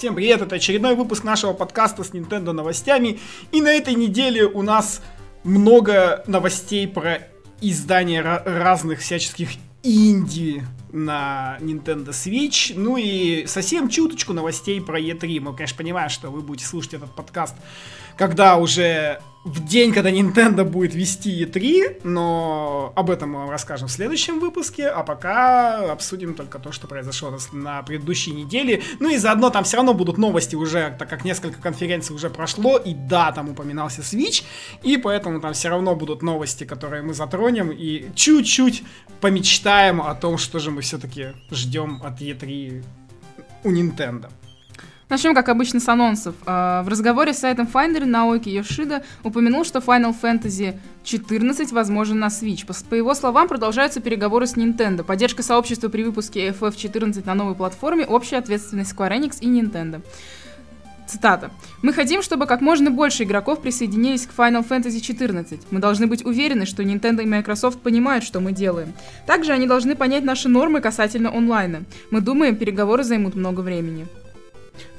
Всем 0.00 0.14
привет, 0.14 0.40
это 0.40 0.54
очередной 0.56 0.94
выпуск 0.94 1.24
нашего 1.24 1.52
подкаста 1.52 2.04
с 2.04 2.12
Nintendo 2.12 2.52
новостями. 2.52 3.20
И 3.52 3.60
на 3.60 3.70
этой 3.70 3.94
неделе 3.94 4.46
у 4.46 4.62
нас 4.62 5.02
много 5.44 6.24
новостей 6.26 6.88
про 6.88 7.28
издание 7.60 8.22
разных 8.22 9.00
всяческих 9.00 9.50
инди 9.82 10.64
на 10.90 11.58
Nintendo 11.60 12.12
Switch. 12.12 12.72
Ну 12.74 12.96
и 12.96 13.44
совсем 13.44 13.90
чуточку 13.90 14.32
новостей 14.32 14.80
про 14.80 14.98
E3. 14.98 15.38
Мы, 15.40 15.54
конечно, 15.54 15.76
понимаем, 15.76 16.08
что 16.08 16.30
вы 16.30 16.40
будете 16.40 16.66
слушать 16.66 16.94
этот 16.94 17.14
подкаст, 17.14 17.54
когда 18.16 18.56
уже 18.56 19.20
в 19.44 19.64
день, 19.64 19.94
когда 19.94 20.10
Nintendo 20.10 20.64
будет 20.64 20.94
вести 20.94 21.42
E3, 21.42 22.02
но 22.04 22.92
об 22.94 23.08
этом 23.08 23.30
мы 23.30 23.38
вам 23.40 23.50
расскажем 23.50 23.88
в 23.88 23.90
следующем 23.90 24.38
выпуске, 24.38 24.88
а 24.88 25.02
пока 25.02 25.90
обсудим 25.90 26.34
только 26.34 26.58
то, 26.58 26.72
что 26.72 26.86
произошло 26.86 27.34
на 27.52 27.82
предыдущей 27.82 28.32
неделе. 28.32 28.82
Ну 28.98 29.08
и 29.08 29.16
заодно 29.16 29.48
там 29.48 29.64
все 29.64 29.78
равно 29.78 29.94
будут 29.94 30.18
новости 30.18 30.56
уже, 30.56 30.94
так 30.98 31.08
как 31.08 31.24
несколько 31.24 31.58
конференций 31.60 32.14
уже 32.14 32.28
прошло, 32.28 32.76
и 32.76 32.92
да, 32.92 33.32
там 33.32 33.48
упоминался 33.48 34.02
Switch, 34.02 34.44
и 34.82 34.98
поэтому 34.98 35.40
там 35.40 35.54
все 35.54 35.70
равно 35.70 35.96
будут 35.96 36.20
новости, 36.22 36.64
которые 36.64 37.02
мы 37.02 37.14
затронем, 37.14 37.70
и 37.70 38.10
чуть-чуть 38.14 38.82
помечтаем 39.22 40.02
о 40.02 40.14
том, 40.14 40.36
что 40.36 40.58
же 40.58 40.70
мы 40.70 40.82
все-таки 40.82 41.28
ждем 41.50 42.02
от 42.04 42.20
E3 42.20 42.84
у 43.64 43.72
Nintendo. 43.72 44.30
Начнем, 45.10 45.34
как 45.34 45.48
обычно, 45.48 45.80
с 45.80 45.88
анонсов. 45.88 46.36
А, 46.46 46.84
в 46.84 46.88
разговоре 46.88 47.34
с 47.34 47.38
сайтом 47.38 47.68
Finder 47.70 48.04
Наоки 48.04 48.48
Йошида 48.48 49.02
упомянул, 49.24 49.64
что 49.64 49.80
Final 49.80 50.14
Fantasy 50.18 50.78
14 51.02 51.72
возможен 51.72 52.20
на 52.20 52.28
Switch. 52.28 52.64
По 52.88 52.94
его 52.94 53.12
словам, 53.14 53.48
продолжаются 53.48 54.00
переговоры 54.00 54.46
с 54.46 54.56
Nintendo. 54.56 55.02
Поддержка 55.02 55.42
сообщества 55.42 55.88
при 55.88 56.04
выпуске 56.04 56.50
FF14 56.50 57.26
на 57.26 57.34
новой 57.34 57.56
платформе, 57.56 58.06
общая 58.06 58.36
ответственность 58.36 58.94
Square 58.94 59.18
Enix 59.18 59.38
и 59.40 59.48
Nintendo. 59.48 60.00
Цитата. 61.08 61.50
«Мы 61.82 61.92
хотим, 61.92 62.22
чтобы 62.22 62.46
как 62.46 62.60
можно 62.60 62.92
больше 62.92 63.24
игроков 63.24 63.62
присоединились 63.62 64.28
к 64.28 64.30
Final 64.30 64.64
Fantasy 64.64 65.00
XIV. 65.00 65.60
Мы 65.72 65.80
должны 65.80 66.06
быть 66.06 66.24
уверены, 66.24 66.66
что 66.66 66.84
Nintendo 66.84 67.24
и 67.24 67.26
Microsoft 67.26 67.80
понимают, 67.80 68.22
что 68.22 68.38
мы 68.38 68.52
делаем. 68.52 68.92
Также 69.26 69.50
они 69.50 69.66
должны 69.66 69.96
понять 69.96 70.22
наши 70.22 70.48
нормы 70.48 70.80
касательно 70.80 71.36
онлайна. 71.36 71.82
Мы 72.12 72.20
думаем, 72.20 72.54
переговоры 72.54 73.02
займут 73.02 73.34
много 73.34 73.62
времени». 73.62 74.06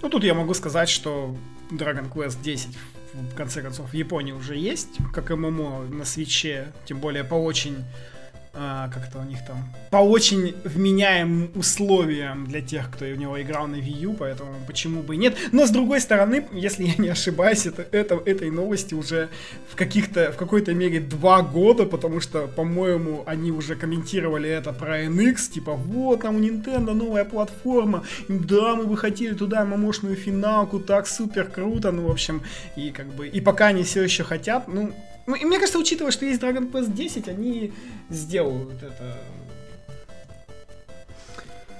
Ну, 0.02 0.10
тут 0.10 0.24
я 0.24 0.34
могу 0.34 0.54
сказать, 0.54 0.90
что 0.90 1.36
Dragon 1.72 2.12
Quest 2.12 2.42
10 2.42 2.78
в 3.14 3.36
конце 3.36 3.62
концов 3.62 3.92
в 3.92 3.94
Японии 3.94 4.32
уже 4.32 4.56
есть, 4.56 4.98
как 5.14 5.30
ММО 5.30 5.84
на 5.90 6.06
свече, 6.06 6.72
тем 6.86 7.00
более 7.00 7.24
по 7.24 7.36
очень 7.36 7.84
а, 8.54 8.90
как-то 8.90 9.20
у 9.20 9.24
них 9.24 9.40
там, 9.46 9.72
по 9.92 9.98
очень 9.98 10.54
вменяемым 10.66 11.52
условиям 11.56 12.46
для 12.46 12.62
тех, 12.62 12.92
кто 12.92 13.06
в 13.06 13.18
него 13.18 13.42
играл 13.42 13.68
на 13.68 13.76
Wii 13.76 14.00
U, 14.02 14.14
поэтому 14.14 14.52
почему 14.68 15.04
бы 15.04 15.16
и 15.16 15.18
нет. 15.18 15.38
Но 15.54 15.66
с 15.66 15.70
другой 15.70 16.02
стороны, 16.02 16.46
если 16.52 16.84
я 16.84 16.96
не 16.98 17.08
ошибаюсь, 17.08 17.66
это, 17.66 17.88
это 17.92 18.16
этой 18.26 18.52
новости 18.52 18.94
уже 18.94 19.30
в 19.70 19.76
каких-то, 19.76 20.34
в 20.34 20.38
какой-то 20.38 20.74
мере 20.74 21.00
два 21.00 21.42
года, 21.44 21.86
потому 21.86 22.20
что, 22.20 22.48
по-моему, 22.48 23.24
они 23.26 23.54
уже 23.54 23.76
комментировали 23.76 24.50
это 24.50 24.74
про 24.74 25.06
NX, 25.06 25.52
типа, 25.54 25.74
вот, 25.74 26.22
там 26.22 26.36
у 26.36 26.40
Nintendo 26.40 26.94
новая 26.94 27.24
платформа, 27.24 28.04
да, 28.28 28.76
мы 28.76 28.86
бы 28.86 28.98
хотели 28.98 29.34
туда 29.34 29.64
мамошную 29.64 30.18
финалку, 30.18 30.80
так 30.80 31.08
супер 31.08 31.46
круто, 31.46 31.92
ну, 31.92 32.08
в 32.08 32.12
общем, 32.12 32.42
и 32.76 32.92
как 32.92 33.08
бы, 33.08 33.30
и 33.30 33.40
пока 33.40 33.68
они 33.68 33.84
все 33.84 34.04
еще 34.04 34.24
хотят, 34.24 34.68
ну, 34.68 34.94
ну, 35.32 35.38
и 35.38 35.46
мне 35.46 35.60
кажется, 35.60 35.80
учитывая, 35.80 36.12
что 36.12 36.26
есть 36.26 36.42
Dragon 36.42 36.70
Quest 36.70 36.94
10, 36.94 37.30
они 37.30 37.72
сделают 38.10 38.84
это. 38.84 39.18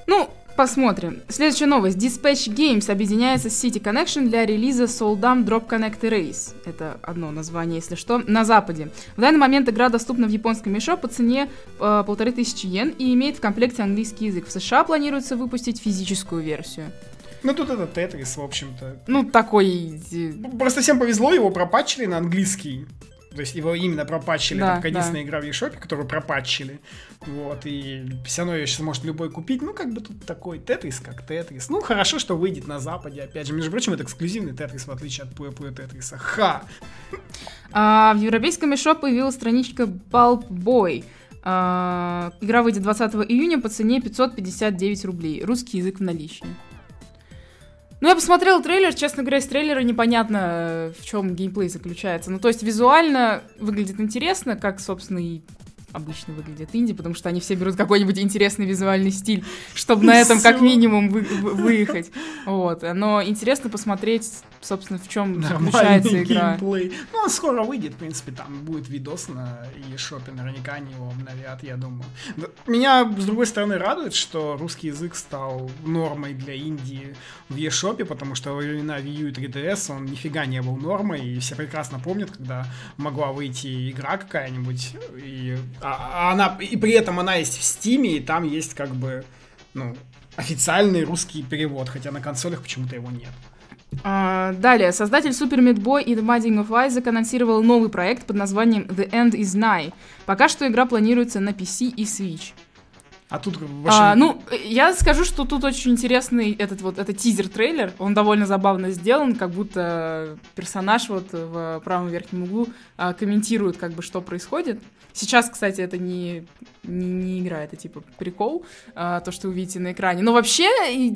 Ну, 0.08 0.30
посмотрим. 0.56 1.22
Следующая 1.28 1.66
новость. 1.66 1.98
Dispatch 1.98 2.48
Games 2.56 2.90
объединяется 2.90 3.50
с 3.50 3.62
City 3.62 3.82
Connection 3.82 4.30
для 4.30 4.46
релиза 4.46 4.86
Soldam 4.86 5.44
Drop 5.44 5.68
Connect 5.68 6.00
Race. 6.00 6.54
Это 6.66 6.98
одно 7.04 7.32
название, 7.32 7.78
если 7.78 7.96
что, 7.96 8.20
на 8.20 8.46
Западе. 8.46 8.90
В 9.18 9.22
данный 9.22 9.40
момент 9.40 9.68
игра 9.68 9.90
доступна 9.90 10.28
в 10.28 10.30
японском 10.30 10.72
мешо 10.72 10.96
по 10.96 11.10
цене 11.10 11.50
э, 11.82 12.32
тысячи 12.34 12.68
йен 12.68 12.96
и 12.98 13.14
имеет 13.14 13.36
в 13.36 13.42
комплекте 13.42 13.84
английский 13.84 14.28
язык. 14.28 14.48
В 14.48 14.52
США 14.52 14.86
планируется 14.86 15.36
выпустить 15.36 15.82
физическую 15.82 16.42
версию. 16.42 16.86
Ну, 17.44 17.54
тут 17.54 17.70
это 17.70 17.88
Тетрис, 17.88 18.38
в 18.38 18.42
общем-то. 18.42 18.98
Ну, 19.08 19.24
такой... 19.30 20.00
Э, 20.14 20.58
Просто 20.58 20.82
всем 20.82 21.00
повезло, 21.00 21.34
его 21.34 21.50
пропатчили 21.50 22.06
на 22.06 22.18
английский. 22.18 22.86
То 23.34 23.40
есть 23.40 23.56
его 23.56 23.74
именно 23.74 24.04
пропатчили. 24.04 24.60
Да, 24.60 24.78
это 24.78 24.90
единственная 24.90 25.22
да. 25.22 25.28
игра 25.28 25.42
в 25.42 25.44
eShop, 25.46 25.80
которую 25.80 26.08
пропатчили. 26.08 26.80
Вот, 27.22 27.66
и 27.66 28.06
все 28.26 28.42
равно 28.42 28.58
ее 28.58 28.68
сейчас 28.68 28.82
может 28.82 29.06
любой 29.06 29.32
купить. 29.32 29.62
Ну, 29.62 29.74
как 29.74 29.94
бы 29.94 30.02
тут 30.02 30.26
такой 30.26 30.60
Тетрис, 30.60 31.00
как 31.00 31.26
Тетрис. 31.26 31.70
Ну, 31.70 31.82
хорошо, 31.82 32.20
что 32.20 32.36
выйдет 32.36 32.68
на 32.68 32.80
Западе, 32.80 33.22
опять 33.22 33.48
же. 33.48 33.54
Между 33.54 33.72
прочим, 33.72 33.94
это 33.94 34.04
эксклюзивный 34.04 34.54
Тетрис, 34.54 34.86
в 34.86 34.92
отличие 34.92 35.26
от 35.26 35.36
Пуэ 35.36 35.52
Тетриса. 35.72 36.18
Ха! 36.18 36.64
А, 37.72 38.14
в 38.14 38.22
европейском 38.22 38.74
eShop 38.74 39.00
появилась 39.00 39.36
страничка 39.36 39.84
Pulp 39.84 40.50
Boy. 40.50 41.06
А, 41.44 42.34
игра 42.42 42.62
выйдет 42.64 42.84
20 42.84 43.14
июня 43.30 43.62
по 43.62 43.70
цене 43.70 44.02
559 44.02 45.06
рублей. 45.06 45.44
Русский 45.44 45.78
язык 45.78 46.00
в 46.00 46.04
наличии. 46.04 46.46
Ну, 48.02 48.08
я 48.08 48.16
посмотрела 48.16 48.62
трейлер, 48.64 48.96
честно 48.96 49.22
говоря, 49.22 49.38
из 49.38 49.46
трейлера 49.46 49.82
непонятно, 49.82 50.40
э, 50.42 50.94
в 51.00 51.06
чем 51.06 51.36
геймплей 51.36 51.70
заключается. 51.70 52.32
Ну, 52.32 52.40
то 52.40 52.48
есть 52.48 52.64
визуально 52.64 53.44
выглядит 53.60 54.00
интересно, 54.00 54.56
как, 54.56 54.80
собственно, 54.80 55.20
и 55.20 55.42
обычно 55.94 56.34
выглядят 56.34 56.70
инди, 56.74 56.94
потому 56.94 57.16
что 57.16 57.30
они 57.30 57.40
все 57.40 57.56
берут 57.56 57.76
какой-нибудь 57.76 58.20
интересный 58.20 58.66
визуальный 58.66 59.12
стиль, 59.12 59.44
чтобы 59.74 60.06
на 60.06 60.20
этом 60.20 60.42
как 60.42 60.62
минимум 60.62 61.10
вы, 61.10 61.22
вы, 61.22 61.54
выехать. 61.54 62.12
Вот. 62.46 62.84
Но 62.94 63.24
интересно 63.24 63.70
посмотреть, 63.70 64.30
собственно, 64.62 65.00
в 65.00 65.08
чем 65.08 65.44
заключается 65.44 66.24
игра. 66.24 66.58
Геймплей. 66.58 66.94
Ну, 67.12 67.20
он 67.20 67.30
скоро 67.30 67.64
выйдет, 67.64 67.94
в 67.94 67.98
принципе, 67.98 68.32
там 68.32 68.64
будет 68.64 68.90
видос 68.90 69.28
на 69.28 69.66
eShop, 69.94 70.32
наверняка 70.34 70.74
они 70.74 70.94
его 70.94 71.08
обновят, 71.10 71.64
я 71.64 71.78
думаю. 71.78 72.06
Меня, 72.68 73.10
с 73.18 73.26
другой 73.26 73.48
стороны, 73.48 73.78
радует, 73.78 74.14
что 74.14 74.58
русский 74.58 74.88
язык 74.88 75.16
стал 75.16 75.72
нормой 75.84 76.34
для 76.34 76.54
Индии 76.54 77.16
в 77.50 77.56
eShop, 77.56 78.06
потому 78.06 78.36
что 78.36 78.52
во 78.54 78.58
времена 78.58 79.00
Wii 79.00 79.12
U 79.12 79.28
и 79.28 79.32
3DS 79.32 79.96
он 79.96 80.06
нифига 80.06 80.46
не 80.46 80.62
был 80.62 80.76
нормой, 80.76 81.26
и 81.26 81.40
все 81.40 81.56
прекрасно 81.56 82.00
помнят, 82.00 82.32
когда 82.32 82.66
могла 82.98 83.32
выйти 83.32 83.90
игра 83.92 84.18
какая-нибудь, 84.18 84.96
и 85.18 85.58
а, 85.82 86.30
а, 86.30 86.32
она, 86.32 86.58
и 86.60 86.78
при 86.78 86.92
этом 86.92 87.20
она 87.20 87.36
есть 87.36 87.58
в 87.58 87.64
Стиме, 87.64 88.18
и 88.18 88.20
там 88.20 88.44
есть 88.44 88.74
как 88.74 88.90
бы, 88.90 89.24
ну, 89.74 89.96
официальный 90.36 91.04
русский 91.04 91.44
перевод, 91.44 91.90
хотя 91.90 92.12
на 92.12 92.22
консолях 92.22 92.62
почему-то 92.62 92.96
его 92.96 93.10
нет. 93.10 93.32
А, 94.04 94.54
далее, 94.54 94.92
создатель 94.94 95.32
Super 95.32 95.60
Meat 95.60 95.80
Boy 95.80 96.04
и 96.04 96.16
The 96.16 96.24
Madding 96.24 96.66
of 96.66 96.70
Isaac 96.70 97.10
анонсировал 97.10 97.62
новый 97.62 97.90
проект 97.90 98.26
под 98.26 98.38
названием 98.38 98.84
The 98.84 99.10
End 99.10 99.32
is 99.32 99.56
Nigh. 99.58 99.94
Пока 100.26 100.48
что 100.48 100.68
игра 100.68 100.86
планируется 100.86 101.40
на 101.40 101.50
PC 101.50 101.94
и 101.96 102.04
Switch. 102.04 102.54
А 103.32 103.40
тут 103.40 103.56
вообще... 103.58 103.98
А, 103.98 104.16
ну, 104.16 104.44
я 104.66 104.94
скажу, 104.94 105.24
что 105.24 105.46
тут 105.46 105.64
очень 105.64 105.92
интересный 105.92 106.52
этот 106.52 106.82
вот, 106.82 107.00
это 107.00 107.14
тизер-трейлер. 107.14 107.94
Он 107.98 108.14
довольно 108.14 108.46
забавно 108.46 108.92
сделан, 108.92 109.36
как 109.38 109.52
будто 109.52 110.38
персонаж 110.54 111.08
вот 111.08 111.32
в 111.32 111.82
правом 111.86 112.10
верхнем 112.10 112.44
углу 112.44 112.68
а, 112.98 113.14
комментирует, 113.14 113.78
как 113.78 113.94
бы, 113.94 114.02
что 114.02 114.20
происходит. 114.20 114.82
Сейчас, 115.14 115.50
кстати, 115.50 115.80
это 115.80 115.98
не, 115.98 116.46
не, 116.84 117.06
не 117.06 117.40
игра, 117.40 117.64
это 117.64 117.78
типа 117.78 118.04
прикол, 118.18 118.66
а, 118.96 119.22
то, 119.22 119.32
что 119.32 119.48
вы 119.48 119.54
видите 119.54 119.80
на 119.80 119.94
экране. 119.94 120.24
Но 120.24 120.34
вообще, 120.34 120.70
и, 120.90 121.16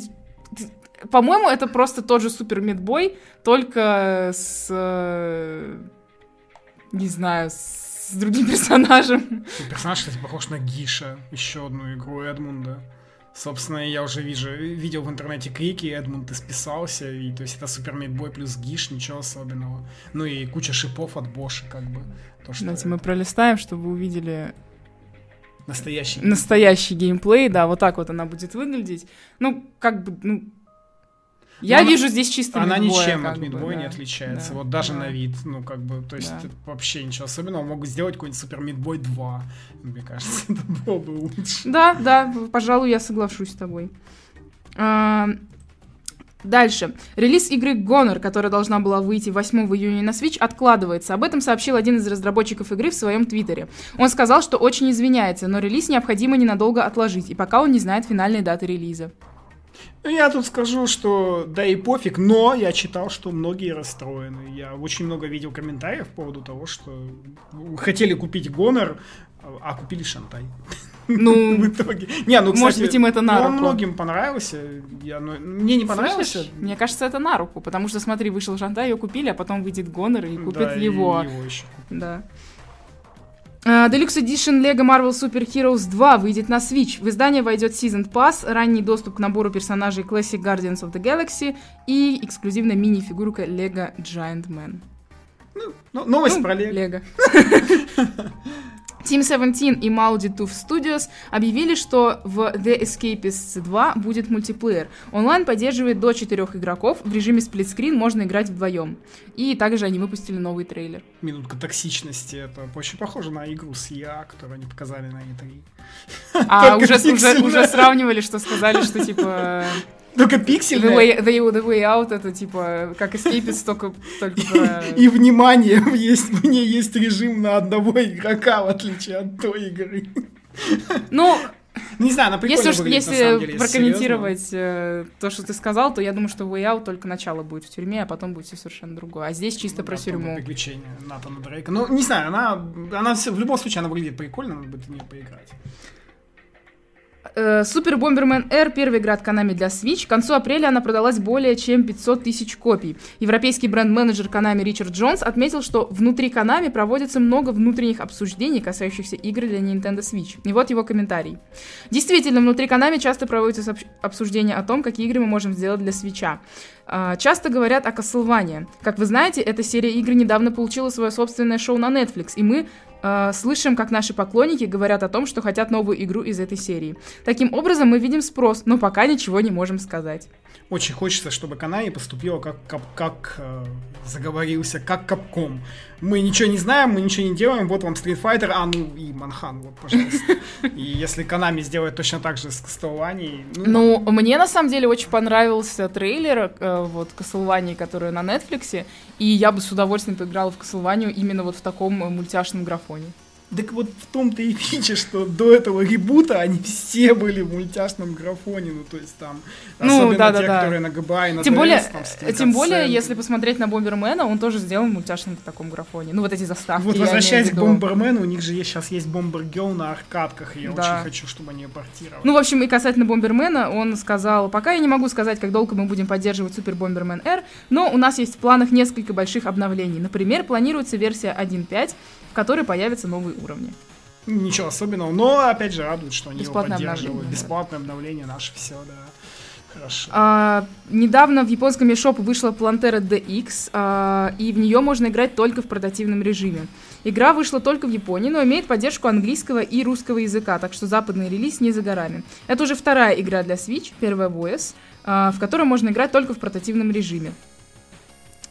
по-моему, 1.12 1.50
это 1.50 1.68
просто 1.68 2.02
тот 2.02 2.22
же 2.22 2.30
Супер 2.30 2.62
Мидбой, 2.62 3.18
только 3.44 4.32
с... 4.34 4.70
Не 6.94 7.10
знаю, 7.10 7.50
с 7.50 7.85
с 8.08 8.14
другим 8.14 8.48
персонажем. 8.50 9.46
Персонаж, 9.70 10.00
кстати, 10.00 10.18
похож 10.22 10.50
на 10.50 10.60
Гиша, 10.60 11.18
еще 11.32 11.68
одну 11.68 11.94
игру 11.96 12.22
Эдмунда. 12.22 12.80
Собственно, 13.34 13.80
я 13.80 14.02
уже 14.02 14.22
вижу, 14.22 14.50
видел 14.50 15.02
в 15.02 15.10
интернете 15.10 15.50
крики, 15.50 15.88
Эдмунд 15.88 16.32
исписался, 16.32 17.12
и 17.12 17.34
то 17.34 17.42
есть 17.42 17.58
это 17.58 17.68
Супер 17.68 17.94
Мейдбой 17.94 18.32
плюс 18.32 18.56
Гиш, 18.56 18.92
ничего 18.92 19.20
особенного. 19.20 19.86
Ну 20.14 20.24
и 20.24 20.46
куча 20.46 20.72
шипов 20.72 21.18
от 21.18 21.28
Боши, 21.28 21.66
как 21.70 21.84
бы. 21.84 22.02
То, 22.46 22.54
что 22.54 22.64
Давайте 22.64 22.88
мы 22.88 22.98
пролистаем, 22.98 23.58
чтобы 23.58 23.84
вы 23.84 23.92
увидели 23.92 24.56
настоящий, 25.68 26.22
настоящий 26.22 26.96
геймплей, 26.96 27.50
да, 27.50 27.68
вот 27.68 27.80
так 27.80 27.98
вот 27.98 28.10
она 28.10 28.26
будет 28.26 28.54
выглядеть. 28.56 29.06
Ну, 29.40 29.70
как 29.80 30.04
бы, 30.04 30.18
ну, 30.24 30.44
я 31.62 31.80
она, 31.80 31.90
вижу 31.90 32.08
здесь 32.08 32.30
чисто 32.30 32.62
Она 32.62 32.78
ничем 32.78 33.26
от 33.26 33.38
мидбоя 33.38 33.76
да, 33.76 33.82
не 33.82 33.88
отличается. 33.88 34.50
Да, 34.50 34.56
вот 34.56 34.70
даже 34.70 34.94
да. 34.94 35.00
на 35.00 35.08
вид. 35.10 35.36
Ну, 35.46 35.64
как 35.64 35.80
бы, 35.80 36.04
то 36.08 36.16
есть 36.16 36.32
да. 36.44 36.50
вообще 36.66 37.04
ничего 37.04 37.26
особенного. 37.26 37.64
Могут 37.64 37.90
сделать 37.90 38.16
какой-нибудь 38.16 38.40
супер 38.40 38.60
мидбой 38.60 38.98
2. 38.98 39.44
Мне 39.84 40.02
кажется, 40.02 40.46
это 40.54 40.62
было 40.86 41.00
бы 41.00 41.12
лучше. 41.12 41.62
Да, 41.66 41.94
да, 41.96 42.34
пожалуй, 42.52 42.90
я 42.90 43.00
соглашусь 43.00 43.52
с 43.52 43.56
тобой. 43.56 43.90
А, 44.76 45.30
Дальше. 46.46 46.94
Релиз 47.16 47.50
игры 47.50 47.74
Gонор, 47.74 48.20
которая 48.20 48.52
должна 48.52 48.80
была 48.80 49.02
выйти 49.02 49.32
8 49.32 49.68
июня 49.76 50.04
на 50.04 50.12
Switch, 50.12 50.38
откладывается. 50.38 51.14
Об 51.14 51.24
этом 51.24 51.42
сообщил 51.42 51.76
один 51.76 51.98
из 51.98 52.08
разработчиков 52.08 52.72
игры 52.72 52.92
в 52.92 52.94
своем 52.94 53.26
твиттере. 53.26 53.68
Он 53.98 54.10
сказал, 54.10 54.42
что 54.42 54.58
очень 54.58 54.92
извиняется, 54.92 55.48
но 55.48 55.60
релиз 55.60 55.90
необходимо 55.90 56.38
ненадолго 56.38 56.84
отложить, 56.84 57.30
и 57.30 57.36
пока 57.36 57.62
он 57.62 57.72
не 57.72 57.80
знает 57.80 58.06
финальной 58.06 58.42
даты 58.42 58.68
релиза. 58.68 59.12
Ну, 60.04 60.10
я 60.10 60.30
тут 60.30 60.46
скажу, 60.46 60.88
что 60.88 61.46
да 61.48 61.66
и 61.66 61.76
пофиг, 61.76 62.18
но 62.18 62.54
я 62.54 62.72
читал, 62.72 63.10
что 63.10 63.32
многие 63.32 63.74
расстроены. 63.74 64.56
Я 64.56 64.76
очень 64.76 65.06
много 65.06 65.28
видел 65.28 65.52
комментариев 65.52 66.08
по 66.08 66.24
поводу 66.24 66.42
того, 66.42 66.66
что 66.66 67.10
хотели 67.78 68.14
купить 68.14 68.52
Гонор, 68.52 68.98
а 69.62 69.76
купили 69.76 70.04
Шантай. 70.04 70.46
Ну, 71.08 71.58
в 71.62 71.68
итоге. 71.68 72.08
Не, 72.26 72.42
ну, 72.42 72.54
кстати, 72.54 72.64
может 72.64 72.82
быть, 72.82 72.96
им 72.96 73.06
это 73.06 73.22
на 73.22 73.40
ну, 73.40 73.46
он 73.46 73.52
руку. 73.52 73.62
многим 73.62 73.94
понравился. 73.94 74.82
Я, 75.04 75.20
ну, 75.20 75.40
мне 75.40 75.78
не 75.78 75.86
понравился. 75.86 76.32
Слышишь? 76.32 76.52
Мне 76.60 76.76
кажется, 76.76 77.06
это 77.06 77.20
на 77.20 77.38
руку, 77.38 77.62
потому 77.62 77.88
что, 77.88 78.00
смотри, 78.00 78.30
вышел 78.30 78.58
Шантай, 78.58 78.90
ее 78.90 78.98
купили, 78.98 79.30
а 79.30 79.34
потом 79.34 79.64
выйдет 79.64 79.92
Гонор 79.92 80.26
и 80.26 80.38
купят 80.38 80.70
Да, 80.70 80.76
и 80.76 80.84
его. 80.84 81.22
его 81.22 81.44
еще. 81.44 81.66
Да. 81.90 82.24
А, 83.68 83.90
Deluxe 83.90 84.22
Edition 84.24 84.62
LEGO 84.62 84.84
Marvel 84.84 85.10
Super 85.10 85.44
Heroes 85.44 85.90
2 85.90 86.18
выйдет 86.20 86.50
на 86.50 86.58
Switch. 86.58 87.02
В 87.02 87.10
издание 87.10 87.42
войдет 87.42 87.72
Season 87.72 88.08
Pass, 88.08 88.44
ранний 88.46 88.84
доступ 88.84 89.16
к 89.16 89.20
набору 89.20 89.50
персонажей 89.50 90.04
Classic 90.04 90.40
Guardians 90.40 90.82
of 90.82 90.92
the 90.92 91.02
Galaxy 91.02 91.56
и 91.88 92.20
эксклюзивная 92.24 92.76
мини-фигурка 92.76 93.44
LEGO 93.44 93.96
Giant 93.98 94.48
Man. 94.50 94.82
Ну, 95.94 96.06
новость 96.06 96.38
Ну, 96.38 96.44
про 96.44 96.54
Лего. 96.54 96.72
Лего. 96.74 97.02
Team 99.06 99.24
17 99.24 99.84
и 99.84 99.90
Maudi 99.90 100.36
Tooth 100.36 100.52
Studios 100.68 101.04
объявили, 101.32 101.76
что 101.76 102.22
в 102.24 102.54
The 102.56 102.82
Escapists 102.82 103.62
2 103.62 103.94
будет 103.96 104.30
мультиплеер. 104.30 104.88
Онлайн 105.12 105.46
поддерживает 105.46 106.00
до 106.00 106.12
четырех 106.14 106.56
игроков, 106.56 107.00
в 107.04 107.14
режиме 107.14 107.42
сплитскрин 107.42 107.96
можно 107.96 108.24
играть 108.24 108.50
вдвоем. 108.50 108.98
И 109.36 109.56
также 109.56 109.86
они 109.86 110.00
выпустили 110.00 110.38
новый 110.38 110.66
трейлер. 110.66 111.04
Минутка 111.22 111.56
токсичности. 111.56 112.38
Это 112.38 112.68
очень 112.76 112.98
похоже 112.98 113.32
на 113.32 113.52
игру 113.54 113.74
с 113.74 113.92
Я, 113.92 114.26
которую 114.30 114.56
они 114.56 114.66
показали 114.66 115.08
на 115.08 115.20
E3. 115.20 115.62
А 116.50 116.78
уже, 116.78 116.96
уже, 116.96 117.44
уже 117.44 117.68
сравнивали, 117.68 118.22
что 118.22 118.40
сказали, 118.40 118.82
что 118.82 119.06
типа 119.06 119.66
Только 120.18 120.38
The 120.38 120.46
пиксельная. 120.46 120.96
Way, 120.96 121.20
the, 121.20 121.52
the 121.52 121.66
way 121.66 121.82
Out 121.82 122.14
это 122.14 122.32
типа 122.32 122.96
как 122.98 123.16
Escapists, 123.16 123.66
только, 123.66 123.94
только 124.20 124.42
про... 124.42 124.84
И 124.96 125.08
внимание, 125.08 125.84
есть, 125.94 126.30
в 126.30 126.46
ней 126.46 126.66
есть 126.66 126.96
режим 126.96 127.42
на 127.42 127.58
одного 127.58 127.92
игрока, 128.02 128.64
в 128.64 128.70
отличие 128.70 129.18
от 129.18 129.40
той 129.40 129.68
игры. 129.68 130.08
Ну, 131.12 131.38
Не 132.00 132.12
знаю, 132.12 132.28
она 132.28 132.38
прикольно 132.38 132.68
если, 132.68 132.82
выглядит, 132.84 133.08
на 133.08 133.12
если 133.12 133.24
самом 133.24 133.40
деле, 133.40 133.60
прокомментировать 133.60 134.50
э, 134.52 135.06
то, 135.20 135.30
что 135.30 135.46
ты 135.46 135.54
сказал, 135.54 135.94
то 135.94 136.02
я 136.02 136.12
думаю, 136.12 136.30
что 136.30 136.46
Way 136.46 136.64
Out 136.64 136.84
только 136.86 137.08
начало 137.08 137.44
будет 137.44 137.66
в 137.66 137.70
тюрьме, 137.70 138.04
а 138.04 138.06
потом 138.06 138.34
будет 138.34 138.46
все 138.46 138.56
совершенно 138.56 138.96
другое. 138.96 139.28
А 139.28 139.34
здесь 139.34 139.56
чисто 139.56 139.84
серьезно. 139.84 139.84
про 139.84 139.98
тюрьму. 139.98 140.36
Приключения 140.36 140.98
Натана 141.06 141.40
Дрейка. 141.40 141.72
Ну, 141.72 141.88
не 141.88 142.02
знаю, 142.02 142.28
она, 142.28 142.54
она 142.92 143.16
все, 143.16 143.32
в 143.32 143.40
любом 143.40 143.58
случае 143.58 143.80
она 143.80 143.90
выглядит 143.90 144.18
прикольно, 144.18 144.56
надо 144.56 144.68
будет 144.68 144.86
в 144.86 144.90
нее 144.90 145.02
поиграть. 145.10 145.50
Э, 147.36 147.66
Супер 147.66 147.98
Бомбермен 147.98 148.48
R, 148.50 148.72
первый 148.72 149.00
игра 149.00 149.14
от 149.14 149.28
Konami 149.28 149.54
для 149.54 149.68
Switch. 149.68 150.06
К 150.06 150.10
концу 150.10 150.34
апреля 150.34 150.70
она 150.70 150.80
продалась 150.80 151.20
более 151.20 151.58
чем 151.58 151.84
500 151.84 152.24
тысяч 152.24 152.56
копий. 152.56 152.98
Европейский 153.20 153.68
бренд-менеджер 153.68 154.28
Konami 154.28 154.64
Ричард 154.64 154.92
Джонс 154.92 155.22
отметил, 155.22 155.62
что 155.62 155.88
внутри 155.92 156.30
Konami 156.30 156.72
проводится 156.72 157.20
много 157.20 157.50
внутренних 157.50 158.00
обсуждений, 158.00 158.62
касающихся 158.62 159.18
игр 159.18 159.42
для 159.42 159.60
Nintendo 159.60 160.00
Switch. 160.00 160.38
И 160.46 160.54
вот 160.54 160.70
его 160.70 160.86
комментарий. 160.86 161.38
Действительно, 161.92 162.40
внутри 162.40 162.68
Konami 162.68 163.00
часто 163.00 163.28
проводятся 163.28 163.76
обсуждения 164.02 164.56
о 164.56 164.64
том, 164.64 164.82
какие 164.82 165.06
игры 165.08 165.20
мы 165.20 165.28
можем 165.28 165.54
сделать 165.54 165.82
для 165.82 165.92
Switch. 165.92 166.40
А, 166.88 167.16
Часто 167.18 167.50
говорят 167.50 167.86
о 167.86 167.90
Castlevania. 167.90 168.68
Как 168.82 168.98
вы 168.98 169.06
знаете, 169.06 169.42
эта 169.42 169.62
серия 169.64 169.92
игр 169.92 170.14
недавно 170.14 170.52
получила 170.52 170.90
свое 170.90 171.12
собственное 171.12 171.58
шоу 171.58 171.78
на 171.78 171.90
Netflix, 171.90 172.34
и 172.36 172.44
мы 172.44 172.68
э, 173.06 173.34
слышим, 173.34 173.76
как 173.76 173.92
наши 173.92 174.14
поклонники 174.14 174.64
говорят 174.64 175.04
о 175.04 175.10
том, 175.10 175.26
что 175.28 175.42
хотят 175.42 175.72
новую 175.72 176.04
игру 176.04 176.24
из 176.24 176.40
этой 176.40 176.58
серии. 176.58 176.96
Таким 177.24 177.54
образом, 177.54 177.90
мы 177.90 178.00
видим 178.00 178.22
спрос, 178.22 178.64
но 178.66 178.78
пока 178.78 179.06
ничего 179.06 179.42
не 179.42 179.52
можем 179.52 179.80
сказать. 179.80 180.28
Очень 180.70 180.96
хочется, 180.96 181.30
чтобы 181.30 181.56
Канаи 181.56 181.90
поступила 181.90 182.40
как, 182.40 182.58
как, 182.68 182.82
как 182.96 183.36
э, 183.38 183.66
заговорился, 184.08 184.80
как 184.80 185.06
Капком. 185.06 185.62
Мы 186.02 186.22
ничего 186.22 186.50
не 186.50 186.58
знаем, 186.58 186.92
мы 186.92 187.02
ничего 187.02 187.28
не 187.28 187.36
делаем, 187.36 187.68
вот 187.68 187.84
вам 187.84 187.94
Street 187.94 188.22
Fighter, 188.22 188.52
а 188.54 188.66
ну 188.66 188.94
и 188.96 189.14
Манхан, 189.14 189.62
вот, 189.62 189.76
пожалуйста. 189.76 190.38
И 190.76 190.82
если 190.82 191.24
Канами 191.24 191.62
сделает 191.62 191.96
точно 191.96 192.20
так 192.20 192.38
же 192.38 192.52
с 192.52 192.62
Castlevania, 192.62 193.46
ну, 193.56 194.02
Ну, 194.06 194.12
мне 194.12 194.38
на 194.38 194.48
самом 194.48 194.70
деле 194.70 194.88
очень 194.88 195.10
понравился 195.10 195.88
трейлер 195.90 196.54
э, 196.60 196.84
вот 196.84 197.10
Castlevania, 197.18 197.76
который 197.76 198.12
на 198.12 198.22
Netflix, 198.22 198.86
и 199.20 199.26
я 199.26 199.52
бы 199.52 199.62
с 199.62 199.72
удовольствием 199.72 200.18
поиграла 200.18 200.52
в 200.52 200.58
Castlevania 200.60 201.12
именно 201.12 201.44
вот 201.44 201.56
в 201.56 201.62
таком 201.62 201.94
мультяшном 201.94 202.64
графоне. 202.64 203.06
Так 203.56 203.72
вот 203.74 203.90
в 203.90 204.06
том-то 204.08 204.42
и 204.42 204.54
фича, 204.54 204.96
что 204.96 205.26
до 205.26 205.54
этого 205.54 205.82
ребута 205.82 206.40
они 206.40 206.60
все 206.60 207.14
были 207.14 207.42
в 207.42 207.54
мультяшном 207.54 208.14
графоне, 208.14 208.72
ну 208.72 208.84
то 208.90 208.98
есть 208.98 209.16
там, 209.18 209.42
Ну, 209.80 209.98
особенно 209.98 210.18
да-да-да. 210.18 210.42
те, 210.42 210.48
которые 210.48 210.80
на 210.80 210.90
ГБА 210.90 211.30
и 211.30 211.34
на 211.34 211.44
Тем 211.44 211.54
DS, 211.54 211.58
более, 211.58 211.80
там, 211.92 212.04
э, 212.22 212.34
тем 212.34 212.52
более, 212.54 212.92
если 212.92 213.14
посмотреть 213.14 213.60
на 213.60 213.68
Бомбермена, 213.68 214.26
он 214.26 214.40
тоже 214.40 214.60
сделан 214.60 214.90
в 214.92 214.94
мультяшном 214.94 215.38
таком 215.38 215.70
графоне. 215.70 216.14
Ну, 216.14 216.22
вот 216.22 216.34
эти 216.34 216.44
заставки. 216.44 216.84
Вот 216.86 216.98
возвращаясь 216.98 217.50
к. 217.52 217.54
Бомбермену, 217.56 218.22
у 218.22 218.26
них 218.26 218.42
же 218.42 218.54
есть, 218.54 218.70
сейчас 218.70 218.90
есть 218.92 219.08
Бомбергел 219.08 219.70
на 219.70 219.92
аркадках, 219.92 220.58
и 220.58 220.62
я 220.62 220.72
Да. 220.72 220.96
очень 220.98 221.04
хочу, 221.04 221.28
чтобы 221.28 221.52
они 221.52 221.68
портировали. 221.68 222.22
Ну, 222.24 222.34
в 222.34 222.38
общем, 222.38 222.62
и 222.64 222.68
касательно 222.68 223.06
Бомбермена, 223.06 223.70
он 223.70 223.96
сказал, 223.98 224.50
пока 224.50 224.74
я 224.74 224.80
не 224.80 224.88
могу 224.88 225.08
сказать, 225.10 225.40
как 225.40 225.52
долго 225.52 225.76
мы 225.76 225.86
будем 225.86 226.08
поддерживать 226.08 226.54
Супер 226.56 226.76
Бомбермен 226.76 227.22
R, 227.26 227.44
но 227.70 227.90
у 227.92 227.98
нас 227.98 228.18
есть 228.18 228.36
в 228.36 228.38
планах 228.38 228.72
несколько 228.72 229.14
больших 229.14 229.46
обновлений. 229.46 230.00
Например, 230.00 230.44
планируется 230.44 230.98
версия 230.98 231.36
1.5, 231.38 231.94
в 232.32 232.34
которой 232.36 232.66
появятся 232.66 233.08
новые 233.08 233.36
уровни. 233.46 233.74
Ничего 234.28 234.68
особенного, 234.68 235.12
но 235.12 235.40
опять 235.48 235.74
же 235.74 235.84
радует, 235.84 236.14
что 236.14 236.32
они 236.32 236.40
Бесплатное 236.40 236.78
его 236.78 236.88
поддерживают. 236.90 237.12
обновление, 237.12 237.32
да. 237.32 237.42
Бесплатное 237.42 237.80
обновление 237.80 238.26
наше 238.26 238.54
все, 238.56 238.76
да. 238.88 238.94
Хорошо. 239.74 240.10
А, 240.14 240.68
недавно 240.90 241.44
в 241.44 241.50
японском 241.50 241.90
eShop 241.90 242.22
вышла 242.22 242.52
Plantera 242.52 243.00
DX, 243.02 243.70
а, 243.74 244.34
и 244.40 244.52
в 244.54 244.58
нее 244.58 244.80
можно 244.80 245.08
играть 245.08 245.36
только 245.36 245.62
в 245.62 245.68
портативном 245.68 246.22
режиме. 246.22 246.68
Игра 247.04 247.34
вышла 247.34 247.60
только 247.60 247.86
в 247.86 247.92
Японии, 247.92 248.30
но 248.30 248.42
имеет 248.42 248.68
поддержку 248.68 249.08
английского 249.08 249.60
и 249.60 249.84
русского 249.84 250.20
языка, 250.20 250.58
так 250.60 250.74
что 250.74 250.88
западный 250.88 251.30
релиз 251.30 251.62
не 251.62 251.72
за 251.72 251.82
горами. 251.82 252.24
Это 252.48 252.64
уже 252.64 252.74
вторая 252.74 253.14
игра 253.20 253.44
для 253.44 253.56
Switch, 253.56 253.92
первая 254.00 254.30
VS, 254.30 254.74
а, 255.04 255.32
в 255.32 255.40
которой 255.40 255.64
можно 255.64 255.90
играть 255.90 256.12
только 256.12 256.34
в 256.34 256.40
портативном 256.40 256.92
режиме. 256.92 257.34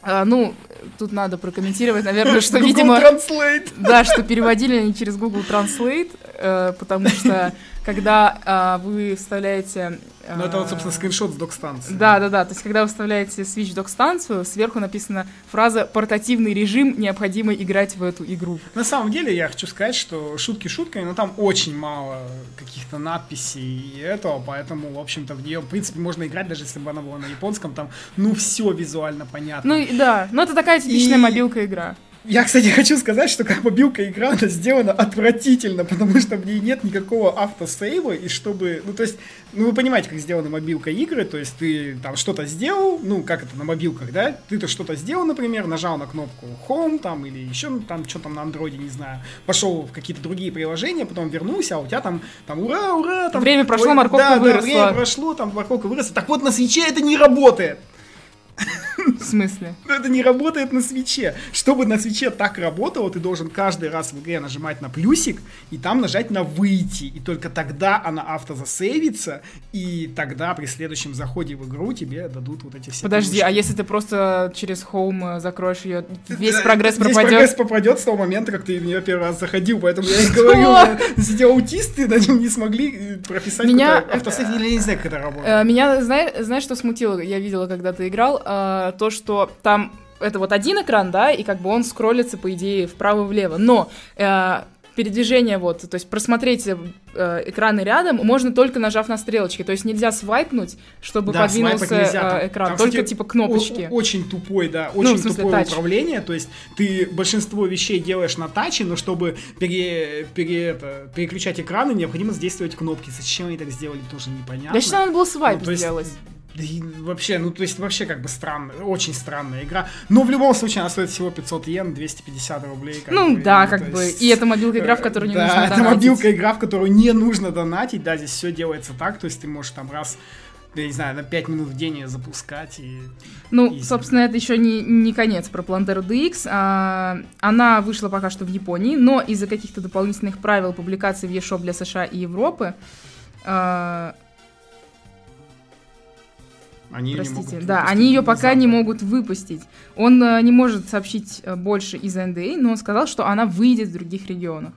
А, 0.02 0.25
ну, 0.25 0.55
тут 0.98 1.12
надо 1.12 1.38
прокомментировать, 1.38 2.04
наверное, 2.04 2.40
что, 2.40 2.58
Google 2.58 2.66
видимо, 2.66 2.98
Translate. 2.98 3.72
да, 3.76 4.04
что 4.04 4.22
переводили 4.22 4.76
они 4.76 4.94
через 4.94 5.16
Google 5.16 5.40
Translate, 5.48 6.10
э, 6.34 6.72
потому 6.78 7.08
что 7.08 7.52
когда 7.84 8.38
а, 8.44 8.78
вы 8.78 9.14
вставляете... 9.14 9.98
Ну, 10.26 10.42
это 10.42 10.56
вот, 10.56 10.70
собственно, 10.70 10.90
скриншот 10.90 11.32
с 11.32 11.34
док-станции. 11.34 11.92
да, 11.92 12.19
да, 12.19 12.31
да. 12.31 12.44
То 12.46 12.52
есть, 12.52 12.62
когда 12.62 12.81
вы 12.81 12.88
вставляете 12.88 13.42
Switch 13.42 13.75
Dock 13.75 13.88
станцию, 13.88 14.46
сверху 14.46 14.81
написана 14.81 15.26
фраза 15.50 15.85
«портативный 15.85 16.54
режим, 16.54 16.99
необходимо 16.99 17.52
играть 17.52 17.94
в 17.97 18.02
эту 18.02 18.25
игру». 18.25 18.59
На 18.75 18.85
самом 18.85 19.11
деле, 19.11 19.37
я 19.37 19.49
хочу 19.49 19.66
сказать, 19.66 19.94
что 19.94 20.38
шутки 20.38 20.66
шутками, 20.66 21.04
но 21.04 21.12
там 21.12 21.35
очень 21.37 21.76
мало 21.76 22.23
каких-то 22.56 22.97
надписей 22.97 23.92
и 23.97 24.00
этого, 24.00 24.42
поэтому, 24.44 24.94
в 24.94 24.99
общем-то, 24.99 25.35
в 25.35 25.44
нее, 25.44 25.61
в 25.61 25.66
принципе, 25.66 26.00
можно 26.00 26.26
играть, 26.26 26.49
даже 26.49 26.62
если 26.64 26.78
бы 26.78 26.88
она 26.88 27.02
была 27.02 27.18
на 27.18 27.26
японском, 27.26 27.75
там, 27.75 27.90
ну, 28.16 28.35
все 28.35 28.73
визуально 28.73 29.26
понятно. 29.26 29.76
Ну, 29.76 29.87
да, 29.92 30.28
но 30.32 30.44
это 30.44 30.54
такая 30.54 30.74
типичная 30.81 31.19
И- 31.19 31.21
мобилка-игра. 31.21 31.97
Я, 32.26 32.45
кстати, 32.45 32.69
хочу 32.69 32.97
сказать, 32.97 33.28
что 33.28 33.45
как 33.45 33.64
мобилка 33.64 34.09
игра, 34.09 34.31
она 34.31 34.49
сделана 34.49 34.93
отвратительно, 34.93 35.85
потому 35.85 36.19
что 36.21 36.37
в 36.37 36.47
ней 36.47 36.59
нет 36.59 36.83
никакого 36.83 37.38
автосейва, 37.38 38.12
и 38.12 38.28
чтобы, 38.28 38.83
ну, 38.87 38.95
то 38.95 39.02
есть, 39.02 39.19
ну, 39.52 39.66
вы 39.66 39.75
понимаете, 39.75 40.09
как 40.09 40.19
сделана 40.19 40.49
мобилка 40.49 40.90
игры, 40.90 41.26
то 41.26 41.37
есть 41.37 41.54
ты 41.59 41.99
там 42.02 42.16
что-то 42.16 42.47
сделал, 42.47 42.99
ну, 43.02 43.23
как 43.23 43.43
это 43.43 43.54
на 43.59 43.64
мобилках, 43.64 44.11
да, 44.11 44.35
ты-то 44.49 44.69
что-то 44.69 44.95
сделал, 44.95 45.26
например, 45.26 45.66
нажал 45.66 45.99
на 45.99 46.07
кнопку 46.07 46.47
Home 46.66 46.99
там, 46.99 47.26
или 47.26 47.40
еще 47.40 47.69
ну, 47.69 47.81
там, 47.81 48.09
что 48.09 48.21
там 48.21 48.33
на 48.33 48.40
андроиде, 48.40 48.78
не 48.78 48.88
знаю, 48.88 49.21
пошел 49.45 49.83
в 49.83 49.93
какие-то 49.93 50.23
другие 50.23 50.50
приложения, 50.50 51.04
потом 51.04 51.28
вернулся, 51.28 51.76
а 51.76 51.81
у 51.81 51.87
тебя 51.87 52.00
там, 52.00 52.23
там, 52.47 52.61
ура, 52.61 52.95
ура, 52.95 53.28
там... 53.28 53.43
Время 53.43 53.66
прошло, 53.66 53.93
морковка 53.93 54.31
да, 54.31 54.38
выросла. 54.38 54.61
Да, 54.61 54.85
время 54.87 54.93
прошло, 54.95 55.35
там 55.35 55.52
морковка 55.54 55.88
выросла. 55.88 56.14
Так 56.14 56.31
вот, 56.31 56.43
на 56.43 56.50
свече 56.50 56.88
это 56.88 57.02
не 57.02 57.19
работает. 57.19 57.81
В 59.20 59.23
смысле? 59.23 59.75
Но 59.87 59.94
это 59.94 60.08
не 60.08 60.23
работает 60.23 60.73
на 60.73 60.80
свече. 60.80 61.34
Чтобы 61.52 61.84
на 61.87 61.99
свече 61.99 62.30
так 62.30 62.56
работало, 62.58 63.11
ты 63.11 63.18
должен 63.20 63.49
каждый 63.50 63.90
раз 63.90 64.12
в 64.12 64.20
игре 64.20 64.40
нажимать 64.40 64.80
на 64.80 64.88
плюсик 64.88 65.40
и 65.70 65.76
там 65.76 66.00
нажать 66.00 66.30
на 66.30 66.42
выйти. 66.42 67.04
И 67.04 67.20
только 67.20 67.50
тогда 67.50 68.00
она 68.04 68.23
автозасейвится, 68.23 69.42
и 69.73 70.11
тогда 70.14 70.54
при 70.54 70.66
следующем 70.66 71.14
заходе 71.14 71.54
в 71.56 71.68
игру 71.68 71.92
тебе 71.92 72.28
дадут 72.28 72.62
вот 72.64 72.75
эти 72.75 72.90
все 72.90 73.02
Подожди, 73.02 73.40
а 73.40 73.50
если 73.50 73.75
ты 73.75 73.84
просто 73.84 74.52
через 74.54 74.84
Home 74.92 75.37
э, 75.37 75.40
закроешь 75.40 75.80
ее, 75.82 76.04
весь 76.28 76.61
прогресс 76.61 76.94
пропадет? 76.96 77.14
прогресс 77.30 77.54
попадет 77.54 77.99
с 77.99 78.02
того 78.04 78.16
момента, 78.16 78.52
как 78.52 78.64
ты 78.64 78.78
в 78.78 78.84
нее 78.84 79.02
первый 79.02 79.28
раз 79.28 79.38
заходил, 79.40 79.80
поэтому 79.80 80.08
я 80.08 80.23
и 80.23 80.26
говорю, 80.28 80.61
я- 80.61 80.99
эти 81.16 81.42
аутисты 81.42 82.06
на 82.08 82.14
нем 82.18 82.40
не 82.40 82.49
смогли 82.49 82.96
э, 82.96 83.16
прописать 83.18 83.66
Меня- 83.66 83.99
автосейв, 83.99 84.49
я 84.49 84.58
не 84.58 84.78
знаю, 84.78 84.99
как 84.99 85.06
это 85.06 85.18
работает. 85.18 85.46
Э, 85.49 85.64
Меня, 85.64 86.02
знаешь, 86.02 86.62
что 86.62 86.75
смутило? 86.76 87.18
Я 87.20 87.38
видела, 87.38 87.66
когда 87.66 87.92
ты 87.92 88.08
играл, 88.08 88.40
э, 88.44 88.92
то, 88.98 89.10
что 89.10 89.50
там 89.62 89.92
это 90.20 90.38
вот 90.38 90.52
один 90.52 90.80
экран, 90.80 91.10
да, 91.10 91.30
и 91.32 91.42
как 91.42 91.60
бы 91.60 91.70
он 91.70 91.84
скроллится, 91.84 92.38
по 92.38 92.52
идее, 92.52 92.86
вправо-влево. 92.86 93.56
Но 93.58 93.90
э, 94.16 94.62
передвижение 94.94 95.58
вот, 95.58 95.82
то 95.90 95.94
есть 95.96 96.08
просмотреть 96.08 96.66
э, 96.68 97.42
экраны 97.46 97.80
рядом 97.80 98.16
можно 98.24 98.52
только 98.52 98.78
нажав 98.78 99.08
на 99.08 99.18
стрелочки, 99.18 99.64
то 99.64 99.72
есть 99.72 99.84
нельзя 99.84 100.12
свайпнуть, 100.12 100.76
чтобы 101.02 101.32
Да, 101.32 101.42
подвинулся 101.42 101.96
нельзя, 101.96 102.40
э, 102.42 102.46
экран, 102.46 102.68
там, 102.68 102.76
только 102.78 102.92
кстати, 102.92 103.08
типа 103.08 103.24
кнопочки. 103.24 103.88
О- 103.90 103.94
очень 103.94 104.28
тупой, 104.30 104.68
да, 104.68 104.92
Ну, 104.94 105.00
очень 105.00 105.16
в 105.16 105.20
смысле, 105.20 105.42
тупое 105.42 105.64
тач. 105.64 105.72
управление. 105.72 106.20
То 106.20 106.32
есть 106.32 106.48
ты 106.76 107.06
большинство 107.10 107.66
вещей 107.66 107.98
делаешь 107.98 108.36
на 108.38 108.48
таче, 108.48 108.84
но 108.84 108.94
чтобы 108.96 109.36
пере, 109.58 110.26
пере- 110.32 110.66
это, 110.68 111.10
переключать 111.14 111.58
экраны, 111.58 111.92
необходимо 111.92 112.32
задействовать 112.32 112.76
кнопки. 112.76 113.10
Зачем 113.10 113.48
они 113.48 113.58
так 113.58 113.70
сделали, 113.70 114.00
тоже 114.12 114.30
непонятно. 114.30 114.76
Я 114.76 114.80
считаю, 114.80 115.02
надо 115.06 115.12
было 115.12 115.24
свайп 115.24 115.60
Ну, 115.64 115.70
есть, 115.72 115.82
сделать. 115.82 116.08
Да 116.54 116.62
и 116.62 116.80
вообще, 116.80 117.38
ну 117.38 117.50
то 117.50 117.62
есть 117.62 117.78
вообще 117.80 118.06
как 118.06 118.23
бы 118.23 118.28
странная, 118.28 118.76
очень 118.76 119.12
странная 119.12 119.64
игра. 119.64 119.88
Но 120.08 120.23
в 120.23 120.30
любом 120.30 120.54
случае 120.54 120.82
она 120.82 120.90
стоит 120.90 121.11
всего 121.11 121.30
500 121.30 121.66
йен, 121.66 121.94
250 121.94 122.64
рублей. 122.66 123.00
как 123.04 123.12
Ну 123.12 123.34
бы, 123.37 123.42
да, 123.42 123.64
то 123.66 123.70
как 123.78 123.90
бы. 123.90 124.02
есть, 124.04 124.23
И 124.23 124.28
это 124.28 124.46
мобилка 124.46 124.78
игра, 124.78 124.94
в 124.96 125.02
которую 125.02 125.30
не 125.30 125.34
да, 125.34 125.46
нужно 125.46 125.61
это 125.61 125.76
донатить. 125.76 125.94
мобилка 125.96 126.30
игра, 126.32 126.52
в 126.54 126.58
которую 126.61 126.92
не 126.92 127.12
нужно 127.12 127.50
донатить. 127.50 128.04
Да, 128.04 128.16
здесь 128.16 128.30
все 128.30 128.52
делается 128.52 128.92
так, 128.96 129.18
то 129.18 129.25
есть 129.25 129.40
ты 129.40 129.49
можешь 129.49 129.73
там 129.73 129.90
раз, 129.90 130.16
я 130.76 130.87
не 130.87 130.92
знаю, 130.92 131.16
на 131.16 131.25
5 131.25 131.49
минут 131.49 131.68
в 131.68 131.76
день 131.76 131.99
ее 131.99 132.08
запускать 132.08 132.78
и... 132.78 133.00
Ну, 133.50 133.73
Easy. 133.73 133.82
собственно, 133.82 134.20
это 134.20 134.37
еще 134.37 134.56
не, 134.56 134.80
не 134.80 135.12
конец 135.12 135.49
про 135.49 135.62
Плантеру 135.62 136.02
DX. 136.02 136.46
А, 136.50 137.18
она 137.40 137.80
вышла 137.80 138.08
пока 138.08 138.30
что 138.30 138.44
в 138.44 138.49
Японии, 138.49 138.94
но 138.96 139.20
из-за 139.20 139.49
каких-то 139.49 139.80
дополнительных 139.80 140.38
правил 140.38 140.73
публикации 140.73 141.26
в 141.26 141.30
eShop 141.32 141.62
для 141.62 141.73
США 141.73 142.04
и 142.04 142.18
Европы 142.18 142.75
а, 143.44 144.14
Они 146.94 147.10
не 147.10 147.16
Простите, 147.16 147.54
могут 147.54 147.66
да, 147.66 147.84
они 147.88 148.06
ее 148.06 148.22
пока 148.22 148.54
не 148.54 148.68
могут 148.68 149.02
выпустить. 149.02 149.62
Он 149.96 150.22
э, 150.22 150.40
не 150.42 150.52
может 150.52 150.88
сообщить 150.88 151.40
э, 151.42 151.56
больше 151.56 151.96
из 151.96 152.16
NDA, 152.16 152.56
но 152.56 152.70
он 152.70 152.76
сказал, 152.76 153.08
что 153.08 153.26
она 153.26 153.46
выйдет 153.46 153.88
в 153.88 153.92
других 153.94 154.28
регионах. 154.28 154.72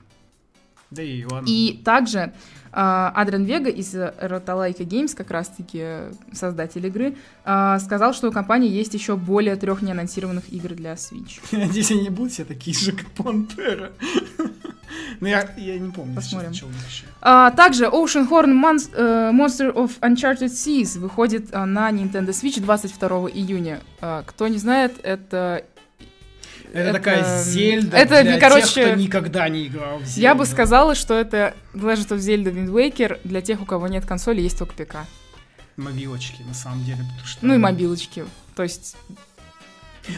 Да 0.89 1.03
и 1.03 1.23
ладно. 1.23 1.45
И 1.47 1.79
также 1.85 2.33
Адриан 2.79 3.43
Вега 3.43 3.69
из 3.69 3.95
Rotalaika 3.95 4.85
Games, 4.85 5.15
как 5.15 5.31
раз-таки 5.31 6.13
создатель 6.31 6.85
игры, 6.85 7.15
э, 7.43 7.77
сказал, 7.79 8.13
что 8.13 8.29
у 8.29 8.31
компании 8.31 8.69
есть 8.69 8.93
еще 8.93 9.15
более 9.15 9.55
трех 9.55 9.81
неанонсированных 9.81 10.51
игр 10.53 10.75
для 10.75 10.93
Switch. 10.93 11.39
Я 11.51 11.65
надеюсь, 11.65 11.89
они 11.91 12.01
не 12.01 12.09
будут 12.09 12.33
все 12.33 12.45
такие 12.45 12.77
же, 12.77 12.91
как 12.91 13.09
Пантера. 13.11 13.91
Ну, 15.19 15.27
я, 15.27 15.49
я 15.57 15.79
не 15.79 15.91
помню, 15.91 16.15
Посмотрим. 16.15 16.51
них 16.51 16.61
еще. 16.87 17.05
А, 17.21 17.51
также 17.51 17.85
Ocean 17.85 18.29
Horn 18.29 18.79
э, 18.93 19.31
Monster 19.31 19.73
of 19.73 19.99
Uncharted 19.99 20.47
Seas 20.47 20.97
выходит 20.99 21.49
а, 21.53 21.65
на 21.65 21.91
Nintendo 21.91 22.29
Switch 22.29 22.61
22 22.61 23.29
июня. 23.31 23.81
А, 23.99 24.23
кто 24.23 24.47
не 24.47 24.57
знает, 24.57 24.93
это... 25.03 25.63
Это, 26.73 26.93
такая 26.93 27.43
Зельда 27.43 27.97
Это, 27.97 28.23
для 28.23 28.39
короче, 28.39 28.65
тех, 28.67 28.87
кто 28.87 28.95
никогда 28.95 29.49
не 29.49 29.67
играл 29.67 29.99
в 29.99 30.05
Зельду. 30.05 30.21
Я 30.21 30.35
бы 30.35 30.45
сказала, 30.45 30.95
что 30.95 31.13
это 31.13 31.55
Legend 31.73 32.09
of 32.09 32.17
Zelda 32.17 32.53
Wind 32.53 32.69
Waker 32.69 33.19
для 33.23 33.41
тех, 33.41 33.61
у 33.61 33.65
кого 33.65 33.87
нет 33.87 34.05
консоли, 34.05 34.41
есть 34.41 34.59
только 34.59 34.73
ПК. 34.73 34.97
Мобилочки, 35.75 36.41
на 36.41 36.53
самом 36.53 36.83
деле, 36.83 37.03
потому 37.03 37.25
что... 37.25 37.45
Ну 37.45 37.53
и 37.53 37.57
мобилочки. 37.57 38.25
То 38.55 38.63
есть... 38.63 38.97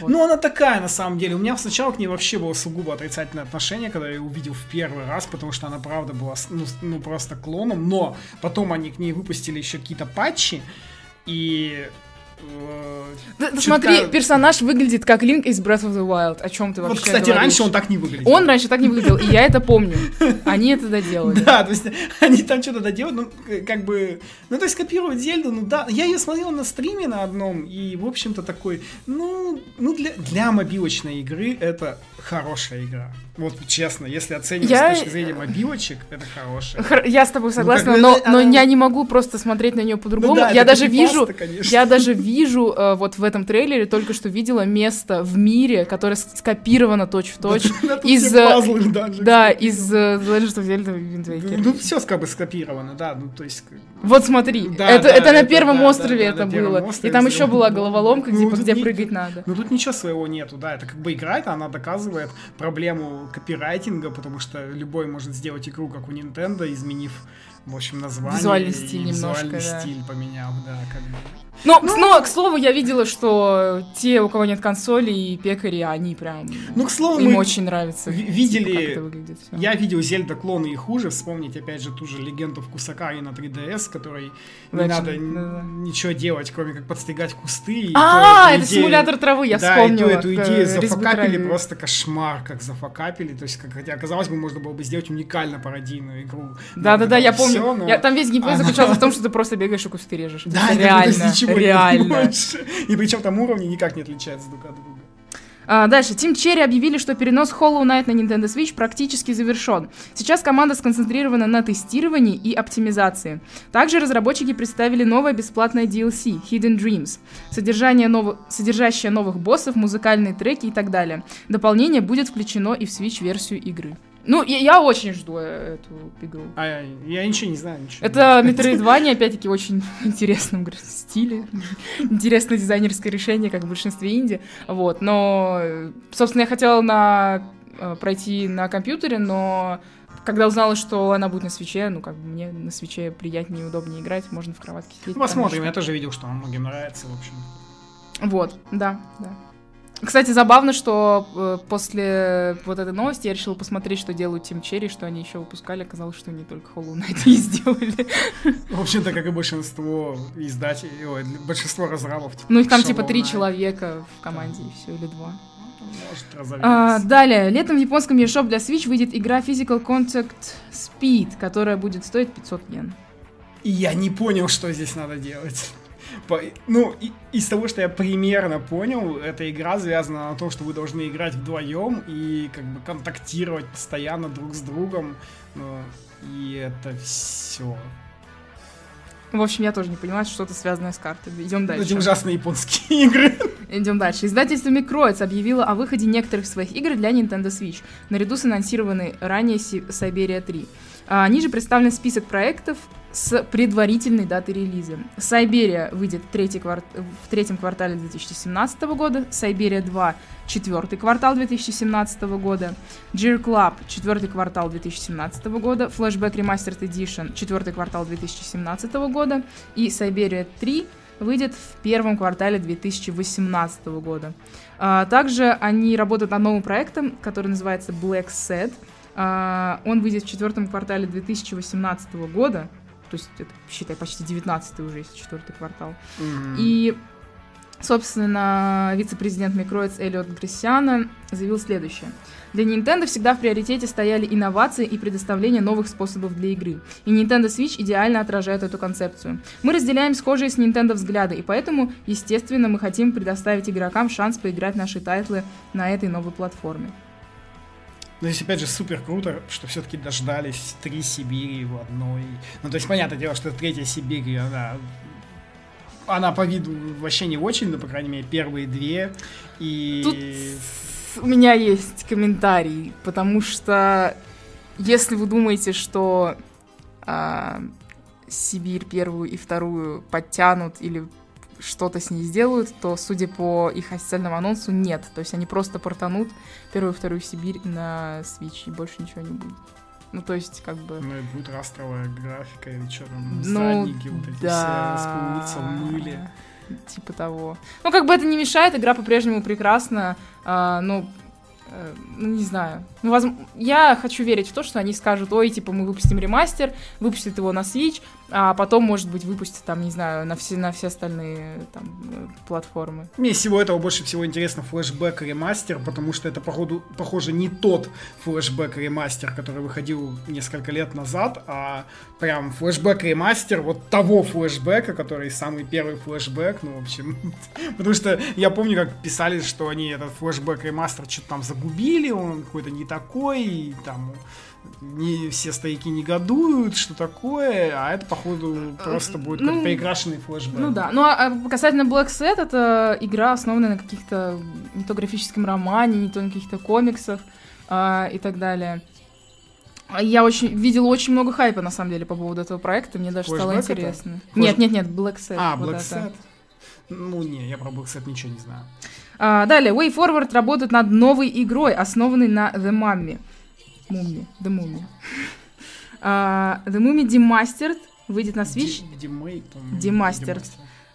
вот. 0.00 0.08
Ну, 0.08 0.24
она 0.24 0.36
такая, 0.36 0.80
на 0.80 0.88
самом 0.88 1.18
деле. 1.18 1.34
У 1.34 1.38
меня 1.38 1.56
сначала 1.56 1.92
к 1.92 1.98
ней 1.98 2.06
вообще 2.06 2.38
было 2.38 2.54
сугубо 2.54 2.94
отрицательное 2.94 3.44
отношение, 3.44 3.90
когда 3.90 4.08
я 4.08 4.14
ее 4.14 4.20
увидел 4.20 4.54
в 4.54 4.64
первый 4.72 5.04
раз, 5.04 5.26
потому 5.26 5.52
что 5.52 5.66
она, 5.66 5.78
правда, 5.78 6.14
была, 6.14 6.34
ну, 6.48 6.64
ну, 6.80 7.00
просто 7.00 7.36
клоном. 7.36 7.88
Но 7.88 8.16
потом 8.40 8.72
они 8.72 8.90
к 8.90 8.98
ней 8.98 9.12
выпустили 9.12 9.58
еще 9.58 9.78
какие-то 9.78 10.06
патчи, 10.06 10.62
и... 11.26 11.88
э, 12.42 13.04
Да, 13.38 13.46
чутка- 13.48 13.60
смотри, 13.60 14.06
персонаж 14.06 14.60
выглядит 14.62 15.04
как 15.04 15.22
Линк 15.22 15.46
из 15.46 15.60
Breath 15.60 15.84
of 15.84 15.94
the 15.94 16.06
Wild. 16.06 16.40
О 16.40 16.48
чем 16.48 16.74
ты 16.74 16.82
вообще 16.82 16.96
Вот, 16.96 17.04
кстати, 17.04 17.26
говоришь? 17.26 17.40
раньше 17.42 17.62
он 17.62 17.72
так 17.72 17.90
не 17.90 17.98
выглядел. 17.98 18.30
Он 18.30 18.46
раньше 18.46 18.68
так 18.68 18.80
не 18.80 18.88
выглядел, 18.88 19.16
и 19.16 19.26
я 19.26 19.44
это 19.46 19.60
помню. 19.60 19.96
Они 20.44 20.70
это 20.72 20.88
доделали. 20.88 21.40
Да, 21.40 21.64
то 21.64 21.70
есть 21.70 21.84
они 22.20 22.42
там 22.42 22.62
что-то 22.62 22.80
доделают, 22.80 23.16
ну, 23.16 23.62
как 23.66 23.84
бы, 23.84 24.20
ну, 24.50 24.58
то 24.58 24.64
есть 24.64 24.76
копировать 24.76 25.18
Зельду, 25.18 25.52
ну, 25.52 25.62
да, 25.62 25.86
я 25.88 26.04
ее 26.04 26.18
смотрел 26.18 26.50
на 26.50 26.64
стриме 26.64 27.06
на 27.08 27.22
одном, 27.22 27.64
и, 27.64 27.96
в 27.96 28.06
общем-то, 28.06 28.42
такой, 28.42 28.82
ну, 29.06 29.60
ну 29.78 29.94
для, 29.94 30.12
для 30.12 30.52
мобилочной 30.52 31.20
игры 31.20 31.56
это 31.60 31.98
хорошая 32.18 32.84
игра. 32.84 33.12
Вот, 33.40 33.54
честно, 33.66 34.04
если 34.06 34.34
оценивать 34.34 34.70
Я- 34.70 34.94
с 34.94 34.98
точки 34.98 35.10
зрения 35.10 35.32
мобилочек, 35.34 35.96
это 36.10 36.26
хорошая. 36.34 36.82
Хр- 36.82 37.08
Я 37.08 37.24
с 37.24 37.30
тобой 37.30 37.52
согласна, 37.52 37.86
как 37.86 37.94
бы 37.94 38.00
но, 38.02 38.18
но 38.26 38.38
она- 38.40 38.50
я 38.50 38.64
не 38.66 38.76
могу 38.76 39.06
просто 39.06 39.38
смотреть 39.38 39.74
на 39.76 39.80
нее 39.80 39.96
по-другому. 39.96 40.34
Ну 40.34 40.40
да, 40.40 40.50
я 40.50 40.64
даже 40.64 40.86
вижу, 40.86 41.26
конечно. 41.26 41.70
я 41.70 41.86
даже 41.86 42.12
вижу 42.12 42.74
э, 42.76 42.94
вот 42.96 43.16
в 43.16 43.24
этом 43.24 43.46
трейлере 43.46 43.86
только 43.86 44.12
что 44.12 44.28
видела 44.28 44.66
место 44.66 45.22
в 45.22 45.38
мире, 45.38 45.86
которое 45.86 46.16
скопировано 46.16 47.06
точь-в-точь 47.06 47.62
Да, 47.82 47.96
тут 47.96 48.04
из, 48.04 48.34
э, 48.34 48.58
в 48.60 49.22
да, 49.22 49.50
из 49.50 49.90
э, 49.92 50.16
Legend 50.16 50.54
of 50.56 50.66
Zelda 50.66 50.94
Wind 50.94 51.24
Waker. 51.26 51.62
Ну, 51.64 51.72
все 51.72 51.98
как 52.00 52.20
бы 52.20 52.26
скопировано, 52.26 52.94
да, 52.94 53.14
ну, 53.14 53.30
то 53.34 53.44
есть... 53.44 53.64
Вот 54.02 54.24
смотри, 54.24 54.68
Да, 54.68 54.90
это, 54.90 55.04
да, 55.04 55.14
это 55.14 55.32
на 55.32 55.42
первом 55.44 55.78
да, 55.78 55.88
острове 55.88 56.30
да, 56.30 56.36
да, 56.36 56.44
это 56.44 56.56
на 56.56 56.62
было. 56.62 56.80
острове 56.80 57.10
и 57.10 57.12
там 57.12 57.26
еще 57.26 57.46
была 57.46 57.70
головоломка, 57.70 58.30
Ну, 58.30 58.38
типа, 58.50 58.56
где 58.56 58.72
не- 58.72 58.82
прыгать 58.82 59.10
надо. 59.10 59.42
Ну 59.46 59.54
тут 59.54 59.70
ничего 59.70 59.92
своего 59.92 60.26
нету, 60.26 60.56
да, 60.56 60.74
это 60.74 60.86
как 60.86 60.96
бы 60.96 61.12
игра, 61.12 61.38
это 61.38 61.52
она 61.52 61.68
доказывает 61.68 62.30
проблему 62.58 63.28
копирайтинга, 63.32 64.10
потому 64.10 64.38
что 64.38 64.66
любой 64.66 65.06
может 65.06 65.34
сделать 65.34 65.68
игру, 65.68 65.88
как 65.88 66.08
у 66.08 66.12
Nintendo, 66.12 66.70
изменив, 66.72 67.12
в 67.66 67.76
общем, 67.76 68.00
название. 68.00 68.38
Визуальный 68.38 68.70
и 68.70 68.72
стиль 68.72 69.06
визуальный 69.06 69.44
немножко, 69.44 69.70
да. 69.72 69.80
стиль 69.80 70.02
поменяв, 70.06 70.52
да, 70.66 70.78
как 70.92 71.02
бы. 71.02 71.16
Но, 71.62 71.78
но, 71.82 72.18
к 72.22 72.26
слову, 72.26 72.56
я 72.56 72.72
видела, 72.72 73.04
что 73.04 73.82
те, 73.94 74.22
у 74.22 74.30
кого 74.30 74.46
нет 74.46 74.60
консоли 74.62 75.10
и 75.12 75.36
пекари, 75.36 75.82
они 75.82 76.14
прям... 76.14 76.48
Ну, 76.74 76.86
к 76.86 76.90
слову, 76.90 77.20
им 77.20 77.32
мы 77.32 77.36
очень 77.38 77.64
нравится. 77.64 78.10
ви- 78.10 78.22
типа, 78.22 78.32
видели- 78.32 78.74
как 78.76 78.82
это 78.92 79.02
выглядит 79.02 79.38
всё. 79.40 79.56
Я 79.58 79.74
видел 79.74 80.00
Зельда 80.00 80.36
клоны 80.36 80.68
и 80.72 80.74
хуже, 80.74 81.10
вспомнить 81.10 81.54
опять 81.58 81.82
же 81.82 81.90
ту 81.92 82.06
же 82.06 82.16
легенду 82.16 82.62
Вкусакари 82.62 83.20
на 83.20 83.28
3DS, 83.28 83.90
которой 83.90 84.32
не 84.72 84.84
надо 84.86 85.12
да-да. 85.12 85.62
ничего 85.64 86.12
делать, 86.12 86.50
кроме 86.50 86.72
как 86.72 86.86
подстригать 86.86 87.34
кусты. 87.34 87.74
и 87.80 87.92
А, 87.94 88.48
то 88.48 88.54
это 88.54 88.64
идею- 88.64 88.80
симулятор 88.82 89.18
травы, 89.18 89.46
я 89.46 89.58
да, 89.58 89.74
вспомнила. 89.74 90.08
и 90.08 90.12
ту 90.14 90.18
эту 90.18 90.34
идею 90.36 90.62
э, 90.62 90.66
зафакапили, 90.66 91.34
травы. 91.36 91.48
просто 91.48 91.76
кошмар, 91.76 92.42
как 92.42 92.62
зафакапили. 92.62 93.34
То 93.34 93.42
есть, 93.42 93.58
как, 93.58 93.74
хотя, 93.74 93.98
казалось 93.98 94.28
бы, 94.28 94.36
можно 94.36 94.60
было 94.60 94.72
бы 94.72 94.82
сделать 94.82 95.10
уникально 95.10 95.58
пародийную 95.58 96.22
игру. 96.22 96.56
Да-да-да, 96.74 97.18
я 97.18 97.32
Всё, 97.34 97.44
помню. 97.58 97.82
но- 97.84 97.88
Я- 97.88 97.98
там 97.98 98.14
весь 98.14 98.30
геймплей 98.30 98.54
Она- 98.54 98.62
заключался 98.64 98.94
в 98.94 98.98
том, 99.00 99.12
что 99.12 99.22
ты 99.22 99.28
просто 99.30 99.56
бегаешь 99.56 99.84
и 99.84 99.88
кусты 99.88 100.16
режешь. 100.16 100.42
Да, 100.46 100.68
Это 100.70 100.78
реально, 100.78 101.32
реально. 101.48 102.30
И 102.88 102.96
причем 102.96 103.20
там 103.22 103.38
уровни 103.40 103.66
никак 103.66 103.96
не 103.96 104.02
отличаются 104.02 104.48
друг 104.50 104.64
от 104.64 104.74
друга. 104.74 104.90
А, 105.72 105.86
дальше. 105.86 106.14
Team 106.14 106.32
Cherry 106.32 106.64
объявили, 106.64 106.98
что 106.98 107.14
перенос 107.14 107.52
Hollow 107.52 107.84
Knight 107.84 108.12
на 108.12 108.18
Nintendo 108.20 108.46
Switch 108.46 108.74
практически 108.74 109.30
завершен. 109.32 109.88
Сейчас 110.14 110.40
команда 110.42 110.74
сконцентрирована 110.74 111.46
на 111.46 111.62
тестировании 111.62 112.34
и 112.34 112.52
оптимизации. 112.54 113.40
Также 113.70 114.00
разработчики 114.00 114.52
представили 114.52 115.04
новое 115.04 115.32
бесплатное 115.32 115.84
DLC 115.86 116.40
Hidden 116.50 116.76
Dreams, 116.76 117.18
содержание 117.52 118.08
ново- 118.08 118.36
содержащее 118.48 119.12
новых 119.12 119.38
боссов, 119.38 119.76
музыкальные 119.76 120.34
треки 120.34 120.66
и 120.66 120.70
так 120.72 120.90
далее. 120.90 121.22
Дополнение 121.48 122.00
будет 122.00 122.28
включено 122.28 122.72
и 122.72 122.84
в 122.84 122.88
Switch-версию 122.88 123.60
игры. 123.62 123.96
Ну, 124.26 124.42
я, 124.42 124.58
я 124.58 124.80
очень 124.82 125.12
жду 125.14 125.36
э, 125.38 125.76
эту 125.78 126.12
игру. 126.26 126.42
А 126.56 126.66
я, 126.66 126.80
я 127.06 127.26
ничего 127.26 127.50
не 127.50 127.56
знаю. 127.56 127.80
Ничего 127.82 128.06
Это 128.06 128.42
Metroidvania, 128.44 129.12
опять-таки, 129.16 129.48
очень 129.48 129.82
интересном 130.04 130.66
стиле. 130.72 131.46
Интересное 131.98 132.58
дизайнерское 132.58 133.10
решение, 133.12 133.50
как 133.50 133.64
в 133.64 133.68
большинстве 133.68 134.18
инди. 134.18 134.40
Вот, 134.68 135.00
но, 135.00 135.58
э, 135.62 135.92
собственно, 136.12 136.42
я 136.42 136.46
хотела 136.46 136.80
на, 136.82 137.42
э, 137.78 137.96
пройти 137.98 138.46
на 138.48 138.68
компьютере, 138.68 139.18
но 139.18 139.80
когда 140.24 140.46
узнала, 140.46 140.76
что 140.76 141.12
она 141.12 141.28
будет 141.28 141.44
на 141.44 141.50
свече, 141.50 141.88
ну, 141.88 142.00
как 142.00 142.14
бы 142.14 142.28
мне 142.28 142.52
на 142.52 142.70
свече 142.70 143.10
приятнее 143.10 143.64
и 143.64 143.68
удобнее 143.68 144.00
играть, 144.02 144.30
можно 144.32 144.52
в 144.52 144.60
кроватке 144.60 144.94
сидеть. 145.00 145.16
Ну, 145.16 145.22
посмотрим, 145.22 145.62
я 145.62 145.68
потому 145.70 145.82
тоже 145.82 145.92
видел, 145.94 146.12
что 146.12 146.26
она 146.26 146.34
многим 146.36 146.64
нравится, 146.64 147.06
в 147.06 147.18
общем. 147.18 147.32
что- 148.16 148.26
Вот, 148.26 148.54
да, 148.70 149.00
да. 149.18 149.30
Кстати, 150.02 150.30
забавно, 150.30 150.72
что 150.72 151.28
э, 151.34 151.58
после 151.68 152.56
вот 152.64 152.78
этой 152.78 152.92
новости 152.92 153.26
я 153.26 153.34
решила 153.34 153.54
посмотреть, 153.54 153.98
что 153.98 154.14
делают 154.14 154.50
Team 154.50 154.62
Cherry, 154.62 154.88
что 154.88 155.06
они 155.06 155.20
еще 155.20 155.38
выпускали. 155.38 155.82
Оказалось, 155.82 156.16
что 156.16 156.30
они 156.30 156.44
только 156.44 156.70
Hollow 156.74 156.94
Knight 156.94 157.22
и 157.26 157.36
сделали. 157.36 158.06
В 158.70 158.80
общем-то, 158.80 159.12
как 159.12 159.26
и 159.26 159.30
большинство 159.30 160.16
издателей, 160.36 161.04
ой, 161.06 161.24
большинство 161.46 161.86
разрабов. 161.86 162.32
типа, 162.32 162.46
Ну, 162.48 162.60
их 162.60 162.68
там 162.68 162.82
типа 162.82 163.02
три 163.02 163.24
человека 163.24 164.04
в 164.18 164.22
команде, 164.22 164.62
и 164.62 164.72
все, 164.82 164.94
или 164.94 165.06
два. 165.06 165.34
Может, 166.08 166.60
А, 166.62 166.98
далее, 167.00 167.50
летом 167.50 167.76
в 167.76 167.80
японском 167.80 168.16
eShop 168.18 168.48
для 168.48 168.58
Switch 168.58 168.86
выйдет 168.88 169.14
игра 169.14 169.40
Physical 169.40 169.84
Contact 169.84 170.54
Speed, 170.72 171.38
которая 171.38 171.76
будет 171.76 172.04
стоить 172.04 172.32
500 172.32 172.62
йен. 172.70 172.94
И 173.62 173.70
я 173.70 173.92
не 173.94 174.08
понял, 174.10 174.48
что 174.48 174.72
здесь 174.72 174.94
надо 174.96 175.16
делать. 175.16 175.70
По- 176.28 176.40
ну, 176.66 176.94
и- 177.00 177.12
из 177.32 177.46
того, 177.46 177.68
что 177.68 177.80
я 177.80 177.88
примерно 177.88 178.58
понял, 178.58 179.16
эта 179.18 179.50
игра 179.50 179.78
завязана 179.78 180.30
на 180.30 180.36
том, 180.36 180.50
что 180.50 180.64
вы 180.64 180.72
должны 180.72 181.08
играть 181.08 181.34
вдвоем 181.34 182.02
и 182.06 182.50
как 182.52 182.64
бы 182.64 182.80
контактировать 182.80 183.66
постоянно 183.66 184.28
друг 184.28 184.54
с 184.54 184.60
другом. 184.60 185.16
Ну, 185.54 185.78
и 186.34 186.54
это 186.54 186.96
все. 186.98 187.76
В 189.32 189.40
общем, 189.40 189.62
я 189.62 189.70
тоже 189.70 189.88
не 189.90 189.96
поняла, 189.96 190.24
что 190.24 190.34
что-то 190.34 190.54
связанное 190.54 190.90
с 190.90 190.98
картой. 190.98 191.32
Идем 191.38 191.62
Эти 191.64 191.68
дальше. 191.68 191.96
ужасные 191.98 192.34
японские 192.34 193.04
игры. 193.06 193.36
Идем 193.68 193.96
дальше. 193.98 194.26
Издательство 194.26 194.70
Microids 194.70 195.22
объявило 195.22 195.64
о 195.64 195.76
выходе 195.76 196.06
некоторых 196.06 196.46
своих 196.46 196.72
игр 196.72 196.96
для 196.96 197.10
Nintendo 197.12 197.46
Switch, 197.46 197.80
наряду 198.08 198.36
с 198.36 198.44
анонсированной 198.44 199.14
ранее 199.20 199.58
Siberia 199.58 200.40
3. 200.40 200.66
А, 201.12 201.26
ниже 201.26 201.48
представлен 201.48 201.90
список 201.90 202.24
проектов 202.26 202.78
с 203.10 203.42
предварительной 203.42 204.26
датой 204.26 204.54
релиза. 204.54 204.96
Сайберия 205.16 205.90
выйдет 205.90 206.22
третий 206.30 206.60
кварт... 206.60 206.84
в 206.94 207.28
третьем 207.28 207.56
квартале 207.56 207.96
2017 207.96 208.82
года, 208.82 209.24
Сайберия 209.30 209.82
2 209.82 210.14
четвертый 210.46 210.96
квартал 210.96 211.34
2017 211.34 212.22
года, 212.22 212.76
Gear 213.12 213.42
Club 213.42 213.74
четвертый 213.88 214.28
квартал 214.28 214.70
2017 214.70 215.44
года, 215.46 215.86
Flashback 215.86 216.34
Remastered 216.34 216.78
Edition 216.78 217.34
четвертый 217.34 217.72
квартал 217.72 218.06
2017 218.06 218.92
года 219.12 219.42
и 219.74 219.90
Сайберия 219.90 220.46
3 220.60 220.86
выйдет 221.18 221.54
в 221.54 221.82
первом 221.82 222.16
квартале 222.16 222.60
2018 222.60 223.84
года. 223.86 224.32
А, 224.78 225.06
также 225.06 225.50
они 225.50 225.96
работают 225.96 226.30
над 226.30 226.40
новым 226.40 226.62
проектом, 226.62 227.16
который 227.20 227.48
называется 227.48 227.90
Black 227.90 228.28
Set— 228.28 228.72
он 229.16 230.00
выйдет 230.00 230.24
в 230.24 230.28
четвертом 230.28 230.68
квартале 230.68 231.06
2018 231.06 232.14
года. 232.32 232.68
То 233.10 233.16
есть 233.16 233.28
это, 233.38 233.50
считай, 233.68 233.96
почти 233.96 234.22
19 234.22 234.80
уже, 234.80 234.98
если 234.98 235.16
четвертый 235.16 235.52
квартал. 235.52 235.94
Mm-hmm. 236.20 236.56
И, 236.58 236.96
собственно, 237.80 238.92
вице-президент 238.96 239.56
Microids 239.56 239.98
Эллиот 239.98 240.28
Грассиано 240.28 241.08
заявил 241.32 241.58
следующее. 241.58 242.10
Для 242.52 242.64
Nintendo 242.64 243.06
всегда 243.06 243.34
в 243.34 243.40
приоритете 243.40 243.86
стояли 243.86 244.26
инновации 244.28 244.84
и 244.84 244.98
предоставление 244.98 245.60
новых 245.60 245.88
способов 245.88 246.34
для 246.36 246.50
игры. 246.50 246.80
И 247.04 247.12
Nintendo 247.12 247.46
Switch 247.46 247.80
идеально 247.80 248.20
отражает 248.20 248.62
эту 248.62 248.76
концепцию. 248.78 249.40
Мы 249.62 249.72
разделяем 249.72 250.14
схожие 250.14 250.50
с 250.50 250.58
Nintendo 250.58 250.94
взгляды, 250.94 251.36
и 251.36 251.42
поэтому, 251.42 251.92
естественно, 252.06 252.68
мы 252.68 252.78
хотим 252.78 253.12
предоставить 253.12 253.68
игрокам 253.68 254.08
шанс 254.08 254.38
поиграть 254.38 254.74
наши 254.74 255.00
тайтлы 255.00 255.42
на 255.72 255.90
этой 255.90 256.08
новой 256.08 256.32
платформе. 256.32 256.90
Но 258.20 258.28
здесь, 258.28 258.42
опять 258.42 258.60
же, 258.60 258.66
супер 258.66 259.00
круто, 259.00 259.42
что 259.48 259.66
все-таки 259.66 259.96
дождались 259.96 260.76
три 260.82 261.02
Сибири 261.02 261.64
в 261.64 261.80
одной. 261.80 262.24
Ну, 262.62 262.70
то 262.70 262.74
есть, 262.74 262.86
понятное 262.86 263.18
дело, 263.18 263.34
что 263.34 263.50
третья 263.50 263.84
Сибирь, 263.84 264.36
она 264.36 264.76
она 266.06 266.32
по 266.32 266.44
виду 266.44 266.72
вообще 266.98 267.26
не 267.26 267.38
очень, 267.38 267.70
но, 267.70 267.78
по 267.78 267.86
крайней 267.86 268.08
мере, 268.08 268.26
первые 268.28 268.66
две. 268.66 269.12
И... 269.58 270.02
Тут 270.02 271.22
у 271.22 271.26
меня 271.26 271.52
есть 271.54 272.04
комментарий, 272.08 272.92
потому 273.04 273.40
что 273.40 274.16
если 274.78 275.14
вы 275.14 275.26
думаете, 275.26 275.72
что 275.72 276.36
а, 277.02 277.62
Сибирь 278.28 278.84
первую 278.84 279.30
и 279.30 279.36
вторую 279.36 280.02
подтянут 280.02 280.76
или 280.80 281.06
что-то 281.60 282.00
с 282.00 282.10
ней 282.10 282.22
сделают, 282.22 282.74
то, 282.80 282.96
судя 282.96 283.28
по 283.28 283.70
их 283.70 283.92
официальному 283.92 284.36
анонсу, 284.36 284.72
нет. 284.72 285.04
То 285.14 285.20
есть 285.20 285.34
они 285.34 285.46
просто 285.46 285.78
портанут 285.78 286.28
первую 286.72 286.92
и 286.92 286.96
вторую 286.96 287.20
Сибирь 287.20 287.60
на 287.64 288.20
Switch, 288.20 288.64
и 288.66 288.70
больше 288.70 288.94
ничего 288.98 289.20
не 289.20 289.32
будет. 289.32 289.56
Ну, 290.12 290.22
то 290.22 290.34
есть, 290.34 290.62
как 290.62 290.76
бы... 290.76 291.00
Ну, 291.00 291.16
и 291.16 291.20
будет 291.20 291.48
растровая 291.50 292.06
графика 292.06 292.70
или 292.70 292.88
что 292.88 293.04
там, 293.04 293.42
ну, 293.42 293.84
задники 293.84 294.08
вот 294.08 294.28
эти 294.28 294.42
да. 294.42 294.96
все 294.96 295.52
раскуются 295.52 295.58
в 295.60 295.92
мыле. 295.92 296.30
Типа 296.86 297.12
того. 297.12 297.58
Ну, 297.84 297.90
как 297.90 298.06
бы 298.06 298.14
это 298.14 298.24
не 298.24 298.36
мешает, 298.36 298.74
игра 298.74 298.94
по-прежнему 298.94 299.42
прекрасна, 299.42 300.16
а, 300.44 300.80
но 300.80 301.04
Э, 301.72 301.94
ну, 302.16 302.28
не 302.28 302.42
знаю. 302.42 302.84
Ну, 303.02 303.10
возможно, 303.10 303.46
я 303.54 303.96
хочу 303.96 304.24
верить 304.24 304.48
в 304.48 304.52
то, 304.52 304.62
что 304.62 304.78
они 304.78 304.92
скажут, 304.92 305.32
ой, 305.32 305.50
типа, 305.50 305.72
мы 305.72 305.86
выпустим 305.86 306.18
ремастер, 306.18 306.72
выпустят 307.00 307.38
его 307.38 307.52
на 307.52 307.60
Switch, 307.60 308.00
а 308.30 308.54
потом, 308.54 308.84
может 308.84 309.10
быть, 309.10 309.24
выпустят 309.24 309.64
там, 309.64 309.82
не 309.82 309.90
знаю, 309.90 310.26
на 310.26 310.36
все, 310.36 310.56
на 310.56 310.70
все 310.72 310.86
остальные 310.86 311.62
там 311.72 311.84
э, 312.12 312.26
платформы. 312.46 313.08
Мне 313.16 313.32
всего 313.32 313.60
этого 313.60 313.78
больше 313.78 314.04
всего 314.04 314.24
интересно 314.24 314.62
флешбэк 314.62 315.22
ремастер, 315.22 315.78
потому 315.78 316.12
что 316.12 316.28
это, 316.28 316.40
походу, 316.40 316.82
похоже, 316.96 317.32
не 317.32 317.48
тот 317.48 317.90
флешбэк 318.24 318.76
ремастер, 318.76 319.32
который 319.34 319.62
выходил 319.62 320.16
несколько 320.28 320.70
лет 320.70 320.94
назад, 320.94 321.42
а 321.46 321.86
прям 322.20 322.52
флешбэк 322.52 323.02
ремастер 323.02 323.62
вот 323.62 323.88
того 323.88 324.22
флешбэка, 324.22 324.94
который 324.94 325.30
самый 325.30 325.64
первый 325.64 325.96
флешбэк, 325.96 326.62
ну, 326.62 326.78
в 326.78 326.82
общем, 326.82 327.16
потому 327.76 327.94
что 327.94 328.20
я 328.36 328.50
помню, 328.50 328.76
как 328.76 329.02
писали, 329.02 329.40
что 329.40 329.68
они 329.68 329.88
этот 329.88 330.12
флешбэк 330.12 330.64
ремастер 330.64 331.04
что-то 331.08 331.28
там 331.28 331.42
загубили, 331.42 332.10
он 332.10 332.42
какой-то 332.42 332.70
не 332.70 332.84
такой, 332.90 333.44
и 333.44 333.74
там 333.84 334.12
не 334.80 335.30
все 335.30 335.52
стояки 335.52 335.88
негодуют, 335.88 336.76
что 336.76 336.94
такое, 336.94 337.72
а 337.72 337.92
это, 337.94 338.04
походу, 338.04 338.74
просто 338.82 339.16
будет 339.16 339.40
ну, 339.40 339.62
перекрашенный 339.62 340.18
флешбэк. 340.18 340.58
Ну 340.58 340.70
да, 340.72 340.90
ну 340.92 341.02
а, 341.02 341.26
а 341.26 341.48
касательно 341.48 341.82
Black 341.82 342.08
Set, 342.08 342.40
это 342.40 342.98
игра, 343.00 343.32
основанная 343.32 343.70
на 343.70 343.78
каких-то 343.78 344.38
не 344.74 344.82
то 344.82 344.94
графическом 344.94 345.46
романе, 345.46 345.98
не 345.98 346.08
то 346.08 346.20
на 346.20 346.30
каких-то 346.30 346.58
комиксах 346.58 347.20
а, 347.68 348.08
и 348.12 348.18
так 348.18 348.38
далее. 348.38 348.82
Я 350.00 350.24
очень 350.24 350.48
видела 350.48 350.86
очень 350.86 351.12
много 351.12 351.32
хайпа, 351.32 351.62
на 351.62 351.70
самом 351.70 351.92
деле, 351.92 352.06
по 352.06 352.16
поводу 352.16 352.40
этого 352.40 352.58
проекта, 352.58 352.98
мне 352.98 353.12
даже 353.12 353.28
Флэшбэк 353.28 353.40
стало 353.40 353.56
интересно. 353.56 354.20
Это? 354.30 354.40
Нет, 354.40 354.58
нет, 354.58 354.72
нет, 354.72 354.86
Black 354.88 355.16
Set. 355.16 355.36
А, 355.38 355.54
вот 355.54 355.68
Black 355.68 355.76
это. 355.76 355.96
Set? 355.96 356.12
Ну, 356.88 357.22
не, 357.22 357.48
я 357.48 357.56
про 357.56 357.70
Black 357.70 357.86
Set 357.86 358.08
ничего 358.08 358.32
не 358.32 358.38
знаю. 358.40 358.64
А, 359.22 359.44
далее, 359.44 359.74
Way 359.74 359.94
Forward 359.94 360.32
работает 360.32 360.72
над 360.72 360.90
новой 360.90 361.30
игрой, 361.42 361.74
основанной 361.74 362.26
на 362.26 362.50
The 362.52 362.70
Mummy. 362.70 363.18
Mummy, 363.90 364.24
The 364.40 364.48
Mummy. 364.48 364.82
Uh, 366.00 366.64
The 366.64 366.80
Mummy 366.80 367.06
Demastered 367.06 367.76
выйдет 368.08 368.34
на 368.34 368.42
Switch. 368.42 368.82
Demastered. 369.78 370.42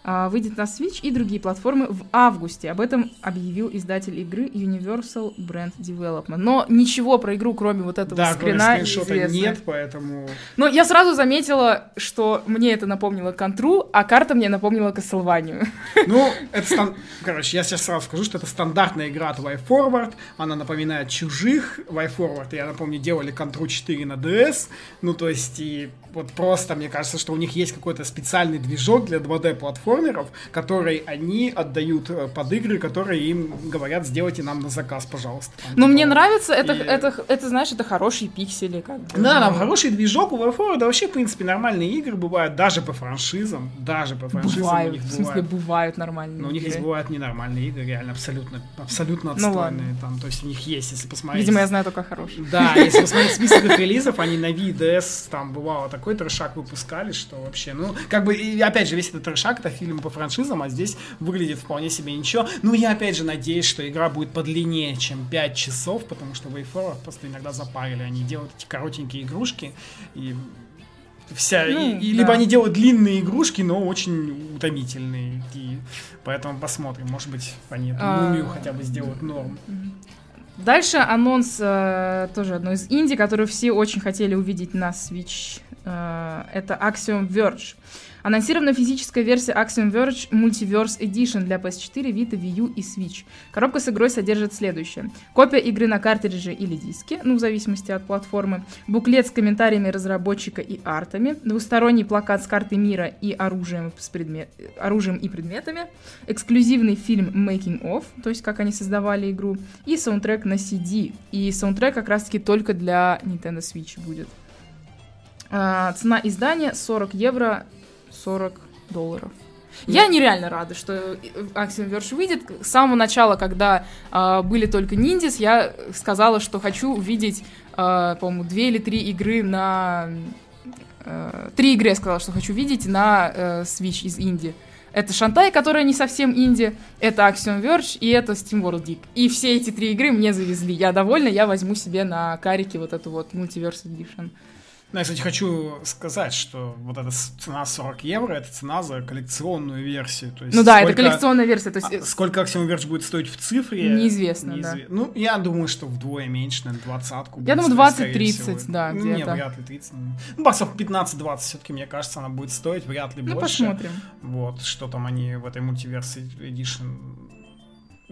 А, 0.08 0.28
выйдет 0.28 0.56
на 0.56 0.62
Switch 0.62 1.00
и 1.02 1.10
другие 1.10 1.40
платформы 1.40 1.88
в 1.88 2.04
августе. 2.12 2.70
Об 2.70 2.80
этом 2.80 3.10
объявил 3.22 3.68
издатель 3.72 4.16
игры 4.20 4.46
Universal 4.46 5.34
Brand 5.36 5.72
Development. 5.80 6.36
Но 6.36 6.64
ничего 6.68 7.18
про 7.18 7.34
игру, 7.34 7.54
кроме 7.54 7.82
вот 7.82 7.98
этого 7.98 8.16
да, 8.16 8.32
скрина, 8.34 8.78
неизвестно. 8.78 9.34
нет, 9.34 9.58
поэтому... 9.66 10.28
Но 10.56 10.68
я 10.68 10.84
сразу 10.84 11.14
заметила, 11.14 11.90
что 11.96 12.44
мне 12.46 12.72
это 12.72 12.86
напомнило 12.86 13.32
Контру, 13.32 13.88
а 13.92 14.04
карта 14.04 14.36
мне 14.36 14.48
напомнила 14.48 14.92
Castlevania. 14.92 15.66
Ну, 16.06 16.30
это... 16.52 16.66
Стан... 16.66 16.94
Короче, 17.24 17.56
я 17.56 17.64
сейчас 17.64 17.82
сразу 17.82 18.06
скажу, 18.06 18.22
что 18.22 18.38
это 18.38 18.46
стандартная 18.46 19.08
игра 19.08 19.30
от 19.30 19.40
WiForward. 19.40 20.14
Она 20.36 20.54
напоминает 20.54 21.08
чужих. 21.08 21.80
WiForward, 21.88 22.54
я 22.54 22.66
напомню, 22.66 23.00
делали 23.00 23.32
Контру 23.32 23.66
4 23.66 24.06
на 24.06 24.12
DS. 24.12 24.68
Ну, 25.02 25.14
то 25.14 25.28
есть, 25.28 25.58
и 25.58 25.90
вот 26.16 26.32
просто, 26.32 26.74
мне 26.74 26.88
кажется, 26.88 27.18
что 27.18 27.34
у 27.34 27.36
них 27.36 27.54
есть 27.56 27.72
какой-то 27.72 28.02
специальный 28.04 28.58
движок 28.58 29.04
для 29.04 29.18
2D-платформеров, 29.18 30.28
который 30.50 30.96
они 31.06 31.52
отдают 31.54 32.08
э, 32.08 32.28
под 32.34 32.50
игры, 32.54 32.78
которые 32.78 33.22
им 33.22 33.52
говорят, 33.64 34.06
сделайте 34.06 34.42
нам 34.42 34.60
на 34.60 34.70
заказ, 34.70 35.04
пожалуйста. 35.04 35.52
Но 35.76 35.86
ну, 35.86 35.92
мне 35.92 36.06
нравится, 36.06 36.54
это, 36.54 36.72
и... 36.72 36.78
это, 36.78 37.22
это, 37.28 37.48
знаешь, 37.50 37.70
это 37.70 37.84
хорошие 37.84 38.30
пиксели. 38.30 38.80
Как 38.80 38.98
бы. 38.98 39.20
Да, 39.20 39.40
там 39.40 39.54
хороший 39.56 39.90
движок 39.90 40.32
у 40.32 40.38
Warfare, 40.38 40.78
да 40.78 40.86
вообще, 40.86 41.06
в 41.06 41.12
принципе, 41.12 41.44
нормальные 41.44 41.90
игры 41.90 42.16
бывают, 42.16 42.56
даже 42.56 42.80
по 42.80 42.94
франшизам, 42.94 43.70
даже 43.78 44.16
по 44.16 44.30
франшизам 44.30 44.62
бывают, 44.62 44.90
у 44.90 44.92
них 44.94 45.02
в 45.02 45.12
смысле, 45.12 45.42
бывают 45.42 45.98
нормальные 45.98 46.40
Но 46.40 46.48
у 46.48 46.50
них 46.50 46.62
есть 46.62 46.80
бывают 46.80 47.10
ненормальные 47.10 47.68
игры, 47.68 47.84
реально, 47.84 48.12
абсолютно, 48.12 48.62
абсолютно 48.78 49.34
ну 49.36 49.48
отстойные. 49.48 49.92
Ну, 49.92 50.00
там, 50.00 50.18
то 50.18 50.28
есть 50.28 50.42
у 50.42 50.46
них 50.46 50.60
есть, 50.66 50.92
если 50.92 51.08
посмотреть... 51.08 51.44
Видимо, 51.44 51.60
я 51.60 51.66
знаю 51.66 51.84
только 51.84 52.02
хорошие. 52.02 52.46
Да, 52.50 52.72
если 52.76 53.02
посмотреть 53.02 53.32
список 53.32 53.64
их 53.66 53.78
релизов, 53.78 54.18
они 54.18 54.38
на 54.38 54.50
VDS, 54.50 55.28
там 55.30 55.52
бывало 55.52 55.90
такое 55.90 56.05
такой 56.06 56.14
трешак 56.14 56.54
выпускали, 56.54 57.10
что 57.10 57.34
вообще, 57.34 57.72
ну, 57.72 57.92
как 58.08 58.24
бы, 58.24 58.32
и 58.36 58.60
опять 58.60 58.88
же, 58.88 58.94
весь 58.94 59.08
этот 59.08 59.24
трешак, 59.24 59.58
это 59.58 59.70
фильм 59.70 59.98
по 59.98 60.08
франшизам, 60.08 60.62
а 60.62 60.68
здесь 60.68 60.96
выглядит 61.18 61.58
вполне 61.58 61.90
себе 61.90 62.12
ничего. 62.12 62.46
Ну, 62.62 62.74
я 62.74 62.92
опять 62.92 63.16
же 63.16 63.24
надеюсь, 63.24 63.64
что 63.64 63.86
игра 63.88 64.08
будет 64.08 64.30
подлиннее, 64.30 64.94
чем 64.96 65.26
5 65.28 65.56
часов, 65.56 66.04
потому 66.04 66.36
что 66.36 66.48
WayForward 66.48 67.02
просто 67.02 67.26
иногда 67.26 67.50
запарили. 67.50 68.04
Они 68.04 68.22
делают 68.22 68.52
эти 68.56 68.66
коротенькие 68.66 69.24
игрушки, 69.24 69.72
и 70.14 70.36
вся, 71.34 71.64
ну, 71.68 71.98
и, 71.98 72.06
и 72.06 72.12
да. 72.12 72.18
либо 72.18 72.32
они 72.34 72.46
делают 72.46 72.74
длинные 72.74 73.18
игрушки, 73.18 73.62
но 73.62 73.84
очень 73.84 74.54
утомительные. 74.54 75.42
И 75.54 75.76
поэтому 76.22 76.60
посмотрим, 76.60 77.08
может 77.08 77.30
быть, 77.30 77.52
они 77.68 77.90
эту 77.90 77.98
а... 78.00 78.28
мумию 78.28 78.46
хотя 78.46 78.72
бы 78.72 78.84
сделают 78.84 79.22
норм. 79.22 79.58
Дальше 80.56 80.96
анонс 80.96 81.58
э, 81.60 82.28
тоже 82.34 82.54
одной 82.54 82.74
из 82.74 82.86
инди, 82.90 83.14
которую 83.14 83.46
все 83.46 83.72
очень 83.72 84.00
хотели 84.00 84.34
увидеть 84.34 84.72
на 84.72 84.88
Switch. 84.88 85.60
Э, 85.86 86.44
это 86.52 86.74
Axiom 86.74 87.28
Verge. 87.28 87.76
Анонсирована 88.22 88.74
физическая 88.74 89.22
версия 89.22 89.52
Axiom 89.52 89.92
Verge 89.92 90.28
Multiverse 90.32 90.98
Edition 90.98 91.44
для 91.44 91.56
PS4, 91.58 92.10
Vita, 92.10 92.32
Wii 92.32 92.54
U 92.56 92.66
и 92.74 92.80
Switch. 92.80 93.24
Коробка 93.52 93.78
с 93.78 93.88
игрой 93.88 94.10
содержит 94.10 94.52
следующее. 94.52 95.10
Копия 95.32 95.60
игры 95.60 95.86
на 95.86 96.00
картридже 96.00 96.52
или 96.52 96.74
диске, 96.74 97.20
ну, 97.22 97.36
в 97.36 97.38
зависимости 97.38 97.92
от 97.92 98.04
платформы, 98.04 98.64
буклет 98.88 99.28
с 99.28 99.30
комментариями 99.30 99.88
разработчика 99.88 100.60
и 100.60 100.80
артами, 100.84 101.36
двусторонний 101.44 102.04
плакат 102.04 102.42
с 102.42 102.48
картой 102.48 102.78
мира 102.78 103.06
и 103.06 103.30
оружием, 103.30 103.92
с 103.96 104.08
предмет... 104.08 104.48
оружием 104.76 105.18
и 105.18 105.28
предметами, 105.28 105.86
эксклюзивный 106.26 106.96
фильм 106.96 107.28
Making 107.48 107.80
Of, 107.82 108.06
то 108.24 108.30
есть 108.30 108.42
как 108.42 108.58
они 108.58 108.72
создавали 108.72 109.30
игру, 109.30 109.56
и 109.84 109.96
саундтрек 109.96 110.44
на 110.44 110.54
CD. 110.54 111.12
И 111.30 111.52
саундтрек 111.52 111.94
как 111.94 112.08
раз-таки 112.08 112.40
только 112.40 112.74
для 112.74 113.20
Nintendo 113.22 113.58
Switch 113.58 114.00
будет. 114.00 114.26
А, 115.50 115.92
цена 115.92 116.20
издания 116.22 116.74
40 116.74 117.14
евро 117.14 117.66
40 118.10 118.60
долларов. 118.90 119.32
Я 119.86 120.06
нереально 120.06 120.48
рада, 120.48 120.74
что 120.74 121.14
Axiom 121.54 121.90
Verge 121.90 122.14
выйдет. 122.14 122.42
С 122.62 122.68
самого 122.68 122.96
начала, 122.96 123.36
когда 123.36 123.84
э, 124.10 124.42
были 124.42 124.66
только 124.66 124.96
ниндис, 124.96 125.36
я 125.36 125.72
сказала, 125.94 126.40
что 126.40 126.58
хочу 126.58 126.94
увидеть, 126.94 127.44
э, 127.76 128.16
по-моему, 128.18 128.44
две 128.44 128.68
или 128.68 128.78
три 128.78 129.00
игры 129.10 129.42
на... 129.42 130.08
Э, 131.04 131.50
три 131.54 131.74
игры 131.74 131.90
я 131.90 131.94
сказала, 131.94 132.20
что 132.20 132.32
хочу 132.32 132.54
видеть 132.54 132.86
на 132.86 133.30
э, 133.32 133.62
Switch 133.62 134.06
из 134.06 134.18
Инди. 134.18 134.54
Это 134.92 135.12
Шантай, 135.12 135.52
которая 135.52 135.84
не 135.84 135.92
совсем 135.92 136.32
инди, 136.34 136.74
это 137.00 137.28
Axiom 137.28 137.60
Verge 137.60 137.98
и 137.98 138.08
это 138.08 138.32
Steam 138.32 138.62
World 138.62 138.82
Dig. 138.82 138.98
И 139.14 139.28
все 139.28 139.54
эти 139.54 139.68
три 139.70 139.92
игры 139.92 140.10
мне 140.10 140.32
завезли. 140.32 140.72
Я 140.72 140.92
довольна, 140.92 141.28
я 141.28 141.46
возьму 141.46 141.74
себе 141.74 142.04
на 142.04 142.38
карике 142.38 142.78
вот 142.78 142.94
эту 142.94 143.10
вот 143.10 143.34
Multiverse 143.34 143.84
Edition. 143.84 144.30
Ну, 144.96 145.00
я, 145.00 145.04
кстати, 145.04 145.20
хочу 145.20 145.74
сказать, 145.84 146.32
что 146.32 146.74
вот 146.78 146.96
эта 146.96 147.10
цена 147.10 147.66
40 147.66 148.02
евро, 148.04 148.32
это 148.32 148.50
цена 148.50 148.82
за 148.82 149.02
коллекционную 149.02 149.84
версию. 149.84 150.32
То 150.32 150.46
есть 150.46 150.56
ну 150.56 150.64
да, 150.64 150.78
сколько, 150.78 150.92
это 150.92 151.02
коллекционная 151.02 151.44
версия. 151.44 151.70
То 151.70 151.80
есть... 151.80 151.92
А, 151.92 152.06
сколько 152.06 152.40
Axiom 152.40 152.66
Verge 152.66 152.86
будет 152.86 153.02
стоить 153.02 153.28
в 153.28 153.36
цифре? 153.36 153.90
Неизвестно, 153.90 154.52
неизв... 154.52 154.72
да. 154.72 154.78
Ну, 154.88 155.12
я 155.14 155.36
думаю, 155.36 155.68
что 155.68 155.84
вдвое 155.84 156.28
меньше, 156.28 156.64
наверное, 156.64 156.82
двадцатку. 156.82 157.42
Я 157.42 157.56
думаю, 157.56 157.74
20-30, 157.74 158.64
да, 158.68 158.94
ну, 158.94 159.00
где-то. 159.00 159.18
Не, 159.18 159.34
вряд 159.34 159.58
ли 159.58 159.64
30. 159.64 159.92
Ну, 160.38 160.42
баксов 160.42 160.74
15-20 160.74 161.36
все-таки, 161.40 161.74
мне 161.74 161.86
кажется, 161.86 162.20
она 162.20 162.30
будет 162.30 162.50
стоить, 162.50 162.86
вряд 162.86 163.14
ли 163.16 163.22
ну, 163.22 163.34
больше. 163.34 163.64
посмотрим. 163.64 163.90
Вот, 164.22 164.62
что 164.62 164.88
там 164.88 165.04
они 165.04 165.36
в 165.36 165.44
этой 165.44 165.60
мультиверс 165.60 166.16
Edition 166.16 167.26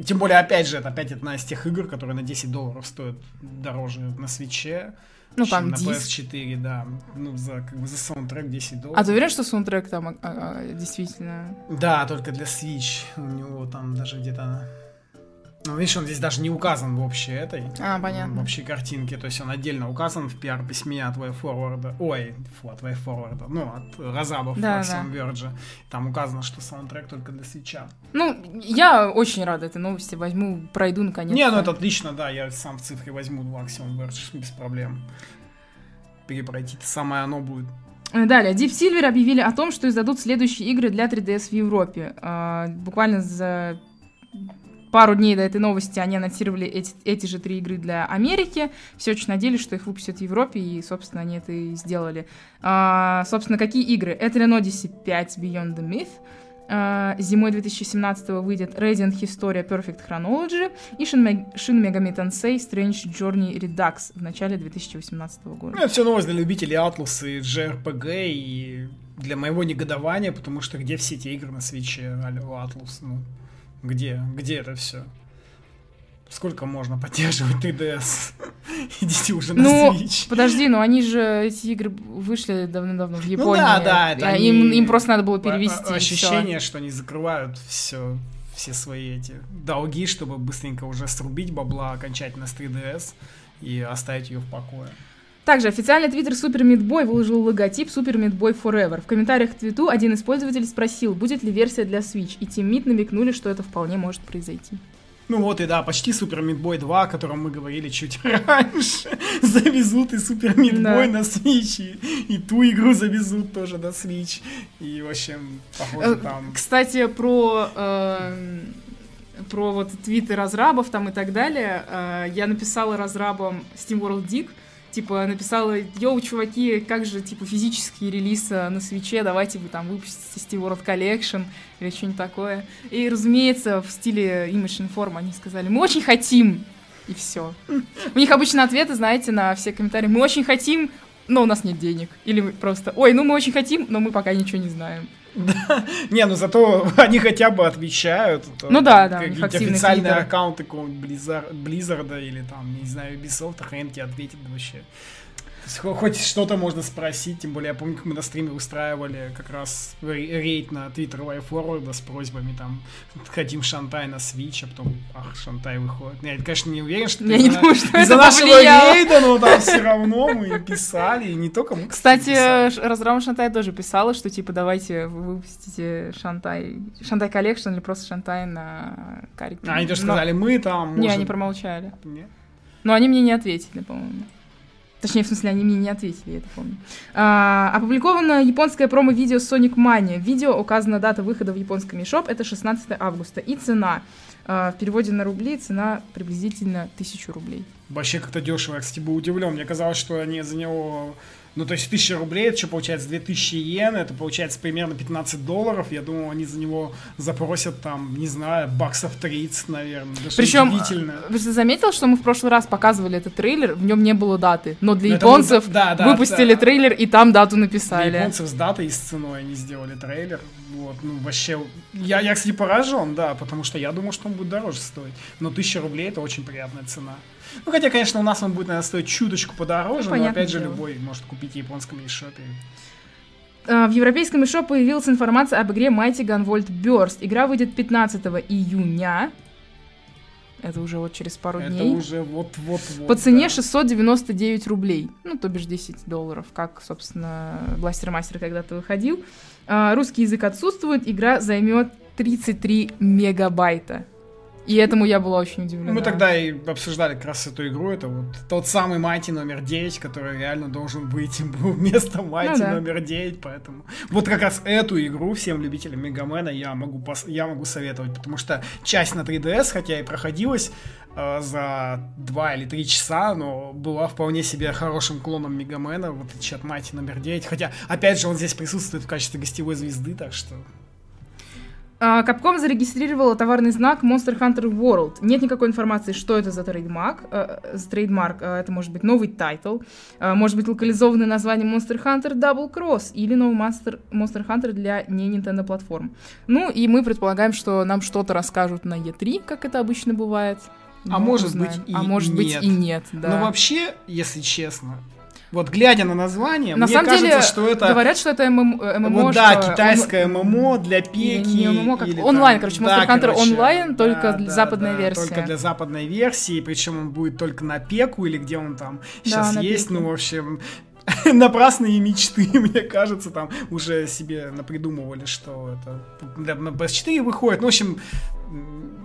тем 0.04 0.18
более, 0.18 0.38
опять 0.38 0.66
же, 0.66 0.76
это 0.76 0.88
опять 0.88 1.12
одна 1.12 1.36
из 1.36 1.44
тех 1.44 1.66
игр, 1.66 1.86
которые 1.86 2.16
на 2.16 2.22
10 2.22 2.50
долларов 2.50 2.86
стоят 2.86 3.16
дороже 3.40 4.00
на 4.00 4.26
свече. 4.26 4.92
Ну, 5.36 5.46
там 5.46 5.70
на 5.70 5.76
диск. 5.76 6.20
PS4, 6.20 6.56
да. 6.56 6.86
Ну, 7.16 7.36
за, 7.36 7.60
как 7.60 7.78
бы 7.78 7.86
за 7.86 7.96
саундтрек 7.96 8.48
10 8.50 8.80
долларов. 8.80 9.00
А 9.00 9.04
ты 9.04 9.10
уверен, 9.12 9.30
что 9.30 9.42
саундтрек 9.42 9.88
там 9.88 10.08
а, 10.08 10.14
а, 10.22 10.72
действительно... 10.72 11.56
Да, 11.70 12.06
только 12.06 12.32
для 12.32 12.44
Switch. 12.44 13.04
У 13.16 13.22
него 13.22 13.66
там 13.66 13.94
даже 13.94 14.20
где-то 14.20 14.68
ну, 15.66 15.78
видишь, 15.78 15.96
он 15.96 16.04
здесь 16.04 16.18
даже 16.18 16.42
не 16.42 16.50
указан 16.50 16.94
в 16.94 17.02
общей 17.02 17.32
этой. 17.32 17.64
А, 17.80 17.98
понятно. 17.98 18.34
В 18.34 18.42
общей 18.42 18.62
картинке. 18.62 19.16
То 19.16 19.26
есть 19.26 19.40
он 19.40 19.50
отдельно 19.50 19.88
указан 19.88 20.28
в 20.28 20.38
пиар-письме 20.38 21.06
от 21.06 21.16
WayForward. 21.16 21.96
Ой, 22.00 22.34
фу, 22.60 22.68
от 22.68 22.82
WayForward. 22.82 23.46
Ну, 23.48 23.72
от 23.74 23.98
разрабов 23.98 24.60
да, 24.60 24.80
Axiom 24.80 25.10
да. 25.10 25.18
Verge. 25.18 25.48
Там 25.88 26.08
указано, 26.08 26.42
что 26.42 26.60
саундтрек 26.60 27.08
только 27.08 27.32
для 27.32 27.44
свеча. 27.44 27.88
Ну, 28.12 28.36
я 28.62 29.08
очень 29.08 29.42
рада 29.44 29.64
этой 29.64 29.78
новости. 29.78 30.14
Возьму, 30.14 30.68
пройду 30.70 31.02
наконец-то. 31.02 31.34
Не, 31.34 31.50
ну 31.50 31.56
это 31.56 31.70
отлично, 31.70 32.12
да. 32.12 32.28
Я 32.28 32.50
сам 32.50 32.76
в 32.76 32.82
цифре 32.82 33.10
возьму 33.10 33.42
Axiom 33.58 33.96
Verge 33.96 34.38
без 34.38 34.50
проблем. 34.50 35.02
Перепройти. 36.26 36.76
Это 36.76 36.86
самое 36.86 37.22
оно 37.22 37.40
будет. 37.40 37.66
Далее, 38.12 38.52
Deep 38.52 38.70
Silver 38.70 39.06
объявили 39.06 39.40
о 39.40 39.50
том, 39.50 39.72
что 39.72 39.88
издадут 39.88 40.20
следующие 40.20 40.68
игры 40.68 40.90
для 40.90 41.06
3DS 41.06 41.48
в 41.48 41.52
Европе. 41.52 42.14
А, 42.20 42.68
буквально 42.68 43.20
за 43.20 43.80
пару 44.94 45.16
дней 45.16 45.34
до 45.34 45.42
этой 45.42 45.60
новости 45.60 45.98
они 45.98 46.18
анонсировали 46.18 46.68
эти, 46.68 46.92
эти 47.04 47.26
же 47.26 47.40
три 47.40 47.58
игры 47.58 47.78
для 47.78 48.06
Америки. 48.06 48.70
Все 48.96 49.10
очень 49.10 49.26
надеялись, 49.26 49.60
что 49.60 49.74
их 49.74 49.88
выпустят 49.88 50.18
в 50.18 50.20
Европе, 50.20 50.60
и, 50.60 50.80
собственно, 50.82 51.22
они 51.22 51.38
это 51.38 51.50
и 51.50 51.74
сделали. 51.74 52.28
А, 52.62 53.24
собственно, 53.26 53.58
какие 53.58 53.82
игры? 53.82 54.12
Etrian 54.12 54.56
Odyssey 54.56 54.88
5 55.04 55.38
Beyond 55.38 55.76
the 55.76 55.84
Myth, 55.84 56.10
Uh, 56.66 57.20
зимой 57.20 57.50
2017 57.50 58.30
выйдет 58.42 58.78
Radiant 58.78 59.12
Historia 59.20 59.68
Perfect 59.68 60.00
Chronology 60.08 60.72
и 60.98 61.02
Shin, 61.02 61.22
Meg- 61.22 61.54
Shin 61.56 61.78
Megami 61.78 62.16
Tensei 62.16 62.56
Strange 62.56 63.04
Journey 63.12 63.52
Redux 63.58 64.12
в 64.14 64.22
начале 64.22 64.56
2018 64.56 65.44
года. 65.44 65.76
Ну, 65.76 65.82
это 65.82 65.88
все 65.88 66.04
новость 66.04 66.26
для 66.26 66.34
любителей 66.38 66.76
Atlus 66.76 67.28
и 67.28 67.40
JRPG 67.40 68.28
и 68.28 68.88
для 69.18 69.36
моего 69.36 69.62
негодования, 69.62 70.32
потому 70.32 70.62
что 70.62 70.78
где 70.78 70.96
все 70.96 71.16
эти 71.16 71.28
игры 71.28 71.50
на 71.50 71.60
свече 71.60 72.18
Atlus? 72.22 73.00
Ну, 73.02 73.18
где? 73.84 74.20
Где 74.34 74.56
это 74.56 74.74
все? 74.74 75.04
Сколько 76.28 76.66
можно 76.66 76.98
поддерживать 76.98 77.64
3DS? 77.64 78.32
Идите 79.00 79.34
уже 79.34 79.54
на 79.54 79.62
ну, 79.62 79.92
Switch. 79.92 80.28
подожди, 80.28 80.66
ну 80.68 80.80
они 80.80 81.02
же, 81.02 81.44
эти 81.46 81.68
игры 81.68 81.90
вышли 81.90 82.66
давно-давно 82.66 83.18
в 83.18 83.24
Японии. 83.24 83.60
Ну 83.60 83.84
да, 83.84 84.14
да. 84.14 84.30
А 84.30 84.36
им, 84.36 84.72
им 84.72 84.86
просто 84.86 85.10
надо 85.10 85.22
было 85.22 85.38
перевести. 85.38 85.92
Ощущение, 85.92 86.58
что 86.58 86.78
они 86.78 86.90
закрывают 86.90 87.58
все, 87.68 88.18
все 88.56 88.72
свои 88.72 89.18
эти 89.18 89.34
долги, 89.50 90.06
чтобы 90.06 90.38
быстренько 90.38 90.84
уже 90.84 91.06
срубить 91.06 91.52
бабла 91.52 91.92
окончательно 91.92 92.46
с 92.46 92.54
3DS 92.54 93.14
и 93.60 93.80
оставить 93.80 94.30
ее 94.30 94.40
в 94.40 94.50
покое. 94.50 94.88
Также 95.44 95.68
официальный 95.68 96.10
твиттер 96.10 96.32
Super 96.32 96.62
Meat 96.62 96.80
Boy 96.80 97.04
выложил 97.04 97.42
логотип 97.42 97.88
Super 97.88 98.14
Meat 98.14 98.38
Boy 98.38 98.56
Forever. 98.60 99.02
В 99.02 99.06
комментариях 99.06 99.50
к 99.50 99.54
твиту 99.54 99.88
один 99.88 100.14
из 100.14 100.22
пользователей 100.22 100.66
спросил, 100.66 101.14
будет 101.14 101.42
ли 101.42 101.52
версия 101.52 101.84
для 101.84 101.98
Switch, 101.98 102.36
и 102.40 102.46
Team 102.46 102.70
Meat 102.70 102.88
намекнули, 102.88 103.32
что 103.32 103.50
это 103.50 103.62
вполне 103.62 103.98
может 103.98 104.22
произойти. 104.22 104.78
Ну 105.28 105.42
вот 105.42 105.60
и 105.60 105.66
да, 105.66 105.82
почти 105.82 106.12
Meat 106.12 106.60
Boy 106.60 106.78
2, 106.78 107.02
о 107.02 107.06
котором 107.06 107.42
мы 107.42 107.50
говорили 107.50 107.90
чуть 107.90 108.18
раньше. 108.46 109.10
завезут 109.42 110.14
и 110.14 110.16
Super 110.16 110.54
Meat 110.54 110.80
да. 110.80 111.06
На 111.06 111.20
Switch, 111.20 111.82
и, 111.82 112.34
и 112.34 112.38
ту 112.38 112.62
игру 112.62 112.94
завезут 112.94 113.52
тоже 113.52 113.76
на 113.76 113.88
Switch. 113.88 114.40
И, 114.80 115.02
в 115.02 115.10
общем, 115.10 115.60
похоже 115.78 116.12
э, 116.12 116.16
там... 116.16 116.52
Кстати, 116.54 117.06
про... 117.06 117.68
Э 117.74 118.60
про 119.50 119.72
вот 119.72 119.90
твиты 120.04 120.36
разрабов 120.36 120.90
там 120.90 121.08
и 121.08 121.12
так 121.12 121.32
далее. 121.32 121.84
Э, 121.88 122.26
я 122.32 122.46
написала 122.46 122.96
разрабам 122.96 123.64
SteamWorld 123.74 124.26
Dig, 124.26 124.48
типа, 124.94 125.26
написала, 125.26 125.76
йоу, 125.98 126.20
чуваки, 126.20 126.80
как 126.80 127.04
же, 127.04 127.20
типа, 127.20 127.44
физический 127.44 128.10
релиз 128.10 128.46
э, 128.50 128.68
на 128.68 128.80
свече, 128.80 129.22
давайте 129.22 129.58
вы 129.58 129.68
там 129.68 129.88
выпустите 129.88 130.38
Steve 130.38 130.60
World 130.60 130.84
Collection 130.84 131.44
или 131.80 131.90
что-нибудь 131.90 132.16
такое. 132.16 132.64
И, 132.90 133.08
разумеется, 133.08 133.82
в 133.82 133.90
стиле 133.90 134.48
Image 134.50 134.88
Inform 134.88 135.18
они 135.18 135.32
сказали, 135.32 135.68
мы 135.68 135.80
очень 135.80 136.02
хотим, 136.02 136.64
и 137.08 137.14
все. 137.14 137.54
У 138.14 138.18
них 138.18 138.30
обычно 138.30 138.62
ответы, 138.62 138.94
знаете, 138.94 139.32
на 139.32 139.54
все 139.54 139.72
комментарии, 139.72 140.06
мы 140.06 140.20
очень 140.20 140.44
хотим, 140.44 140.90
но 141.26 141.42
у 141.42 141.46
нас 141.46 141.64
нет 141.64 141.78
денег. 141.78 142.08
Или 142.24 142.40
просто, 142.40 142.92
ой, 142.94 143.12
ну 143.12 143.24
мы 143.24 143.34
очень 143.34 143.52
хотим, 143.52 143.86
но 143.88 144.00
мы 144.00 144.12
пока 144.12 144.32
ничего 144.32 144.58
не 144.58 144.68
знаем. 144.68 145.08
Да. 145.34 145.84
Не, 146.10 146.26
ну 146.26 146.34
зато 146.34 146.86
они 146.96 147.18
хотя 147.18 147.50
бы 147.50 147.66
отвечают. 147.66 148.44
Ну 148.62 148.80
да, 148.80 149.08
да. 149.08 149.18
Официальные 149.18 150.12
аккаунты 150.12 150.64
какого-нибудь 150.64 151.10
Blizzard, 151.10 151.52
Blizzard 151.52 152.20
или 152.20 152.42
там, 152.42 152.74
не 152.80 152.86
знаю, 152.86 153.18
Ubisoft, 153.18 153.62
Хэнки 153.62 154.00
ответит 154.00 154.38
вообще. 154.48 154.82
Хоть 155.82 156.20
что-то 156.20 156.56
можно 156.56 156.82
спросить, 156.82 157.40
тем 157.40 157.52
более 157.52 157.68
я 157.68 157.74
помню, 157.74 157.96
как 157.96 158.04
мы 158.04 158.14
на 158.14 158.22
стриме 158.22 158.50
устраивали 158.50 159.32
как 159.36 159.50
раз 159.50 159.96
рейд 160.02 160.72
на 160.72 160.86
Twitter 160.88 161.42
Forward 161.48 161.92
с 161.92 162.00
просьбами 162.00 162.54
там 162.56 162.80
хотим 163.28 163.62
Шантай 163.62 164.06
на 164.06 164.16
Switch, 164.16 164.64
а 164.64 164.66
потом, 164.66 164.94
ах, 165.14 165.34
Шантай 165.36 165.78
выходит. 165.78 166.22
Я, 166.22 166.36
конечно, 166.36 166.70
не 166.70 166.82
уверен, 166.82 167.08
что 167.08 167.24
я 167.24 167.36
из-за, 167.36 167.48
не 167.48 167.54
думаю, 167.54 167.74
что 167.74 167.98
из-за 167.98 168.16
нашего 168.16 168.50
повлияло. 168.50 168.94
рейда, 168.94 169.20
но 169.20 169.38
там 169.38 169.60
все 169.60 169.80
равно 169.80 170.34
мы 170.34 170.60
писали, 170.60 171.30
и 171.30 171.34
не 171.34 171.48
только 171.48 171.74
мы. 171.74 171.86
Кстати, 171.88 172.30
разрабам 172.80 173.20
Shantae 173.20 173.50
тоже 173.50 173.72
писала, 173.72 174.14
что 174.14 174.30
типа 174.30 174.52
давайте 174.52 175.06
вы 175.06 175.36
выпустите 175.36 176.12
Shantae, 176.20 176.78
Shantae 177.00 177.30
Collection 177.30 177.70
или 177.70 177.80
просто 177.80 178.06
Shantae 178.06 178.46
на 178.46 179.22
карике. 179.36 179.60
А, 179.66 179.74
они 179.74 179.86
тоже 179.86 180.02
сказали, 180.02 180.32
мы 180.32 180.58
там. 180.58 181.00
Не, 181.00 181.08
они 181.08 181.24
промолчали. 181.24 181.92
Нет? 182.04 182.28
Но 182.82 182.92
они 182.92 183.08
мне 183.08 183.22
не 183.22 183.32
ответили, 183.32 183.82
по-моему. 183.82 184.24
Точнее, 185.04 185.22
в 185.22 185.26
смысле, 185.26 185.50
они 185.50 185.64
мне 185.64 185.76
не 185.76 185.90
ответили, 185.90 186.32
я 186.32 186.38
это 186.38 186.48
помню. 186.54 186.76
А, 187.12 187.70
опубликовано 187.74 188.42
японское 188.42 188.88
промо-видео 188.88 189.36
Sonic 189.36 189.74
Mania. 189.74 190.18
Видео 190.18 190.58
указана 190.58 190.98
дата 190.98 191.22
выхода 191.22 191.52
в 191.52 191.56
японском 191.56 191.98
eShop, 191.98 192.24
это 192.26 192.42
16 192.42 192.86
августа. 192.98 193.40
И 193.40 193.54
цена. 193.56 194.00
А, 194.46 194.72
в 194.72 194.78
переводе 194.78 195.12
на 195.12 195.24
рубли 195.24 195.58
цена 195.58 196.00
приблизительно 196.14 196.88
1000 196.94 197.32
рублей. 197.34 197.66
Вообще 197.90 198.18
как-то 198.18 198.40
дешево, 198.40 198.76
я, 198.76 198.80
кстати, 198.80 199.00
был 199.00 199.14
удивлен. 199.14 199.52
Мне 199.52 199.66
казалось, 199.66 199.98
что 199.98 200.18
они 200.22 200.40
за 200.40 200.56
него 200.56 201.14
ну, 201.56 201.64
то 201.66 201.72
есть 201.72 201.86
1000 201.86 202.18
рублей, 202.18 202.48
это 202.48 202.58
что 202.58 202.66
получается 202.66 203.08
2000 203.08 203.54
йен, 203.54 203.94
это 203.94 204.12
получается 204.12 204.58
примерно 204.58 204.94
15 204.94 205.44
долларов. 205.46 205.92
Я 205.92 206.02
думаю, 206.02 206.30
они 206.30 206.44
за 206.44 206.58
него 206.58 206.92
запросят 207.16 207.80
там, 207.80 208.16
не 208.16 208.26
знаю, 208.26 208.68
баксов 208.68 209.12
30, 209.20 209.68
наверное. 209.68 210.16
Даже 210.24 210.36
Причем. 210.36 210.82
Вы 211.28 211.38
же 211.38 211.52
заметил, 211.52 211.92
что 211.92 212.06
мы 212.06 212.16
в 212.16 212.22
прошлый 212.22 212.50
раз 212.50 212.66
показывали 212.66 213.18
этот 213.18 213.34
трейлер, 213.34 213.74
в 213.74 213.84
нем 213.84 214.02
не 214.02 214.14
было 214.14 214.36
даты. 214.36 214.76
Но 214.80 214.94
для 214.94 215.10
но 215.10 215.14
японцев 215.16 215.68
да, 215.68 215.94
да, 215.94 216.08
выпустили 216.08 216.54
да. 216.54 216.60
трейлер 216.60 216.92
и 216.92 217.06
там 217.06 217.32
дату 217.32 217.56
написали. 217.56 218.10
Для 218.10 218.20
японцев 218.20 218.48
с 218.48 218.52
датой 218.52 218.86
и 218.86 218.90
с 218.90 218.96
ценой 218.96 219.40
они 219.40 219.54
сделали 219.54 219.94
трейлер. 219.94 220.40
Вот, 220.74 220.96
ну 221.02 221.18
вообще, 221.18 221.60
я, 221.92 222.20
я, 222.20 222.34
кстати, 222.34 222.52
поражен, 222.52 223.14
да, 223.14 223.34
потому 223.34 223.62
что 223.62 223.78
я 223.78 223.92
думал, 223.92 224.10
что 224.10 224.26
он 224.26 224.34
будет 224.34 224.48
дороже 224.48 224.80
стоить. 224.80 225.14
Но 225.38 225.50
1000 225.50 225.80
рублей 225.80 226.08
это 226.08 226.20
очень 226.20 226.44
приятная 226.44 226.82
цена. 226.82 227.14
Ну, 227.64 227.72
хотя, 227.72 227.90
конечно, 227.90 228.20
у 228.20 228.22
нас 228.22 228.42
он 228.42 228.52
будет, 228.52 228.68
наверное, 228.68 228.86
стоить 228.86 229.06
чуточку 229.06 229.54
подороже, 229.56 230.10
ну, 230.10 230.16
но, 230.16 230.28
опять 230.28 230.50
же, 230.50 230.58
дело. 230.58 230.70
любой 230.70 230.98
может 230.98 231.24
купить 231.24 231.52
в 231.52 231.56
японском 231.56 231.98
eShop. 231.98 232.32
А, 233.66 233.86
в 233.86 233.92
европейском 233.92 234.42
eShop 234.42 234.66
появилась 234.66 235.08
информация 235.08 235.60
об 235.60 235.72
игре 235.72 235.86
Mighty 235.88 236.20
Gunvolt 236.20 236.66
Burst. 236.68 237.18
Игра 237.20 237.46
выйдет 237.46 237.74
15 237.74 238.24
июня. 238.48 239.30
Это 240.62 240.80
уже 240.80 240.98
вот 240.98 241.12
через 241.12 241.36
пару 241.36 241.58
Это 241.58 241.70
дней. 241.70 241.94
уже 241.94 242.22
вот-вот. 242.22 242.80
По 243.06 243.14
цене 243.16 243.50
699 243.50 244.66
рублей. 244.66 245.10
Ну, 245.22 245.36
то 245.36 245.48
бишь 245.48 245.66
10 245.66 246.06
долларов, 246.06 246.46
как, 246.54 246.82
собственно, 246.82 247.60
Бластер 247.78 248.10
Мастер 248.10 248.38
когда-то 248.38 248.76
выходил. 248.76 249.22
А, 249.66 249.94
русский 249.94 250.22
язык 250.22 250.42
отсутствует, 250.44 251.06
игра 251.06 251.40
займет 251.40 251.92
33 252.16 252.92
мегабайта. 252.98 254.06
И 254.66 254.76
этому 254.76 255.04
я 255.04 255.20
была 255.20 255.38
очень 255.40 255.64
удивлена. 255.64 255.92
Мы 255.92 256.00
тогда 256.00 256.34
и 256.34 256.52
обсуждали 256.66 257.14
как 257.14 257.26
раз 257.26 257.46
эту 257.46 257.68
игру. 257.68 257.90
Это 257.90 258.08
вот 258.08 258.34
тот 258.48 258.66
самый 258.66 258.98
Майти 258.98 259.30
номер 259.30 259.60
9, 259.60 259.98
который 259.98 260.38
реально 260.38 260.68
должен 260.68 261.08
быть 261.10 261.38
вместо 261.40 262.22
Майти 262.22 262.52
Ну 262.52 262.58
да. 262.58 262.70
номер 262.72 263.00
9. 263.00 263.40
Поэтому 263.40 263.84
вот 264.10 264.26
как 264.26 264.40
раз 264.40 264.62
эту 264.64 265.04
игру 265.06 265.34
всем 265.34 265.60
любителям 265.60 266.00
Мегамена 266.00 266.48
я 266.48 266.74
могу, 266.74 266.98
пос- 266.98 267.30
я 267.30 267.46
могу 267.46 267.64
советовать. 267.66 268.14
Потому 268.14 268.36
что 268.38 268.62
часть 268.82 269.14
на 269.14 269.20
3DS, 269.20 269.70
хотя 269.72 270.00
и 270.00 270.02
проходилась 270.02 270.72
э, 271.14 271.40
за 271.42 272.10
2 272.16 272.54
или 272.54 272.64
3 272.64 272.86
часа, 272.86 273.34
но 273.34 273.72
была 273.74 274.08
вполне 274.08 274.42
себе 274.42 274.72
хорошим 274.72 275.20
клоном 275.20 275.58
Мегамена, 275.58 276.10
в 276.12 276.22
отличие 276.22 276.56
от 276.56 276.64
Майти 276.64 276.96
номер 276.96 277.20
9. 277.20 277.44
Хотя, 277.44 277.70
опять 277.88 278.18
же, 278.18 278.28
он 278.28 278.36
здесь 278.36 278.54
присутствует 278.54 279.04
в 279.04 279.06
качестве 279.06 279.40
гостевой 279.40 279.74
звезды, 279.74 280.14
так 280.14 280.32
что... 280.32 280.54
А, 282.06 282.22
Capcom 282.22 282.58
зарегистрировала 282.58 283.34
товарный 283.34 283.70
знак 283.70 284.04
Monster 284.04 284.38
Hunter 284.38 284.64
World. 284.64 285.20
Нет 285.22 285.40
никакой 285.40 285.68
информации, 285.68 286.12
что 286.12 286.36
это 286.36 286.50
за 286.50 286.62
trademark. 286.62 287.20
э, 287.30 287.60
за 287.72 287.88
trademark. 287.88 288.42
Э, 288.42 288.56
Это 288.60 288.70
может 288.72 288.92
быть 288.92 289.02
новый 289.02 289.28
тайтл, 289.28 289.78
э, 290.20 290.34
может 290.34 290.54
быть 290.54 290.68
локализованное 290.68 291.26
название 291.26 291.66
Monster 291.66 291.98
Hunter 292.04 292.34
Double 292.34 292.70
Cross 292.70 293.12
или 293.14 293.34
новый 293.34 293.56
Monster, 293.56 294.00
Monster 294.12 294.46
Hunter 294.46 294.72
для 294.72 295.04
не 295.08 295.30
Nintendo 295.30 295.64
платформ. 295.64 296.14
Ну 296.46 296.70
и 296.70 296.86
мы 296.88 297.02
предполагаем, 297.02 297.54
что 297.54 297.82
нам 297.86 298.02
что-то 298.02 298.34
расскажут 298.34 298.84
на 298.84 298.98
E3, 298.98 299.42
как 299.46 299.64
это 299.64 299.80
обычно 299.80 300.12
бывает. 300.12 300.58
А 301.08 301.18
Ну, 301.18 301.20
может 301.20 301.56
быть, 301.56 301.80
и 301.86 301.94
а 301.94 302.02
может 302.02 302.34
быть 302.34 302.48
нет. 302.48 302.62
и 302.62 302.68
нет, 302.68 303.04
да. 303.12 303.30
Но 303.30 303.46
вообще, 303.46 303.94
если 304.06 304.42
честно, 304.42 304.98
вот 305.54 305.70
глядя 305.70 306.04
на 306.04 306.14
название, 306.14 306.76
на 306.76 306.86
мне 306.86 306.94
самом 306.94 307.06
кажется, 307.06 307.26
деле 307.28 307.42
что 307.42 307.68
это... 307.68 307.88
говорят, 307.88 308.16
что 308.18 308.30
это 308.30 308.50
ММО, 308.50 308.98
ММО 308.98 309.22
вот 309.22 309.34
да, 309.34 309.62
что 309.62 309.70
китайское 309.72 310.26
он- 310.26 310.32
ММО 310.32 310.78
для 310.78 311.00
пеки. 311.00 311.46
не 311.48 311.68
ММО, 311.68 311.96
как 311.96 312.08
онлайн, 312.22 312.60
там- 312.60 312.70
короче, 312.70 312.80
Monster 312.82 313.06
Hunter 313.08 313.20
короче, 313.20 313.40
онлайн, 313.40 313.96
только 313.96 314.22
да, 314.22 314.32
для 314.32 314.46
да, 314.48 314.52
западная 314.52 314.92
да, 314.92 314.98
версия. 314.98 315.26
Только 315.28 315.42
для 315.42 315.56
западной 315.56 316.06
версии, 316.06 316.60
причем 316.60 316.98
он 316.98 317.10
будет 317.10 317.38
только 317.38 317.64
на 317.64 317.78
пеку 317.78 318.26
или 318.26 318.36
где 318.36 318.58
он 318.58 318.76
там 318.76 318.98
Да, 318.98 319.30
сейчас 319.30 319.54
на 319.54 319.60
есть. 319.60 319.90
Ну, 319.90 320.06
в 320.08 320.12
общем, 320.12 320.60
напрасные 321.32 322.00
мечты, 322.00 322.48
мне 322.58 322.80
кажется, 322.82 323.30
там 323.30 323.50
уже 323.70 324.06
себе 324.06 324.50
напридумывали, 324.50 325.24
что 325.26 325.76
это 325.80 326.00
для- 326.36 326.54
на 326.54 326.68
PS4 326.70 327.22
выходит. 327.22 327.60
Ну, 327.60 327.66
в 327.66 327.68
общем, 327.68 328.00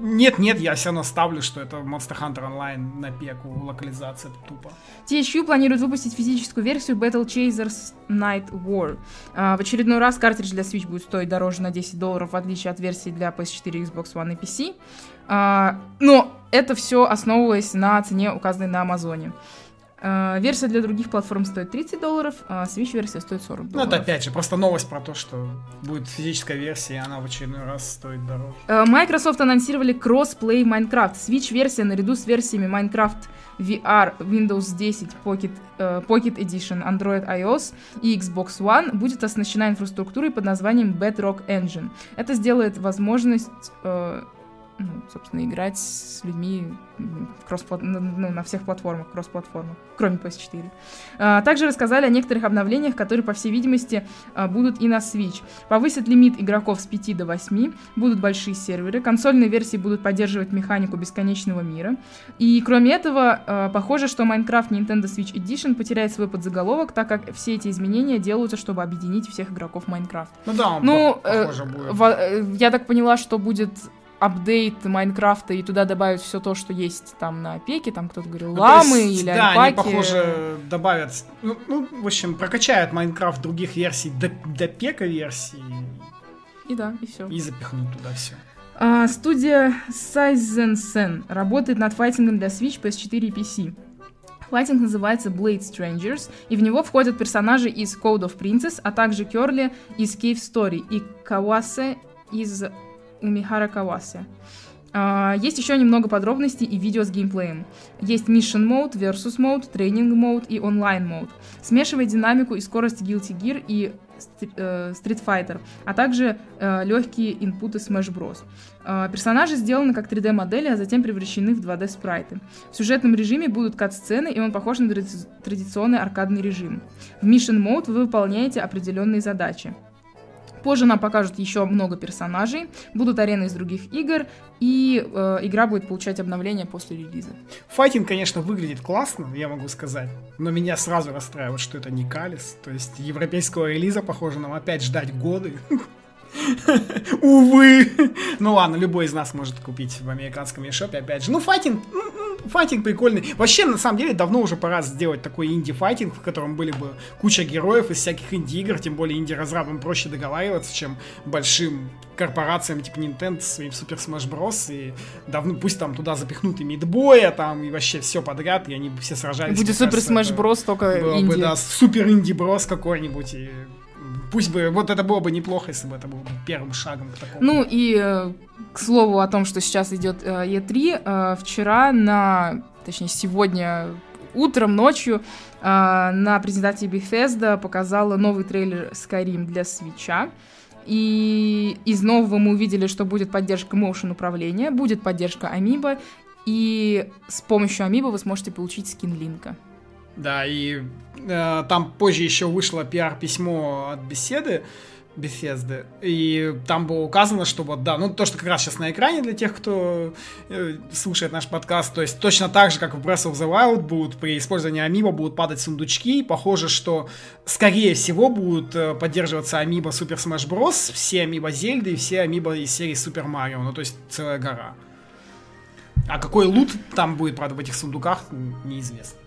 нет-нет, 0.02 0.60
я 0.60 0.76
все 0.76 0.90
равно 0.90 1.04
ставлю, 1.04 1.42
что 1.42 1.62
это 1.62 1.78
Monster 1.78 2.18
Hunter 2.20 2.50
Online 2.50 3.00
на 3.00 3.12
пеку, 3.12 3.50
локализация 3.50 4.32
тупо. 4.48 4.72
THQ 5.10 5.46
планирует 5.46 5.82
выпустить 5.82 6.14
физическую 6.14 6.64
версию 6.64 6.98
Battle 6.98 7.26
Chasers 7.26 7.94
Night 8.08 8.50
War. 8.52 8.98
А, 9.36 9.58
в 9.58 9.60
очередной 9.60 9.98
раз 10.00 10.18
картридж 10.18 10.52
для 10.52 10.64
Switch 10.64 10.88
будет 10.88 11.04
стоить 11.04 11.30
дороже 11.30 11.62
на 11.62 11.72
10 11.72 12.00
долларов, 12.00 12.34
в 12.34 12.36
отличие 12.36 12.72
от 12.72 12.80
версии 12.80 13.10
для 13.10 13.30
PS4, 13.30 13.84
Xbox 13.84 14.14
One 14.14 14.34
и 14.34 14.36
PC. 14.36 14.76
А, 15.28 15.80
но 16.00 16.32
это 16.52 16.76
все 16.76 17.06
основываясь 17.06 17.74
на 17.74 18.02
цене, 18.02 18.32
указанной 18.32 18.68
на 18.68 18.82
Амазоне. 18.82 19.34
А, 20.02 20.40
версия 20.40 20.68
для 20.68 20.82
других 20.82 21.10
платформ 21.10 21.44
стоит 21.46 21.72
30 21.72 22.00
долларов, 22.00 22.36
а 22.48 22.64
Switch-версия 22.64 23.20
стоит 23.22 23.42
40 23.44 23.66
Ну, 23.66 23.70
долларов. 23.72 23.94
это 23.94 24.02
опять 24.02 24.24
же 24.24 24.32
просто 24.32 24.56
новость 24.56 24.90
про 24.90 25.02
то, 25.02 25.14
что 25.14 25.50
будет 25.84 26.08
физическая 26.08 26.58
версия, 26.58 26.96
и 26.96 26.98
она 26.98 27.20
в 27.20 27.26
очередной 27.26 27.64
раз 27.66 27.92
стоит 27.94 28.26
дороже. 28.26 28.54
Э, 28.68 28.86
Microsoft 28.86 29.42
анонсировали 29.42 29.94
кроссплей 29.94 30.64
Minecraft. 30.64 31.16
Switch-версия 31.16 31.84
наряду 31.84 32.16
с 32.16 32.26
версиями 32.26 32.66
Minecraft 32.68 33.18
VR, 33.60 34.14
Windows 34.20 34.76
10, 34.78 35.10
Pocket, 35.26 35.52
э, 35.78 36.02
Pocket 36.08 36.36
Edition, 36.38 36.82
Android 36.88 37.28
iOS 37.28 37.74
и 38.02 38.18
Xbox 38.18 38.60
One 38.62 38.96
будет 38.96 39.24
оснащена 39.24 39.68
инфраструктурой 39.70 40.32
под 40.32 40.46
названием 40.46 40.94
Bedrock 40.94 41.46
Engine. 41.48 41.90
Это 42.16 42.36
сделает 42.36 42.78
возможность, 42.78 43.50
э, 43.84 44.22
ну, 44.80 44.88
собственно, 45.12 45.44
играть 45.44 45.78
с 45.78 46.22
людьми 46.24 46.74
кросс 47.48 47.65
ну, 47.82 48.30
на 48.32 48.44
всех 48.44 48.63
платформах, 48.63 49.10
кросс-платформах, 49.12 49.76
кроме 49.98 50.18
PS4. 50.18 50.63
А, 51.18 51.42
Также 51.42 51.65
рассказали 51.68 52.06
о 52.06 52.10
некоторых 52.10 52.44
обновлениях, 52.44 52.96
которые, 52.96 53.24
по 53.24 53.34
всей 53.34 53.52
видимости, 53.52 54.06
а, 54.36 54.48
будут 54.48 54.82
и 54.82 54.88
на 54.88 54.98
Switch. 54.98 55.42
Повысят 55.70 56.08
лимит 56.08 56.42
игроков 56.42 56.80
с 56.82 56.88
5 56.88 57.13
до 57.18 57.26
8, 57.26 57.74
будут 57.96 58.20
большие 58.20 58.54
серверы, 58.54 59.02
консольные 59.02 59.50
версии 59.50 59.78
будут 59.78 60.02
поддерживать 60.02 60.52
механику 60.52 60.98
бесконечного 60.98 61.62
мира. 61.62 61.96
И 62.38 62.62
кроме 62.65 62.92
этого, 62.92 63.39
э, 63.46 63.70
похоже, 63.74 64.08
что 64.08 64.24
Minecraft 64.24 64.70
Nintendo 64.70 65.04
Switch 65.04 65.34
Edition 65.34 65.76
потеряет 65.76 66.12
свой 66.13 66.28
подзаголовок, 66.28 66.92
так 66.92 67.08
как 67.08 67.34
все 67.34 67.56
эти 67.56 67.70
изменения 67.70 68.20
делаются, 68.20 68.58
чтобы 68.58 68.84
объединить 68.84 69.28
всех 69.30 69.52
игроков 69.52 69.86
Minecraft. 69.88 70.28
Ну 70.46 70.54
да, 70.54 70.70
он 70.70 70.86
Ну, 70.86 70.94
пох- 71.12 71.22
похоже 71.22 71.65
будет. 71.65 72.02
Э, 72.02 72.46
Я 72.56 72.72
так 72.72 72.86
поняла, 72.88 73.18
что 73.18 73.38
будет 73.38 73.70
апдейт 74.19 74.84
Майнкрафта, 74.86 75.53
и 75.53 75.63
туда 75.63 75.86
добавят 75.86 76.21
все 76.21 76.39
то, 76.39 76.53
что 76.55 76.73
есть 76.73 77.15
там 77.19 77.41
на 77.41 77.60
пеке, 77.60 77.91
там 77.91 78.10
кто-то 78.10 78.27
говорил 78.27 78.53
Ну, 78.55 78.62
ламы 78.62 78.97
есть, 78.97 79.21
или 79.21 79.32
Да, 79.34 79.49
они, 79.51 79.60
альпаки. 79.69 79.88
похоже, 79.89 80.58
добавят... 80.69 81.12
Ну, 81.41 81.58
ну, 81.67 81.88
в 81.91 82.05
общем, 82.05 82.36
прокачают 82.36 82.91
Майнкрафт 82.91 83.41
других 83.41 83.75
версий 83.75 84.10
до, 84.10 84.29
до 84.58 84.67
пека 84.67 85.05
версии 85.05 85.63
И 86.67 86.75
да, 86.75 86.93
и 87.01 87.05
все. 87.08 87.27
и 87.27 87.39
запихнут 87.39 87.91
туда 87.97 88.13
все. 88.13 88.34
А, 88.75 89.08
студия 89.08 89.73
Saizensen 89.89 91.23
работает 91.27 91.77
над 91.79 91.93
файтингом 91.93 92.39
для 92.39 92.47
Switch, 92.47 92.79
PS4 92.82 93.19
и 93.19 93.32
PC. 93.32 93.75
Файтинг 94.49 94.82
называется 94.82 95.29
Blade 95.29 95.60
Strangers, 95.60 96.29
и 96.49 96.55
в 96.55 96.63
него 96.63 96.82
входят 96.82 97.17
персонажи 97.17 97.69
из 97.69 97.95
Code 97.97 98.21
of 98.21 98.38
Princess, 98.38 98.79
а 98.84 98.91
также 98.91 99.23
Кёрли 99.25 99.71
из 99.97 100.15
Cave 100.15 100.38
Story 100.38 100.82
и 100.89 101.03
Кавасе 101.23 101.97
из 102.32 102.63
Умихара 103.21 103.67
Кавасе. 103.67 104.25
А, 104.91 105.36
есть 105.39 105.58
еще 105.58 105.77
немного 105.77 106.10
подробностей 106.10 106.65
и 106.65 106.77
видео 106.77 107.03
с 107.03 107.12
геймплеем. 107.12 107.65
Есть 108.01 108.27
Mission 108.27 108.65
Mode, 108.67 108.93
Versus 108.93 109.38
Mode, 109.38 109.71
Training 109.71 110.13
Mode 110.13 110.47
и 110.47 110.58
Online 110.58 111.08
Mode. 111.08 111.29
Смешивая 111.62 112.05
динамику 112.05 112.55
и 112.55 112.62
скорость 112.62 113.01
Guilty 113.01 113.38
Gear 113.39 113.63
и 113.67 113.93
э, 114.55 114.93
Street 114.93 115.21
Fighter, 115.23 115.62
а 115.86 115.93
также 115.93 116.38
легкие 116.60 117.43
инпуты 117.43 117.77
Smash 117.77 118.12
Bros. 118.12 118.39
Э, 118.84 119.08
персонажи 119.12 119.55
сделаны 119.55 119.93
как 119.93 120.12
3D-модели, 120.12 120.67
а 120.69 120.75
затем 120.75 121.03
превращены 121.03 121.53
в 121.53 121.60
2D-спрайты. 121.60 122.39
В 122.71 122.75
сюжетном 122.75 123.13
режиме 123.13 123.47
будут 123.47 123.75
кат-сцены, 123.75 124.32
и 124.32 124.39
он 124.39 124.51
похож 124.51 124.79
на 124.79 124.89
тради- 124.89 125.27
традиционный 125.43 125.99
аркадный 125.99 126.41
режим. 126.41 126.82
В 127.21 127.27
Mission 127.27 127.63
Mode 127.63 127.91
вы 127.91 128.05
выполняете 128.05 128.62
определенные 128.62 129.21
задачи. 129.21 129.75
Позже 130.63 130.86
нам 130.86 131.00
покажут 131.00 131.39
еще 131.39 131.65
много 131.65 131.95
персонажей, 131.95 132.67
будут 132.93 133.19
арены 133.19 133.45
из 133.45 133.54
других 133.54 133.91
игр, 133.93 134.26
и 134.60 135.06
э, 135.06 135.39
игра 135.43 135.67
будет 135.67 135.88
получать 135.88 136.19
обновления 136.19 136.65
после 136.65 136.98
релиза. 136.98 137.30
Файтинг, 137.69 138.08
конечно, 138.08 138.41
выглядит 138.41 138.82
классно, 138.82 139.28
я 139.36 139.48
могу 139.48 139.67
сказать, 139.67 140.10
но 140.38 140.52
меня 140.52 140.78
сразу 140.78 141.13
расстраивает, 141.13 141.60
что 141.60 141.78
это 141.78 141.91
не 141.91 142.08
Калис, 142.08 142.58
то 142.63 142.72
есть 142.72 143.00
европейского 143.00 143.67
релиза, 143.67 144.02
похоже, 144.02 144.39
нам 144.39 144.54
опять 144.54 144.84
ждать 144.84 145.13
годы. 145.17 145.54
Увы. 147.22 147.91
Ну 148.39 148.54
ладно, 148.54 148.76
любой 148.76 149.06
из 149.06 149.13
нас 149.13 149.34
может 149.34 149.60
купить 149.60 150.00
в 150.02 150.10
американском 150.10 150.63
eShop, 150.63 150.95
опять 150.95 151.24
же. 151.24 151.32
Ну, 151.32 151.39
файтинг, 151.39 151.84
файтинг 152.50 152.84
прикольный. 152.84 153.34
Вообще, 153.38 153.66
на 153.66 153.78
самом 153.78 153.98
деле, 153.98 154.14
давно 154.14 154.42
уже 154.42 154.56
пора 154.56 154.82
сделать 154.82 155.22
такой 155.22 155.48
инди-файтинг, 155.48 156.16
в 156.16 156.22
котором 156.22 156.56
были 156.56 156.72
бы 156.72 156.94
куча 157.20 157.44
героев 157.44 157.92
из 157.92 157.98
всяких 157.98 158.34
инди-игр, 158.34 158.80
тем 158.80 158.96
более 158.96 159.18
инди-разрабам 159.18 159.80
проще 159.80 160.10
договариваться, 160.10 160.74
чем 160.74 160.98
большим 161.26 161.90
корпорациям 162.16 162.82
типа 162.82 162.98
Nintendo 162.98 163.40
со 163.40 163.56
своим 163.56 163.72
Super 163.72 163.98
Smash 163.98 164.30
Bros. 164.30 164.74
И 164.74 164.94
давно, 165.28 165.56
пусть 165.56 165.80
там 165.80 165.96
туда 165.96 166.16
запихнут 166.16 166.60
и 166.60 166.64
мидбоя, 166.64 167.32
там, 167.32 167.64
и 167.64 167.72
вообще 167.72 168.02
все 168.02 168.22
подряд, 168.22 168.68
и 168.68 168.74
они 168.74 168.90
бы 168.90 169.00
все 169.00 169.16
сражались. 169.16 169.58
Будет 169.58 169.78
кажется, 169.78 170.14
Smash 170.14 170.36
Bros. 170.36 170.64
только 170.66 171.00
было 171.02 171.16
бы, 171.16 171.20
инди. 171.22 171.42
да, 171.42 171.56
супер 171.56 172.10
инди 172.10 172.34
брос 172.34 172.66
какой-нибудь, 172.66 173.34
и 173.34 173.50
пусть 174.32 174.52
бы, 174.52 174.70
вот 174.70 174.89
это 174.89 175.04
было 175.04 175.20
бы 175.20 175.32
неплохо, 175.32 175.70
если 175.70 175.88
бы 175.88 175.96
это 175.96 176.08
было 176.08 176.20
бы 176.20 176.30
первым 176.46 176.74
шагом 176.74 177.10
к 177.10 177.20
такому. 177.20 177.39
Ну 177.39 177.65
и 177.70 177.98
э, 178.00 178.32
к 178.74 178.80
слову 178.80 179.20
о 179.20 179.28
том, 179.28 179.46
что 179.46 179.62
сейчас 179.62 179.94
идет 179.94 180.24
э, 180.24 180.46
E3, 180.48 181.02
э, 181.04 181.36
вчера 181.39 181.92
на, 181.92 182.63
точнее 182.86 183.08
сегодня 183.08 183.88
утром, 184.34 184.76
ночью 184.76 185.22
на 185.62 186.39
презентации 186.42 186.88
Bethesda 186.88 187.58
показала 187.58 188.15
новый 188.15 188.46
трейлер 188.46 188.92
Skyrim 188.94 189.44
для 189.46 189.65
свеча. 189.65 190.30
И 190.86 191.78
из 191.84 192.02
нового 192.02 192.38
мы 192.38 192.52
увидели, 192.52 192.88
что 192.88 193.04
будет 193.04 193.30
поддержка 193.30 193.76
motion 193.76 194.12
управления, 194.12 194.72
будет 194.72 195.02
поддержка 195.02 195.52
Amiibo, 195.54 196.00
и 196.46 197.10
с 197.28 197.42
помощью 197.42 197.86
Amiibo 197.86 198.12
вы 198.12 198.18
сможете 198.20 198.52
получить 198.52 198.88
скин 198.88 199.20
Линка. 199.20 199.58
Да, 200.19 200.45
и 200.45 200.84
э, 201.27 201.63
там 201.69 201.93
позже 201.97 202.23
еще 202.23 202.47
вышло 202.47 202.84
пиар-письмо 202.84 203.91
от 203.93 204.01
беседы, 204.01 204.63
Bethesda. 205.15 205.86
И 206.01 206.55
там 206.67 206.88
было 206.88 206.99
указано, 206.99 207.45
что 207.45 207.63
вот, 207.63 207.84
да, 207.84 207.97
ну 207.97 208.10
то, 208.10 208.25
что 208.25 208.38
как 208.38 208.47
раз 208.47 208.62
сейчас 208.62 208.79
на 208.79 208.91
экране 208.91 209.21
для 209.21 209.34
тех, 209.34 209.55
кто 209.55 210.13
э, 210.49 210.77
слушает 210.91 211.32
наш 211.32 211.47
подкаст, 211.47 211.93
то 211.93 212.01
есть 212.01 212.19
точно 212.19 212.49
так 212.49 212.71
же, 212.71 212.79
как 212.79 212.95
в 212.95 212.99
Breath 212.99 213.32
of 213.32 213.34
the 213.34 213.49
Wild 213.49 213.82
будут 213.82 214.17
при 214.17 214.38
использовании 214.38 214.82
Амиба 214.82 215.12
будут 215.12 215.38
падать 215.38 215.62
сундучки. 215.62 216.21
Похоже, 216.21 216.67
что 216.67 217.10
скорее 217.45 217.93
всего 217.93 218.29
будут 218.29 218.75
э, 218.75 218.93
поддерживаться 218.93 219.60
Амиба 219.60 219.91
Super 219.91 220.17
Smash 220.17 220.49
Bros, 220.49 220.93
все 220.93 221.21
Амиба 221.21 221.51
Зельды 221.51 221.93
и 221.93 221.95
все 221.95 222.21
Амиба 222.21 222.58
из 222.58 222.71
серии 222.71 222.93
Super 222.93 223.25
Mario, 223.25 223.62
ну 223.63 223.71
то 223.71 223.79
есть 223.79 223.95
целая 224.10 224.38
гора. 224.38 224.75
А 226.10 226.19
какой 226.19 226.45
лут 226.45 226.71
там 226.95 227.15
будет, 227.15 227.36
правда, 227.36 227.55
в 227.55 227.60
этих 227.60 227.75
сундуках, 227.75 228.23
неизвестно. 228.65 229.19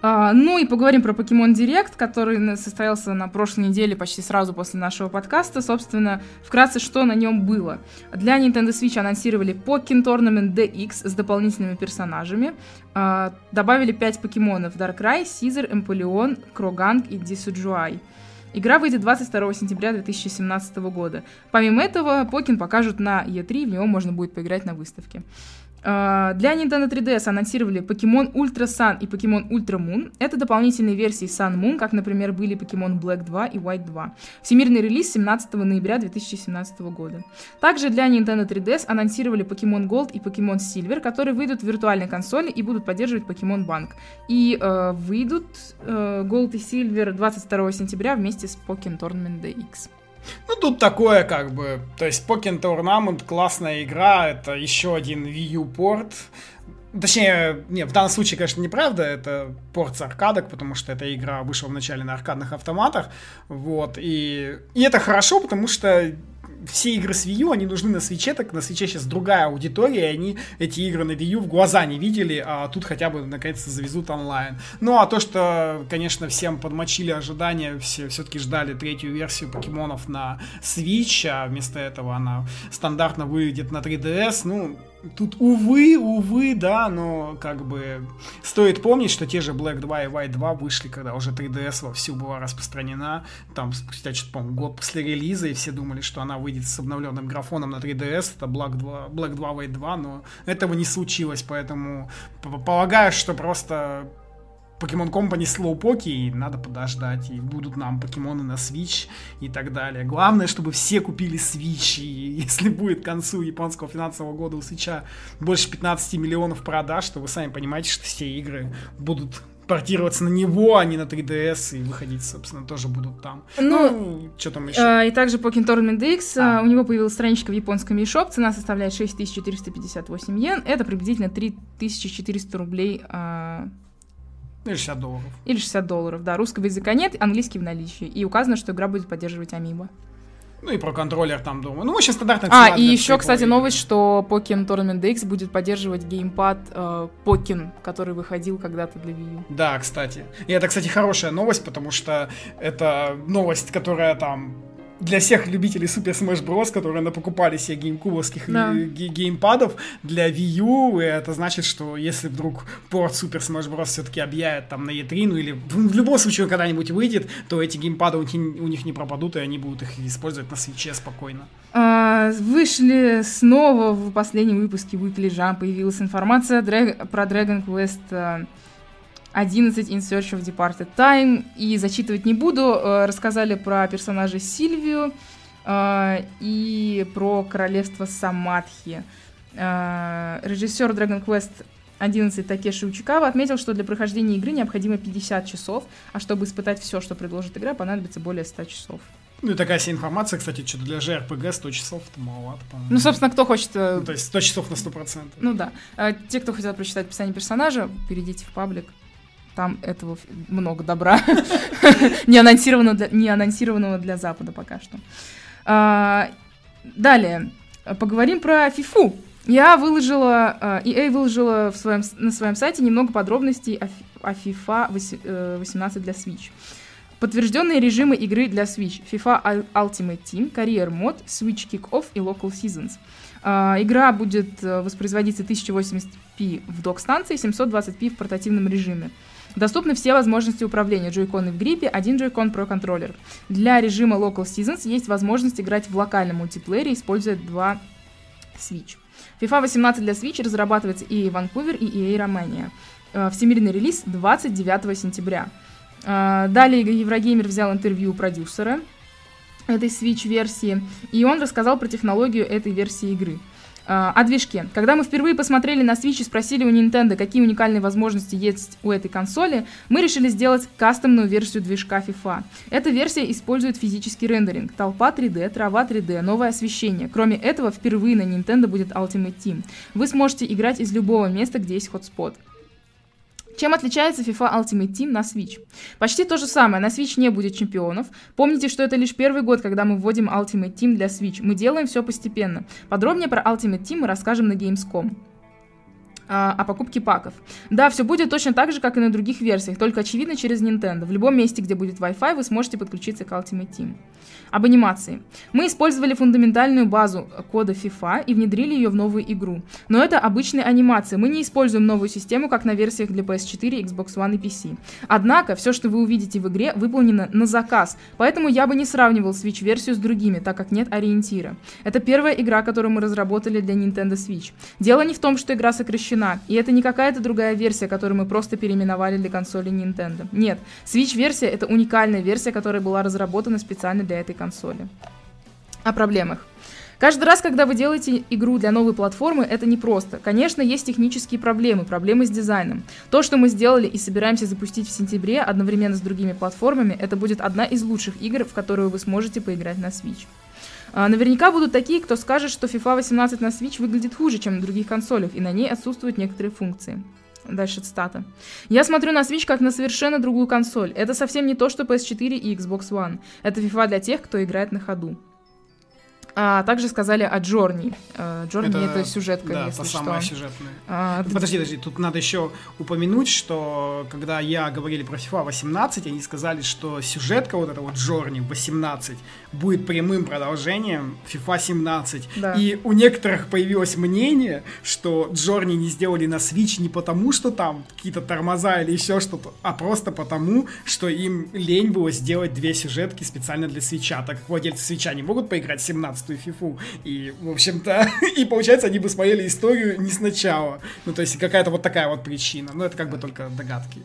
А, 0.00 0.32
ну 0.32 0.58
и 0.58 0.64
поговорим 0.64 1.02
про 1.02 1.12
Pokemon 1.12 1.54
Direct, 1.54 1.96
который 1.96 2.56
состоялся 2.56 3.14
на 3.14 3.28
прошлой 3.28 3.68
неделе 3.68 3.96
почти 3.96 4.22
сразу 4.22 4.54
после 4.54 4.78
нашего 4.78 5.08
подкаста. 5.08 5.60
Собственно, 5.60 6.22
вкратце, 6.44 6.78
что 6.78 7.04
на 7.04 7.14
нем 7.14 7.44
было. 7.44 7.80
Для 8.12 8.38
Nintendo 8.38 8.68
Switch 8.68 8.96
анонсировали 8.98 9.54
Pokémon 9.54 10.04
Tournament 10.04 10.54
DX 10.54 11.08
с 11.08 11.14
дополнительными 11.14 11.74
персонажами. 11.74 12.54
А, 12.94 13.34
добавили 13.50 13.90
5 13.90 14.20
покемонов 14.20 14.76
Darkrai, 14.76 15.24
Caesar, 15.24 15.72
Эмполеон, 15.72 16.38
Кроганг 16.54 17.06
и 17.08 17.16
Дисуджуай. 17.16 18.00
Игра 18.54 18.78
выйдет 18.78 19.00
22 19.02 19.52
сентября 19.52 19.92
2017 19.92 20.76
года. 20.76 21.22
Помимо 21.50 21.82
этого, 21.82 22.24
Покин 22.24 22.56
покажут 22.56 22.98
на 22.98 23.22
E3, 23.24 23.66
в 23.66 23.70
него 23.70 23.86
можно 23.86 24.12
будет 24.12 24.32
поиграть 24.32 24.64
на 24.64 24.74
выставке. 24.74 25.22
А, 25.82 26.34
для 26.34 26.54
Nintendo 26.54 26.88
3DS 26.88 27.28
анонсировали 27.28 27.80
Pokemon 27.80 28.32
Ultra 28.32 28.66
Sun 28.66 28.98
и 29.00 29.06
Pokemon 29.06 29.48
Ultra 29.50 29.78
Moon. 29.78 30.12
Это 30.18 30.36
дополнительные 30.36 30.96
версии 30.96 31.26
Sun 31.26 31.58
Moon, 31.58 31.78
как, 31.78 31.92
например, 31.92 32.32
были 32.32 32.56
Pokemon 32.56 33.00
Black 33.00 33.24
2 33.24 33.46
и 33.46 33.58
White 33.58 33.84
2. 33.86 34.14
Всемирный 34.42 34.80
релиз 34.80 35.12
17 35.12 35.54
ноября 35.54 35.98
2017 35.98 36.80
года. 36.80 37.22
Также 37.60 37.90
для 37.90 38.08
Nintendo 38.08 38.46
3DS 38.46 38.84
анонсировали 38.88 39.44
Pokemon 39.44 39.88
Gold 39.88 40.12
и 40.12 40.18
Pokemon 40.18 40.56
Silver, 40.56 41.00
которые 41.00 41.34
выйдут 41.34 41.62
в 41.62 41.66
виртуальной 41.66 42.08
консоли 42.08 42.50
и 42.50 42.62
будут 42.62 42.84
поддерживать 42.84 43.24
Pokemon 43.24 43.66
Bank. 43.66 43.90
И 44.28 44.58
э, 44.60 44.92
выйдут 44.92 45.46
э, 45.82 46.24
Gold 46.28 46.52
и 46.52 46.58
Silver 46.58 47.12
22 47.12 47.72
сентября 47.72 48.16
вместе 48.16 48.48
с 48.48 48.58
Pokemon 48.66 48.98
Tournament 48.98 49.40
DX. 49.40 49.97
Ну, 50.48 50.56
тут 50.56 50.78
такое, 50.78 51.24
как 51.24 51.52
бы, 51.52 51.80
то 51.96 52.06
есть 52.06 52.26
Pokémon 52.28 52.60
Tournament 52.60 53.24
классная 53.24 53.82
игра, 53.82 54.28
это 54.28 54.52
еще 54.52 54.94
один 54.94 55.26
Wii 55.26 55.48
U 55.52 55.64
порт, 55.64 56.14
Точнее, 56.98 57.64
не, 57.68 57.84
в 57.84 57.92
данном 57.92 58.10
случае, 58.10 58.38
конечно, 58.38 58.62
неправда, 58.62 59.02
это 59.02 59.54
порт 59.74 59.98
с 59.98 60.00
аркадок, 60.00 60.48
потому 60.48 60.74
что 60.74 60.90
эта 60.90 61.14
игра 61.14 61.42
вышла 61.42 61.68
вначале 61.68 62.02
на 62.02 62.14
аркадных 62.14 62.54
автоматах, 62.54 63.10
вот, 63.48 63.98
и, 63.98 64.58
и 64.72 64.82
это 64.82 64.98
хорошо, 64.98 65.40
потому 65.40 65.68
что 65.68 66.12
все 66.66 66.94
игры 66.94 67.14
с 67.14 67.26
Wii 67.26 67.34
U, 67.42 67.52
они 67.52 67.66
нужны 67.66 67.90
на 67.90 68.00
свече, 68.00 68.34
так 68.34 68.52
на 68.52 68.60
свече 68.60 68.86
сейчас 68.86 69.04
другая 69.04 69.46
аудитория, 69.46 70.10
и 70.10 70.14
они 70.14 70.38
эти 70.58 70.80
игры 70.80 71.04
на 71.04 71.12
Wii 71.12 71.24
U 71.24 71.40
в 71.40 71.46
глаза 71.46 71.84
не 71.86 71.98
видели, 71.98 72.42
а 72.44 72.68
тут 72.68 72.84
хотя 72.84 73.10
бы 73.10 73.24
наконец-то 73.24 73.70
завезут 73.70 74.10
онлайн. 74.10 74.58
Ну, 74.80 74.98
а 74.98 75.06
то, 75.06 75.20
что, 75.20 75.86
конечно, 75.88 76.28
всем 76.28 76.58
подмочили 76.58 77.10
ожидания, 77.10 77.78
все 77.78 78.08
все-таки 78.08 78.38
ждали 78.38 78.74
третью 78.74 79.12
версию 79.12 79.50
покемонов 79.50 80.08
на 80.08 80.40
Switch, 80.62 81.26
а 81.26 81.46
вместо 81.46 81.78
этого 81.78 82.16
она 82.16 82.46
стандартно 82.70 83.26
выйдет 83.26 83.70
на 83.70 83.78
3DS, 83.78 84.40
ну, 84.44 84.78
Тут, 85.16 85.36
увы, 85.38 85.96
увы, 85.96 86.54
да, 86.56 86.88
но 86.88 87.36
как 87.40 87.64
бы 87.64 88.06
стоит 88.42 88.82
помнить, 88.82 89.12
что 89.12 89.26
те 89.26 89.40
же 89.40 89.52
Black 89.52 89.78
2 89.78 90.04
и 90.04 90.06
White 90.08 90.32
2 90.32 90.54
вышли, 90.54 90.88
когда 90.88 91.14
уже 91.14 91.30
3DS 91.30 91.84
вовсю 91.84 92.16
была 92.16 92.40
распространена, 92.40 93.24
там 93.54 93.72
спустя, 93.72 94.12
что-то, 94.12 94.32
по 94.32 94.40
год 94.40 94.76
после 94.76 95.04
релиза, 95.04 95.46
и 95.46 95.54
все 95.54 95.70
думали, 95.70 96.00
что 96.00 96.20
она 96.20 96.38
выйдет 96.38 96.66
с 96.66 96.78
обновленным 96.80 97.28
графоном 97.28 97.70
на 97.70 97.76
3DS, 97.76 98.32
это 98.36 98.46
Black 98.46 98.76
2, 98.76 99.08
Black 99.08 99.34
2 99.34 99.52
White 99.52 99.72
2, 99.72 99.96
но 99.98 100.24
этого 100.46 100.74
не 100.74 100.84
случилось, 100.84 101.42
поэтому 101.42 102.10
полагаю, 102.42 103.12
что 103.12 103.34
просто 103.34 104.10
Pokemon 104.80 105.10
Company 105.10 105.44
слоупоки, 105.44 106.08
и 106.08 106.30
надо 106.30 106.58
подождать, 106.58 107.30
и 107.30 107.40
будут 107.40 107.76
нам 107.76 108.00
покемоны 108.00 108.42
на 108.42 108.54
Switch 108.54 109.08
и 109.40 109.48
так 109.48 109.72
далее. 109.72 110.04
Главное, 110.04 110.46
чтобы 110.46 110.72
все 110.72 111.00
купили 111.00 111.38
Switch, 111.38 112.00
и 112.00 112.40
если 112.42 112.68
будет 112.68 113.02
к 113.02 113.04
концу 113.04 113.42
японского 113.42 113.88
финансового 113.88 114.36
года 114.36 114.56
у 114.56 114.60
Switch 114.60 115.02
больше 115.40 115.70
15 115.70 116.14
миллионов 116.14 116.62
продаж, 116.62 117.08
то 117.10 117.20
вы 117.20 117.28
сами 117.28 117.50
понимаете, 117.50 117.90
что 117.90 118.04
все 118.04 118.28
игры 118.38 118.72
будут 118.98 119.42
портироваться 119.68 120.24
на 120.24 120.30
него, 120.30 120.78
а 120.78 120.84
не 120.84 120.96
на 120.96 121.02
3DS, 121.02 121.78
и 121.78 121.82
выходить, 121.82 122.24
собственно, 122.24 122.66
тоже 122.66 122.88
будут 122.88 123.20
там. 123.20 123.44
Ну, 123.58 123.90
ну 123.90 124.30
что 124.38 124.50
там 124.50 124.66
еще? 124.66 124.80
Э, 124.80 125.06
и 125.06 125.10
также 125.10 125.36
Pokémon 125.36 125.66
Tournament 125.66 126.00
DX, 126.00 126.38
а. 126.38 126.60
э, 126.60 126.62
у 126.64 126.66
него 126.66 126.84
появилась 126.84 127.12
страничка 127.12 127.50
в 127.50 127.54
японском 127.54 127.98
eShop, 127.98 128.30
цена 128.30 128.52
составляет 128.52 128.94
6458 128.94 130.38
йен, 130.38 130.62
это 130.66 130.84
приблизительно 130.84 131.28
3400 131.28 132.58
рублей 132.58 133.02
э, 133.08 133.68
или 134.68 134.76
60 134.76 134.98
долларов. 135.00 135.24
Или 135.44 135.58
60 135.58 135.86
долларов, 135.86 136.24
да. 136.24 136.36
Русского 136.36 136.64
языка 136.64 136.94
нет, 136.94 137.16
английский 137.20 137.58
в 137.58 137.62
наличии. 137.62 138.06
И 138.06 138.24
указано, 138.24 138.56
что 138.56 138.72
игра 138.72 138.88
будет 138.88 139.08
поддерживать 139.08 139.52
Амиба. 139.52 139.88
Ну 140.60 140.72
и 140.72 140.78
про 140.78 140.92
контроллер 140.92 141.38
там, 141.38 141.62
думаю. 141.62 141.84
Ну, 141.84 141.92
очень 141.92 142.12
стандартная 142.12 142.50
А, 142.52 142.76
и 142.76 142.82
еще, 142.82 143.16
кстати, 143.16 143.42
игры. 143.42 143.50
новость, 143.50 143.76
что 143.78 144.26
Pokken 144.28 144.66
Tournament 144.66 145.00
DX 145.00 145.24
будет 145.24 145.52
поддерживать 145.52 146.04
геймпад 146.04 146.58
э, 146.72 147.08
Pokken, 147.24 147.70
который 147.82 148.12
выходил 148.12 148.58
когда-то 148.58 148.98
для 148.98 149.12
Wii 149.12 149.34
U. 149.36 149.44
Да, 149.50 149.78
кстати. 149.78 150.24
И 150.48 150.52
это, 150.52 150.66
кстати, 150.66 150.88
хорошая 150.88 151.30
новость, 151.30 151.64
потому 151.64 151.92
что 151.92 152.28
это 152.58 153.16
новость, 153.28 153.70
которая 153.70 154.16
там 154.16 154.56
для 155.00 155.20
всех 155.20 155.46
любителей 155.46 155.86
Super 155.86 156.12
Smash 156.12 156.44
Bros., 156.44 156.72
которые 156.72 157.02
напокупали 157.02 157.56
себе 157.56 157.76
геймкубовских 157.76 158.50
да. 158.50 158.72
геймпадов 158.74 159.76
для 160.02 160.28
Wii 160.28 160.58
U, 160.58 160.98
это 160.98 161.32
значит, 161.32 161.64
что 161.64 161.96
если 161.96 162.28
вдруг 162.28 162.64
порт 162.90 163.12
Super 163.12 163.38
Smash 163.38 163.70
Bros. 163.70 163.84
все-таки 163.84 164.20
объявят 164.20 164.68
там 164.68 164.84
на 164.84 164.90
E3, 164.90 165.26
ну 165.28 165.36
или 165.36 165.52
в 165.52 165.94
любом 165.94 166.18
случае 166.18 166.44
он 166.44 166.50
когда-нибудь 166.50 166.90
выйдет, 166.90 167.28
то 167.48 167.62
эти 167.62 167.76
геймпады 167.76 168.18
у 168.18 168.22
них, 168.22 168.34
у 168.34 168.66
них 168.66 168.84
не 168.84 168.92
пропадут, 168.92 169.36
и 169.36 169.38
они 169.38 169.58
будут 169.58 169.82
их 169.82 169.98
использовать 170.00 170.50
на 170.50 170.56
свече 170.56 170.94
спокойно. 170.94 171.46
А, 171.72 172.32
вышли 172.32 173.22
снова 173.22 173.92
в 173.92 174.10
последнем 174.12 174.60
выпуске 174.60 174.96
Weekly 174.96 175.28
Jump 175.28 175.60
появилась 175.60 176.00
информация 176.00 176.62
про 176.62 177.24
Dragon 177.24 177.64
Quest 177.64 178.00
а, 178.10 178.46
11 179.38 179.88
In 179.88 179.98
Search 179.98 180.32
of 180.32 180.42
Departed 180.42 180.88
Time. 180.96 181.44
И 181.56 181.76
зачитывать 181.78 182.26
не 182.26 182.34
буду. 182.34 182.74
Э, 182.74 183.06
рассказали 183.06 183.54
про 183.54 183.86
персонажа 183.86 184.40
Сильвию 184.40 185.12
э, 185.64 186.24
и 186.40 187.06
про 187.14 187.44
королевство 187.44 188.04
Самадхи. 188.06 189.04
Э, 189.54 190.40
режиссер 190.42 190.90
Dragon 190.90 191.24
Quest 191.24 191.52
11 192.00 192.46
Такеши 192.48 192.86
Учикава 192.86 193.28
отметил, 193.28 193.58
что 193.58 193.74
для 193.74 193.84
прохождения 193.84 194.36
игры 194.36 194.50
необходимо 194.50 194.98
50 194.98 195.46
часов, 195.46 195.84
а 196.12 196.18
чтобы 196.18 196.44
испытать 196.44 196.80
все, 196.80 197.00
что 197.00 197.14
предложит 197.14 197.56
игра, 197.56 197.74
понадобится 197.74 198.18
более 198.18 198.44
100 198.44 198.64
часов. 198.64 199.00
Ну 199.42 199.52
и 199.52 199.54
такая 199.54 199.78
вся 199.78 199.92
информация, 199.92 200.38
кстати, 200.38 200.66
что-то 200.66 200.84
для 200.84 200.98
JRPG 200.98 201.52
100 201.52 201.70
часов 201.70 202.02
это 202.10 202.20
маловато, 202.20 202.60
по-моему. 202.72 202.92
Ну, 202.92 202.98
собственно, 202.98 203.30
кто 203.30 203.44
хочет... 203.46 203.70
Ну, 203.74 204.02
то 204.04 204.10
есть 204.10 204.26
100 204.26 204.40
часов 204.40 204.70
на 204.70 204.74
100%. 204.74 205.22
Ну 205.40 205.54
да. 205.54 205.70
Те, 206.28 206.40
кто 206.40 206.52
хотят 206.52 206.76
прочитать 206.76 207.06
описание 207.06 207.32
персонажа, 207.32 207.88
перейдите 208.08 208.44
в 208.44 208.48
паблик, 208.48 208.86
там 209.58 209.76
этого 209.82 210.16
много 210.46 210.84
добра, 210.84 211.20
не, 212.28 212.38
анонсированного 212.38 213.98
для, 213.98 214.16
Запада 214.16 214.52
пока 214.52 214.78
что. 214.78 214.98
А, 215.64 216.30
далее, 216.84 217.50
поговорим 217.98 218.38
про 218.38 218.68
FIFA. 218.68 219.16
Я 219.46 219.76
выложила, 219.76 220.56
а, 220.60 220.80
EA 220.84 221.10
выложила 221.10 221.72
в 221.72 221.76
своем, 221.76 222.02
на 222.18 222.30
своем 222.30 222.54
сайте 222.54 222.84
немного 222.84 223.12
подробностей 223.12 223.74
о, 223.74 223.88
о 224.22 224.32
FIFA 224.32 225.58
18 225.58 226.02
для 226.04 226.12
Switch. 226.12 226.52
Подтвержденные 227.18 227.80
режимы 227.80 228.14
игры 228.14 228.46
для 228.46 228.62
Switch. 228.62 229.02
FIFA 229.10 229.66
Ultimate 229.74 230.22
Team, 230.22 230.52
Career 230.54 230.88
Mode, 230.88 231.24
Switch 231.26 231.68
Kick-Off 231.68 232.04
и 232.14 232.20
Local 232.20 232.52
Seasons. 232.52 232.92
Uh, 233.42 233.82
игра 233.82 234.12
будет 234.12 234.62
uh, 234.62 234.82
воспроизводиться 234.82 235.42
1080p 235.42 236.62
в 236.66 236.82
док-станции, 236.82 237.34
720p 237.34 238.10
в 238.10 238.16
портативном 238.16 238.68
режиме. 238.68 239.10
Доступны 239.58 239.96
все 239.96 240.12
возможности 240.12 240.62
управления 240.62 241.10
джойконы 241.10 241.50
в 241.50 241.58
гриппе, 241.58 241.88
один 241.88 242.16
джойкон 242.16 242.50
Pro 242.50 242.64
контроллер. 242.64 243.16
Для 243.48 243.80
режима 243.80 244.16
Local 244.16 244.44
Seasons 244.44 244.88
есть 244.88 245.08
возможность 245.08 245.60
играть 245.60 245.90
в 245.90 245.96
локальном 245.96 246.36
мультиплеере, 246.36 246.92
используя 246.92 247.34
два 247.34 247.80
Switch. 248.56 248.96
FIFA 249.40 249.62
18 249.62 250.02
для 250.02 250.12
Switch 250.12 250.40
разрабатывается 250.40 251.04
и 251.04 251.28
Ванкувер, 251.28 251.74
и 251.74 251.86
EA 251.86 252.18
Романия. 252.18 252.70
Э, 253.12 253.30
всемирный 253.30 253.72
релиз 253.72 254.02
29 254.06 254.96
сентября. 254.96 255.48
Э, 256.04 256.46
далее 256.48 256.82
Еврогеймер 256.82 257.48
взял 257.48 257.72
интервью 257.72 258.12
у 258.12 258.14
продюсера 258.14 258.78
этой 259.66 259.88
Switch-версии, 259.88 260.82
и 261.10 261.24
он 261.24 261.42
рассказал 261.42 261.76
про 261.80 261.88
технологию 261.88 262.48
этой 262.48 262.70
версии 262.70 263.10
игры. 263.10 263.40
А, 263.90 264.12
о 264.14 264.22
движке. 264.22 264.68
Когда 264.74 264.96
мы 264.96 265.02
впервые 265.02 265.34
посмотрели 265.34 265.82
на 265.82 265.92
Switch 265.92 266.20
и 266.20 266.22
спросили 266.22 266.62
у 266.62 266.70
Nintendo, 266.70 267.16
какие 267.16 267.40
уникальные 267.40 267.80
возможности 267.80 268.34
есть 268.34 268.78
у 268.82 268.92
этой 268.92 269.08
консоли, 269.08 269.64
мы 269.88 270.02
решили 270.02 270.28
сделать 270.28 270.68
кастомную 270.76 271.26
версию 271.26 271.62
движка 271.62 272.04
FIFA. 272.06 272.42
Эта 272.68 272.90
версия 272.90 273.30
использует 273.30 273.78
физический 273.78 274.26
рендеринг, 274.26 274.74
толпа 274.74 275.10
3D, 275.10 275.48
трава 275.48 275.86
3D, 275.86 276.20
новое 276.20 276.48
освещение. 276.48 277.08
Кроме 277.08 277.38
этого, 277.38 277.70
впервые 277.70 278.14
на 278.14 278.22
Nintendo 278.22 278.66
будет 278.66 278.88
Ultimate 278.88 279.34
Team. 279.42 279.62
Вы 279.94 280.06
сможете 280.06 280.44
играть 280.44 280.80
из 280.80 280.92
любого 280.92 281.28
места, 281.28 281.58
где 281.58 281.72
есть 281.72 281.88
хотспот. 281.88 282.34
Чем 283.58 283.74
отличается 283.74 284.22
FIFA 284.22 284.62
Ultimate 284.62 284.92
Team 284.92 285.10
на 285.10 285.22
Switch? 285.22 285.58
Почти 285.98 286.22
то 286.24 286.36
же 286.36 286.46
самое, 286.46 286.80
на 286.80 286.86
Switch 286.86 287.18
не 287.18 287.28
будет 287.28 287.56
чемпионов. 287.56 288.06
Помните, 288.36 288.68
что 288.68 288.84
это 288.84 288.94
лишь 288.94 289.16
первый 289.16 289.42
год, 289.42 289.62
когда 289.62 289.84
мы 289.84 289.96
вводим 289.96 290.28
Ultimate 290.28 290.74
Team 290.74 290.94
для 290.94 291.06
Switch. 291.06 291.40
Мы 291.40 291.56
делаем 291.56 291.88
все 291.88 292.04
постепенно. 292.04 292.64
Подробнее 292.88 293.26
про 293.26 293.42
Ultimate 293.42 293.82
Team 293.82 293.96
мы 293.96 294.06
расскажем 294.06 294.46
на 294.46 294.52
Gamescom 294.52 295.16
а, 296.28 296.54
о 296.56 296.64
покупке 296.64 297.00
паков. 297.00 297.32
Да, 297.70 297.88
все 297.90 298.04
будет 298.04 298.30
точно 298.30 298.52
так 298.52 298.72
же, 298.72 298.80
как 298.80 298.96
и 298.96 299.00
на 299.00 299.10
других 299.10 299.40
версиях, 299.40 299.78
только 299.78 300.00
очевидно 300.00 300.36
через 300.36 300.62
Nintendo. 300.62 301.04
В 301.04 301.12
любом 301.12 301.36
месте, 301.36 301.62
где 301.62 301.74
будет 301.74 301.98
Wi-Fi, 301.98 302.34
вы 302.34 302.44
сможете 302.44 302.78
подключиться 302.78 303.24
к 303.24 303.32
Ultimate 303.32 303.70
Team. 303.70 303.94
Об 304.50 304.64
анимации. 304.64 305.20
Мы 305.52 305.66
использовали 305.66 306.14
фундаментальную 306.14 306.86
базу 306.86 307.28
кода 307.52 307.72
FIFA 307.72 308.24
и 308.26 308.34
внедрили 308.34 308.74
ее 308.74 308.88
в 308.88 308.94
новую 308.94 309.30
игру. 309.30 309.62
Но 309.88 310.02
это 310.02 310.18
обычная 310.18 310.64
анимация. 310.64 311.18
Мы 311.18 311.28
не 311.28 311.42
используем 311.42 311.86
новую 311.86 312.08
систему, 312.08 312.48
как 312.48 312.64
на 312.64 312.72
версиях 312.72 313.10
для 313.10 313.22
PS4, 313.22 313.84
Xbox 313.84 314.16
One 314.16 314.34
и 314.34 314.38
PC. 314.38 314.76
Однако, 315.06 315.54
все, 315.54 315.72
что 315.72 315.88
вы 315.88 316.00
увидите 316.00 316.40
в 316.40 316.48
игре, 316.48 316.72
выполнено 316.76 317.28
на 317.32 317.46
заказ. 317.46 317.98
Поэтому 318.16 318.48
я 318.48 318.66
бы 318.66 318.74
не 318.74 318.84
сравнивал 318.84 319.32
Switch-версию 319.32 319.94
с 319.94 319.98
другими, 319.98 320.38
так 320.38 320.56
как 320.56 320.70
нет 320.70 320.88
ориентира. 320.90 321.56
Это 321.84 322.00
первая 322.00 322.34
игра, 322.34 322.62
которую 322.62 322.92
мы 322.92 323.00
разработали 323.00 323.60
для 323.60 323.74
Nintendo 323.74 324.12
Switch. 324.12 324.52
Дело 324.80 325.02
не 325.02 325.14
в 325.14 325.18
том, 325.18 325.36
что 325.36 325.52
игра 325.52 325.72
сокращена, 325.72 326.17
и 326.48 326.54
это 326.54 326.72
не 326.72 326.82
какая-то 326.82 327.20
другая 327.20 327.54
версия, 327.54 327.88
которую 327.88 328.18
мы 328.18 328.26
просто 328.26 328.56
переименовали 328.56 329.16
для 329.16 329.30
консоли 329.30 329.70
Nintendo. 329.70 330.26
Нет, 330.32 330.58
Switch-версия— 330.84 331.46
это 331.50 331.66
уникальная 331.66 332.20
версия, 332.20 332.52
которая 332.52 332.82
была 332.82 333.02
разработана 333.02 333.58
специально 333.58 334.04
для 334.04 334.20
этой 334.20 334.34
консоли. 334.34 334.88
О 335.84 335.92
проблемах. 335.92 336.46
Каждый 336.98 337.24
раз, 337.24 337.40
когда 337.40 337.64
вы 337.64 337.76
делаете 337.76 338.24
игру 338.28 338.58
для 338.58 338.72
новой 338.72 338.92
платформы, 338.92 339.44
это 339.44 339.66
непросто. 339.66 340.18
Конечно, 340.18 340.62
есть 340.62 340.86
технические 340.86 341.38
проблемы, 341.38 341.84
проблемы 341.84 342.26
с 342.26 342.30
дизайном. 342.30 342.82
То, 343.10 343.22
что 343.22 343.36
мы 343.36 343.48
сделали 343.48 343.86
и 343.86 343.96
собираемся 343.98 344.46
запустить 344.46 344.88
в 344.88 344.90
сентябре 344.90 345.40
одновременно 345.40 345.94
с 345.94 346.00
другими 346.00 346.32
платформами, 346.32 346.96
это 346.98 347.14
будет 347.14 347.40
одна 347.40 347.64
из 347.64 347.84
лучших 347.84 348.20
игр, 348.20 348.44
в 348.44 348.52
которую 348.52 348.88
вы 348.88 348.98
сможете 348.98 349.40
поиграть 349.40 349.78
на 349.78 349.86
Switch. 349.86 350.26
А, 350.92 351.08
наверняка 351.08 351.50
будут 351.50 351.72
такие, 351.72 352.00
кто 352.00 352.16
скажет, 352.16 352.50
что 352.50 352.66
FIFA 352.66 352.96
18 352.96 353.40
на 353.40 353.48
Switch 353.48 353.80
выглядит 353.80 354.14
хуже, 354.14 354.38
чем 354.38 354.56
на 354.56 354.62
других 354.62 354.86
консолях, 354.86 355.34
и 355.34 355.40
на 355.40 355.52
ней 355.52 355.68
отсутствуют 355.68 356.18
некоторые 356.18 356.52
функции. 356.52 357.02
Дальше 357.48 357.80
цитата. 357.80 358.24
«Я 358.68 358.84
смотрю 358.84 359.12
на 359.12 359.20
Switch 359.20 359.46
как 359.46 359.60
на 359.60 359.70
совершенно 359.70 360.18
другую 360.18 360.46
консоль. 360.46 360.92
Это 360.92 361.14
совсем 361.14 361.46
не 361.46 361.54
то, 361.54 361.68
что 361.68 361.84
PS4 361.84 362.36
и 362.36 362.54
Xbox 362.54 362.90
One. 362.90 363.18
Это 363.42 363.60
FIFA 363.60 363.88
для 363.88 364.00
тех, 364.00 364.20
кто 364.22 364.42
играет 364.42 364.72
на 364.72 364.80
ходу. 364.80 365.16
А 366.40 366.62
также 366.62 366.86
сказали 366.88 367.24
о 367.24 367.36
Джорни. 367.40 367.92
А, 368.14 368.46
Джорни 368.46 368.68
это, 368.68 369.00
это 369.00 369.04
сюжетка, 369.04 369.52
да, 369.52 369.66
если 369.66 369.82
что. 369.82 369.98
самая 369.98 370.20
сюжетная. 370.20 370.70
А, 370.86 371.24
подожди, 371.24 371.56
подожди, 371.56 371.76
тут 371.78 371.98
надо 371.98 372.18
еще 372.18 372.52
упомянуть, 372.78 373.26
что 373.26 374.06
когда 374.08 374.38
я 374.38 374.70
говорили 374.70 375.02
про 375.02 375.16
FIFA 375.16 375.46
18, 375.46 376.06
они 376.06 376.22
сказали, 376.22 376.62
что 376.62 377.00
сюжетка 377.00 377.58
вот 377.58 377.70
эта 377.70 377.80
вот 377.80 377.94
Джорни 377.94 378.38
18 378.38 379.18
будет 379.50 379.84
прямым 379.84 380.26
продолжением 380.26 381.18
FIFA 381.26 381.60
17. 381.60 382.28
Да. 382.36 382.54
И 382.54 382.78
у 382.84 382.92
некоторых 382.92 383.48
появилось 383.48 383.96
мнение, 383.96 384.62
что 384.84 385.30
Джорни 385.32 385.74
не 385.74 385.88
сделали 385.88 386.26
на 386.26 386.36
Switch 386.36 386.80
не 386.80 386.88
потому, 386.88 387.32
что 387.32 387.50
там 387.50 387.84
какие-то 387.96 388.20
тормоза 388.20 388.80
или 388.82 388.92
еще 388.92 389.18
что-то, 389.18 389.54
а 389.62 389.72
просто 389.72 390.12
потому, 390.12 390.68
что 390.84 391.08
им 391.08 391.48
лень 391.52 391.90
было 391.90 392.12
сделать 392.12 392.54
две 392.54 392.74
сюжетки 392.74 393.24
специально 393.24 393.66
для 393.66 393.80
свеча, 393.80 394.22
так 394.22 394.38
как 394.38 394.48
владельцы 394.48 394.84
свеча 394.84 395.12
не 395.14 395.24
могут 395.24 395.48
поиграть 395.48 395.82
17 395.82 396.27
15 396.28 396.36
фифу. 396.36 396.78
И, 397.04 397.32
в 397.40 397.50
общем-то, 397.50 398.06
и 398.36 398.44
получается, 398.44 398.86
они 398.86 398.98
бы 398.98 399.08
смотрели 399.08 399.46
историю 399.46 400.00
не 400.00 400.10
сначала. 400.10 400.80
Ну, 401.06 401.12
то 401.12 401.22
есть 401.22 401.38
какая-то 401.38 401.70
вот 401.70 401.82
такая 401.82 402.08
вот 402.08 402.22
причина. 402.22 402.70
Но 402.74 402.84
это 402.84 402.96
как 402.96 403.10
бы 403.10 403.18
только 403.18 403.50
догадки. 403.56 404.02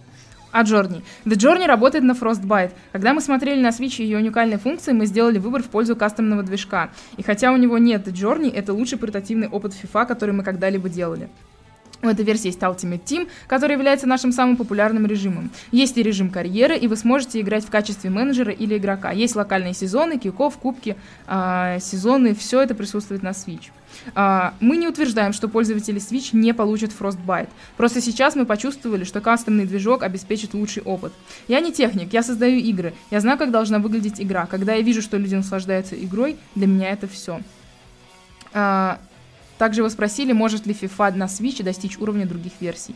А 0.51 0.63
Journey. 0.63 1.01
The 1.26 1.36
Journey 1.36 1.65
работает 1.65 2.03
на 2.03 2.11
Frostbite. 2.11 2.74
Когда 2.91 3.13
мы 3.13 3.21
смотрели 3.21 3.59
на 3.59 3.69
Switch 3.69 3.97
и 3.97 4.03
ее 4.03 4.17
уникальные 4.17 4.59
функции, 4.59 4.91
мы 4.91 5.07
сделали 5.07 5.39
выбор 5.39 5.63
в 5.63 5.67
пользу 5.67 5.95
кастомного 5.95 6.43
движка. 6.43 6.91
И 7.17 7.24
хотя 7.24 7.51
у 7.51 7.57
него 7.57 7.80
нет 7.80 8.07
The 8.07 8.13
Journey, 8.13 8.53
это 8.53 8.71
лучший 8.71 8.99
портативный 8.99 9.47
опыт 9.47 9.74
FIFA, 9.74 10.05
который 10.05 10.32
мы 10.32 10.43
когда-либо 10.43 10.89
делали. 10.89 11.30
В 12.04 12.08
этой 12.08 12.26
версии 12.26 12.47
есть 12.47 12.60
Ultimate 12.60 13.04
Team, 13.04 13.30
который 13.47 13.74
является 13.74 14.08
нашим 14.08 14.34
самым 14.34 14.58
популярным 14.58 15.06
режимом. 15.06 15.49
Есть 15.72 15.97
и 15.97 16.04
режим 16.04 16.30
карьеры, 16.30 16.78
и 16.78 16.88
вы 16.88 16.97
сможете 16.97 17.39
играть 17.39 17.64
в 17.64 17.70
качестве 17.70 18.10
менеджера 18.10 18.51
или 18.51 18.78
игрока. 18.78 19.12
Есть 19.12 19.38
локальные 19.38 19.74
сезоны, 19.74 20.20
киков, 20.20 20.58
кубки, 20.58 20.97
э, 21.28 21.78
сезоны, 21.82 22.36
все 22.36 22.62
это 22.62 22.76
присутствует 22.76 23.24
на 23.24 23.30
Switch. 23.30 23.72
Uh, 24.16 24.54
мы 24.60 24.78
не 24.78 24.88
утверждаем, 24.88 25.34
что 25.34 25.47
пользователи 25.47 26.01
Switch 26.01 26.30
не 26.34 26.51
получат 26.54 26.91
Frostbite. 26.99 27.49
Просто 27.78 28.01
сейчас 28.01 28.36
мы 28.36 28.45
почувствовали, 28.47 29.04
что 29.04 29.22
кастомный 29.22 29.66
движок 29.66 30.01
обеспечит 30.01 30.56
лучший 30.56 30.82
опыт. 30.82 31.14
Я 31.47 31.60
не 31.60 31.72
техник, 31.72 32.12
я 32.12 32.24
создаю 32.24 32.58
игры. 32.58 32.95
Я 33.12 33.20
знаю, 33.20 33.38
как 33.38 33.51
должна 33.51 33.78
выглядеть 33.78 34.20
игра. 34.20 34.47
Когда 34.47 34.74
я 34.74 34.82
вижу, 34.82 35.04
что 35.04 35.18
люди 35.18 35.36
наслаждаются 35.36 35.95
игрой, 35.95 36.38
для 36.56 36.66
меня 36.66 36.89
это 36.89 37.08
все. 37.08 37.39
Uh, 38.51 38.97
также 39.64 39.82
вы 39.82 39.89
спросили, 39.89 40.34
может 40.34 40.68
ли 40.68 40.74
FIFA 40.74 41.16
на 41.16 41.24
Switch 41.24 41.64
достичь 41.64 41.97
уровня 41.97 42.26
других 42.26 42.51
версий. 42.59 42.95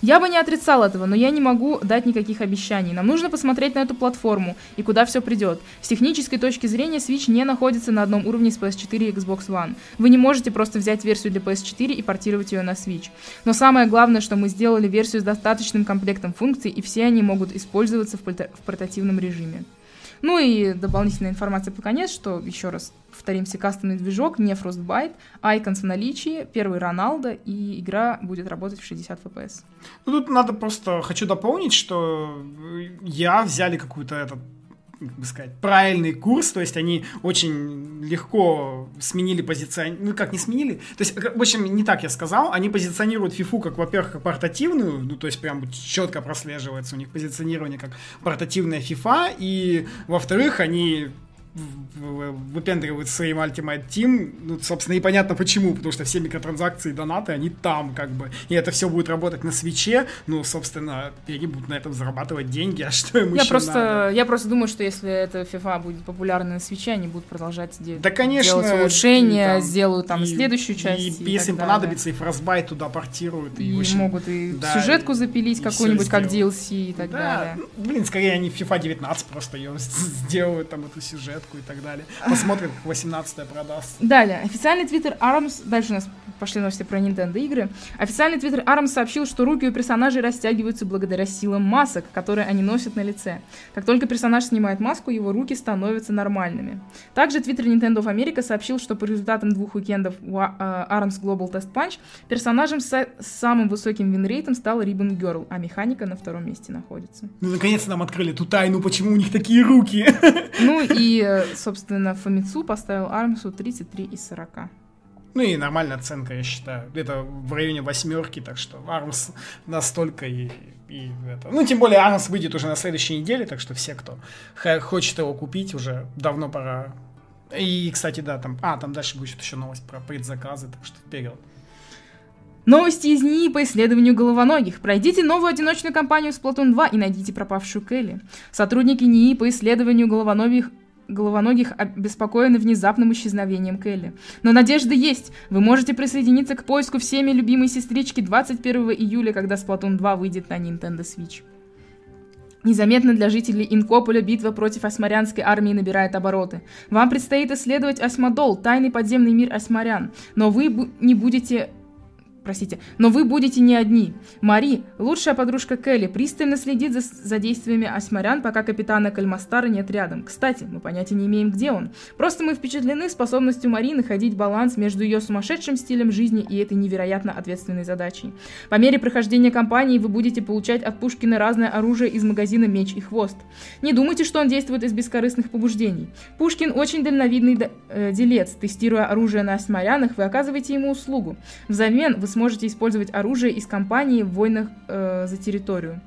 Я 0.00 0.18
бы 0.18 0.30
не 0.30 0.38
отрицал 0.38 0.82
этого, 0.82 1.04
но 1.04 1.14
я 1.14 1.28
не 1.28 1.42
могу 1.42 1.78
дать 1.82 2.06
никаких 2.06 2.40
обещаний. 2.40 2.94
Нам 2.94 3.06
нужно 3.06 3.28
посмотреть 3.28 3.74
на 3.74 3.80
эту 3.80 3.94
платформу 3.94 4.56
и 4.78 4.82
куда 4.82 5.04
все 5.04 5.20
придет. 5.20 5.60
С 5.82 5.88
технической 5.88 6.38
точки 6.38 6.66
зрения 6.66 7.00
Switch 7.00 7.30
не 7.30 7.44
находится 7.44 7.92
на 7.92 8.02
одном 8.02 8.26
уровне 8.26 8.50
с 8.50 8.58
PS4 8.58 9.08
и 9.08 9.12
Xbox 9.12 9.48
One. 9.48 9.74
Вы 9.98 10.08
не 10.08 10.16
можете 10.16 10.50
просто 10.50 10.78
взять 10.78 11.04
версию 11.04 11.32
для 11.34 11.42
PS4 11.42 11.92
и 11.92 12.00
портировать 12.00 12.52
ее 12.52 12.62
на 12.62 12.72
Switch. 12.72 13.10
Но 13.44 13.52
самое 13.52 13.86
главное, 13.86 14.22
что 14.22 14.36
мы 14.36 14.48
сделали 14.48 14.88
версию 14.88 15.20
с 15.20 15.24
достаточным 15.24 15.84
комплектом 15.84 16.32
функций, 16.32 16.70
и 16.70 16.80
все 16.80 17.04
они 17.04 17.20
могут 17.20 17.54
использоваться 17.54 18.16
в, 18.16 18.22
в 18.22 18.62
портативном 18.64 19.18
режиме. 19.18 19.64
Ну 20.22 20.38
и 20.38 20.72
дополнительная 20.72 21.30
информация 21.30 21.72
по 21.72 21.82
конец, 21.82 22.10
что, 22.10 22.38
еще 22.38 22.70
раз 22.70 22.92
повторимся, 23.10 23.58
кастомный 23.58 23.96
движок, 23.96 24.38
не 24.38 24.52
Frostbite, 24.52 25.14
Icons 25.42 25.76
в 25.76 25.84
наличии, 25.84 26.46
первый 26.52 26.78
Роналдо, 26.78 27.32
и 27.32 27.80
игра 27.80 28.18
будет 28.22 28.48
работать 28.48 28.80
в 28.80 28.84
60 28.84 29.24
FPS. 29.24 29.62
Ну, 30.04 30.12
тут 30.12 30.28
надо 30.28 30.52
просто, 30.52 31.02
хочу 31.02 31.26
дополнить, 31.26 31.72
что 31.72 32.42
я 33.02 33.42
взяли 33.42 33.76
какую-то 33.76 34.14
этот 34.14 34.38
как 34.98 35.12
бы 35.12 35.24
сказать, 35.26 35.50
правильный 35.60 36.14
курс, 36.14 36.52
то 36.52 36.60
есть 36.60 36.76
они 36.76 37.04
очень 37.22 38.02
легко 38.02 38.88
сменили 38.98 39.42
позиционирование, 39.42 40.10
ну 40.10 40.16
как 40.16 40.32
не 40.32 40.38
сменили, 40.38 40.74
то 40.74 41.00
есть, 41.04 41.14
в 41.14 41.40
общем, 41.40 41.64
не 41.74 41.84
так 41.84 42.02
я 42.02 42.08
сказал, 42.08 42.52
они 42.52 42.70
позиционируют 42.70 43.38
FIFA 43.38 43.62
как, 43.62 43.78
во-первых, 43.78 44.12
как 44.12 44.22
портативную, 44.22 45.00
ну 45.00 45.16
то 45.16 45.26
есть 45.26 45.40
прям 45.40 45.70
четко 45.70 46.22
прослеживается 46.22 46.94
у 46.96 46.98
них 46.98 47.10
позиционирование 47.10 47.78
как 47.78 47.90
портативная 48.22 48.80
FIFA, 48.80 49.34
и 49.38 49.86
во-вторых, 50.06 50.60
они 50.60 51.08
выпендривают 51.96 53.08
своим 53.08 53.38
Ultimate 53.38 53.88
Team, 53.88 54.34
ну, 54.42 54.58
собственно, 54.60 54.94
непонятно 54.94 55.34
почему, 55.34 55.74
потому 55.74 55.92
что 55.92 56.04
все 56.04 56.20
микротранзакции 56.20 56.90
и 56.90 56.92
донаты, 56.92 57.32
они 57.32 57.50
там, 57.50 57.94
как 57.94 58.10
бы, 58.10 58.30
и 58.48 58.54
это 58.54 58.70
все 58.70 58.88
будет 58.88 59.08
работать 59.08 59.44
на 59.44 59.52
свече, 59.52 60.06
ну, 60.26 60.44
собственно, 60.44 61.12
они 61.26 61.46
будут 61.46 61.68
на 61.68 61.74
этом 61.74 61.92
зарабатывать 61.92 62.50
деньги, 62.50 62.82
а 62.82 62.90
что 62.90 63.18
им 63.18 63.34
я 63.34 63.42
еще 63.42 63.50
просто, 63.50 63.74
надо? 63.74 64.14
Я 64.14 64.26
просто 64.26 64.48
думаю, 64.48 64.68
что 64.68 64.82
если 64.82 65.10
эта 65.10 65.42
FIFA 65.42 65.82
будет 65.82 66.04
популярна 66.04 66.54
на 66.54 66.60
свече, 66.60 66.92
они 66.92 67.08
будут 67.08 67.26
продолжать 67.26 67.76
де- 67.80 67.96
да, 67.96 68.10
конечно, 68.10 68.62
делать 68.62 68.80
улучшения, 68.80 69.54
там, 69.54 69.62
сделают 69.62 70.06
там 70.06 70.22
и, 70.22 70.26
следующую 70.26 70.76
часть. 70.76 71.20
И, 71.20 71.24
и 71.24 71.30
если 71.30 71.52
им 71.52 71.56
понадобится, 71.56 72.10
и 72.10 72.12
Frostbite 72.12 72.68
туда 72.68 72.88
портируют. 72.88 73.58
И, 73.58 73.70
и 73.70 73.78
общем, 73.78 73.98
могут 73.98 74.28
и 74.28 74.52
да, 74.52 74.74
сюжетку 74.74 75.14
запилить 75.14 75.62
какую-нибудь, 75.62 76.08
как 76.08 76.24
DLC 76.24 76.90
и 76.90 76.92
так 76.92 77.10
да, 77.10 77.18
далее. 77.18 77.56
Ну, 77.76 77.84
блин, 77.84 78.04
скорее 78.04 78.32
они 78.32 78.48
FIFA 78.48 78.80
19 78.80 79.26
просто 79.26 79.56
ее 79.56 79.72
сделают, 79.78 80.68
там, 80.68 80.84
эту 80.84 81.00
сюжетку 81.46 81.58
и 81.58 81.60
так 81.60 81.82
далее. 81.82 82.04
Посмотрим, 82.28 82.70
как 82.70 82.84
18 82.84 83.48
продаст. 83.48 83.96
Далее. 84.00 84.40
Официальный 84.44 84.86
твиттер 84.86 85.16
ARMS, 85.20 85.62
дальше 85.64 85.92
у 85.92 85.94
нас 85.94 86.08
пошли 86.38 86.60
новости 86.60 86.82
про 86.82 86.98
Nintendo 86.98 87.38
игры. 87.38 87.68
Официальный 87.98 88.38
твиттер 88.38 88.60
ARMS 88.60 88.88
сообщил, 88.88 89.26
что 89.26 89.44
руки 89.44 89.66
у 89.66 89.72
персонажей 89.72 90.22
растягиваются 90.22 90.84
благодаря 90.84 91.26
силам 91.26 91.62
масок, 91.62 92.04
которые 92.12 92.46
они 92.46 92.62
носят 92.62 92.96
на 92.96 93.02
лице. 93.02 93.40
Как 93.74 93.84
только 93.84 94.06
персонаж 94.06 94.44
снимает 94.44 94.80
маску, 94.80 95.10
его 95.10 95.32
руки 95.32 95.54
становятся 95.54 96.12
нормальными. 96.12 96.80
Также 97.14 97.40
твиттер 97.40 97.66
Nintendo 97.66 97.98
of 97.98 98.06
America 98.06 98.42
сообщил, 98.42 98.78
что 98.78 98.94
по 98.96 99.04
результатам 99.04 99.50
двух 99.52 99.74
уикендов 99.74 100.14
ARMS 100.20 101.20
Global 101.20 101.50
Test 101.50 101.72
Punch 101.72 101.98
персонажем 102.28 102.80
с 102.80 103.06
самым 103.20 103.68
высоким 103.68 104.12
винрейтом 104.12 104.54
стала 104.54 104.82
Ribbon 104.82 105.16
Girl, 105.18 105.46
а 105.50 105.58
механика 105.58 106.06
на 106.06 106.16
втором 106.16 106.46
месте 106.46 106.72
находится. 106.72 107.28
Ну, 107.40 107.50
наконец-то 107.50 107.90
нам 107.90 108.02
открыли 108.02 108.32
ту 108.32 108.44
тайну, 108.44 108.80
почему 108.80 109.12
у 109.12 109.16
них 109.16 109.30
такие 109.30 109.62
руки. 109.62 110.06
Ну 110.60 110.80
и, 110.82 111.35
собственно, 111.54 112.14
Фомицу 112.14 112.64
поставил 112.64 113.06
Армсу 113.06 113.52
33 113.52 114.04
из 114.04 114.26
40. 114.28 114.70
Ну 115.34 115.42
и 115.42 115.56
нормальная 115.56 115.96
оценка, 115.96 116.32
я 116.32 116.42
считаю. 116.42 116.90
Это 116.94 117.20
в 117.20 117.52
районе 117.52 117.82
восьмерки, 117.82 118.40
так 118.40 118.56
что 118.56 118.82
Армс 118.88 119.32
настолько 119.66 120.26
и, 120.26 120.50
и 120.88 121.10
это. 121.28 121.48
Ну, 121.50 121.66
тем 121.66 121.78
более 121.78 121.98
Армс 121.98 122.30
выйдет 122.30 122.54
уже 122.54 122.68
на 122.68 122.76
следующей 122.76 123.18
неделе, 123.18 123.44
так 123.44 123.60
что 123.60 123.74
все, 123.74 123.94
кто 123.94 124.18
хочет 124.80 125.18
его 125.18 125.34
купить, 125.34 125.74
уже 125.74 126.06
давно 126.16 126.48
пора. 126.48 126.94
И, 127.54 127.90
кстати, 127.92 128.20
да, 128.20 128.38
там, 128.38 128.58
а, 128.62 128.78
там 128.78 128.94
дальше 128.94 129.18
будет 129.18 129.38
еще 129.38 129.56
новость 129.56 129.86
про 129.86 130.00
предзаказы, 130.00 130.68
так 130.68 130.84
что 130.86 130.96
вперед. 131.00 131.38
Новости 132.64 133.08
из 133.08 133.22
НИИ 133.22 133.48
по 133.50 133.62
исследованию 133.62 134.14
головоногих. 134.14 134.80
Пройдите 134.80 135.22
новую 135.22 135.50
одиночную 135.50 135.92
кампанию 135.92 136.32
Splatoon 136.32 136.72
2 136.72 136.86
и 136.88 136.96
найдите 136.96 137.32
пропавшую 137.32 137.84
Келли. 137.84 138.20
Сотрудники 138.50 139.04
НИИ 139.04 139.34
по 139.34 139.48
исследованию 139.50 140.08
головоногих 140.08 140.70
головоногих 141.08 141.72
обеспокоены 141.76 142.58
внезапным 142.58 143.12
исчезновением 143.12 143.78
Келли. 143.78 144.12
Но 144.42 144.52
надежда 144.52 144.94
есть. 144.94 145.32
Вы 145.50 145.60
можете 145.60 145.94
присоединиться 145.94 146.54
к 146.54 146.64
поиску 146.64 146.98
всеми 146.98 147.30
любимой 147.30 147.68
сестрички 147.68 148.20
21 148.20 148.90
июля, 148.90 149.32
когда 149.32 149.54
Splatoon 149.54 149.96
2 149.96 150.16
выйдет 150.16 150.50
на 150.50 150.58
Nintendo 150.58 151.00
Switch. 151.00 151.42
Незаметно 152.66 153.14
для 153.14 153.30
жителей 153.30 153.64
Инкополя 153.70 154.20
битва 154.20 154.50
против 154.50 154.84
осмарянской 154.84 155.44
армии 155.44 155.72
набирает 155.72 156.16
обороты. 156.16 156.62
Вам 156.90 157.08
предстоит 157.08 157.52
исследовать 157.52 158.00
Осмодол, 158.00 158.56
тайный 158.56 158.90
подземный 158.90 159.32
мир 159.32 159.54
осмарян, 159.54 160.10
но 160.34 160.50
вы 160.50 160.90
не 161.00 161.14
будете 161.14 161.70
простите, 162.46 162.78
но 162.96 163.10
вы 163.10 163.24
будете 163.24 163.60
не 163.60 163.74
одни. 163.74 164.14
Мари, 164.40 164.84
лучшая 164.98 165.34
подружка 165.34 165.76
Келли, 165.76 166.06
пристально 166.06 166.56
следит 166.56 166.92
за, 166.92 167.00
за 167.00 167.38
действиями 167.40 167.88
осмарян, 167.92 168.40
пока 168.40 168.62
капитана 168.62 169.10
Кальмастара 169.10 169.66
нет 169.66 169.90
рядом. 169.90 170.22
Кстати, 170.22 170.62
мы 170.62 170.78
понятия 170.78 171.16
не 171.16 171.26
имеем, 171.26 171.50
где 171.50 171.72
он. 171.72 171.90
Просто 172.16 172.44
мы 172.44 172.54
впечатлены 172.54 173.10
способностью 173.10 173.68
Мари 173.68 173.94
находить 173.94 174.36
баланс 174.36 174.76
между 174.76 175.02
ее 175.02 175.20
сумасшедшим 175.20 175.76
стилем 175.76 176.12
жизни 176.12 176.46
и 176.48 176.58
этой 176.58 176.74
невероятно 176.74 177.32
ответственной 177.32 177.82
задачей. 177.82 178.32
По 178.70 178.76
мере 178.76 179.00
прохождения 179.00 179.50
кампании 179.50 179.98
вы 179.98 180.08
будете 180.08 180.40
получать 180.40 180.84
от 180.84 181.00
Пушкина 181.00 181.38
разное 181.38 181.68
оружие 181.68 182.10
из 182.12 182.22
магазина 182.22 182.66
«Меч 182.66 182.94
и 182.94 183.00
хвост». 183.00 183.36
Не 183.82 183.92
думайте, 183.92 184.22
что 184.22 184.38
он 184.38 184.46
действует 184.46 184.84
из 184.84 184.92
бескорыстных 184.92 185.50
побуждений. 185.50 186.10
Пушкин 186.38 186.72
очень 186.76 187.02
дальновидный 187.02 187.58
э, 187.88 188.12
делец. 188.12 188.50
Тестируя 188.50 189.06
оружие 189.06 189.42
на 189.42 189.54
осмарянах, 189.54 190.16
вы 190.16 190.22
оказываете 190.22 190.74
ему 190.74 190.92
услугу. 190.92 191.36
Взамен 191.66 192.20
вы 192.20 192.28
сможете 192.36 192.66
использовать 192.66 193.12
оружие 193.14 193.54
из 193.54 193.66
компании 193.66 194.22
в 194.22 194.28
войнах 194.34 194.68
э, 194.88 195.26
за 195.26 195.38
территорию. 195.38 196.00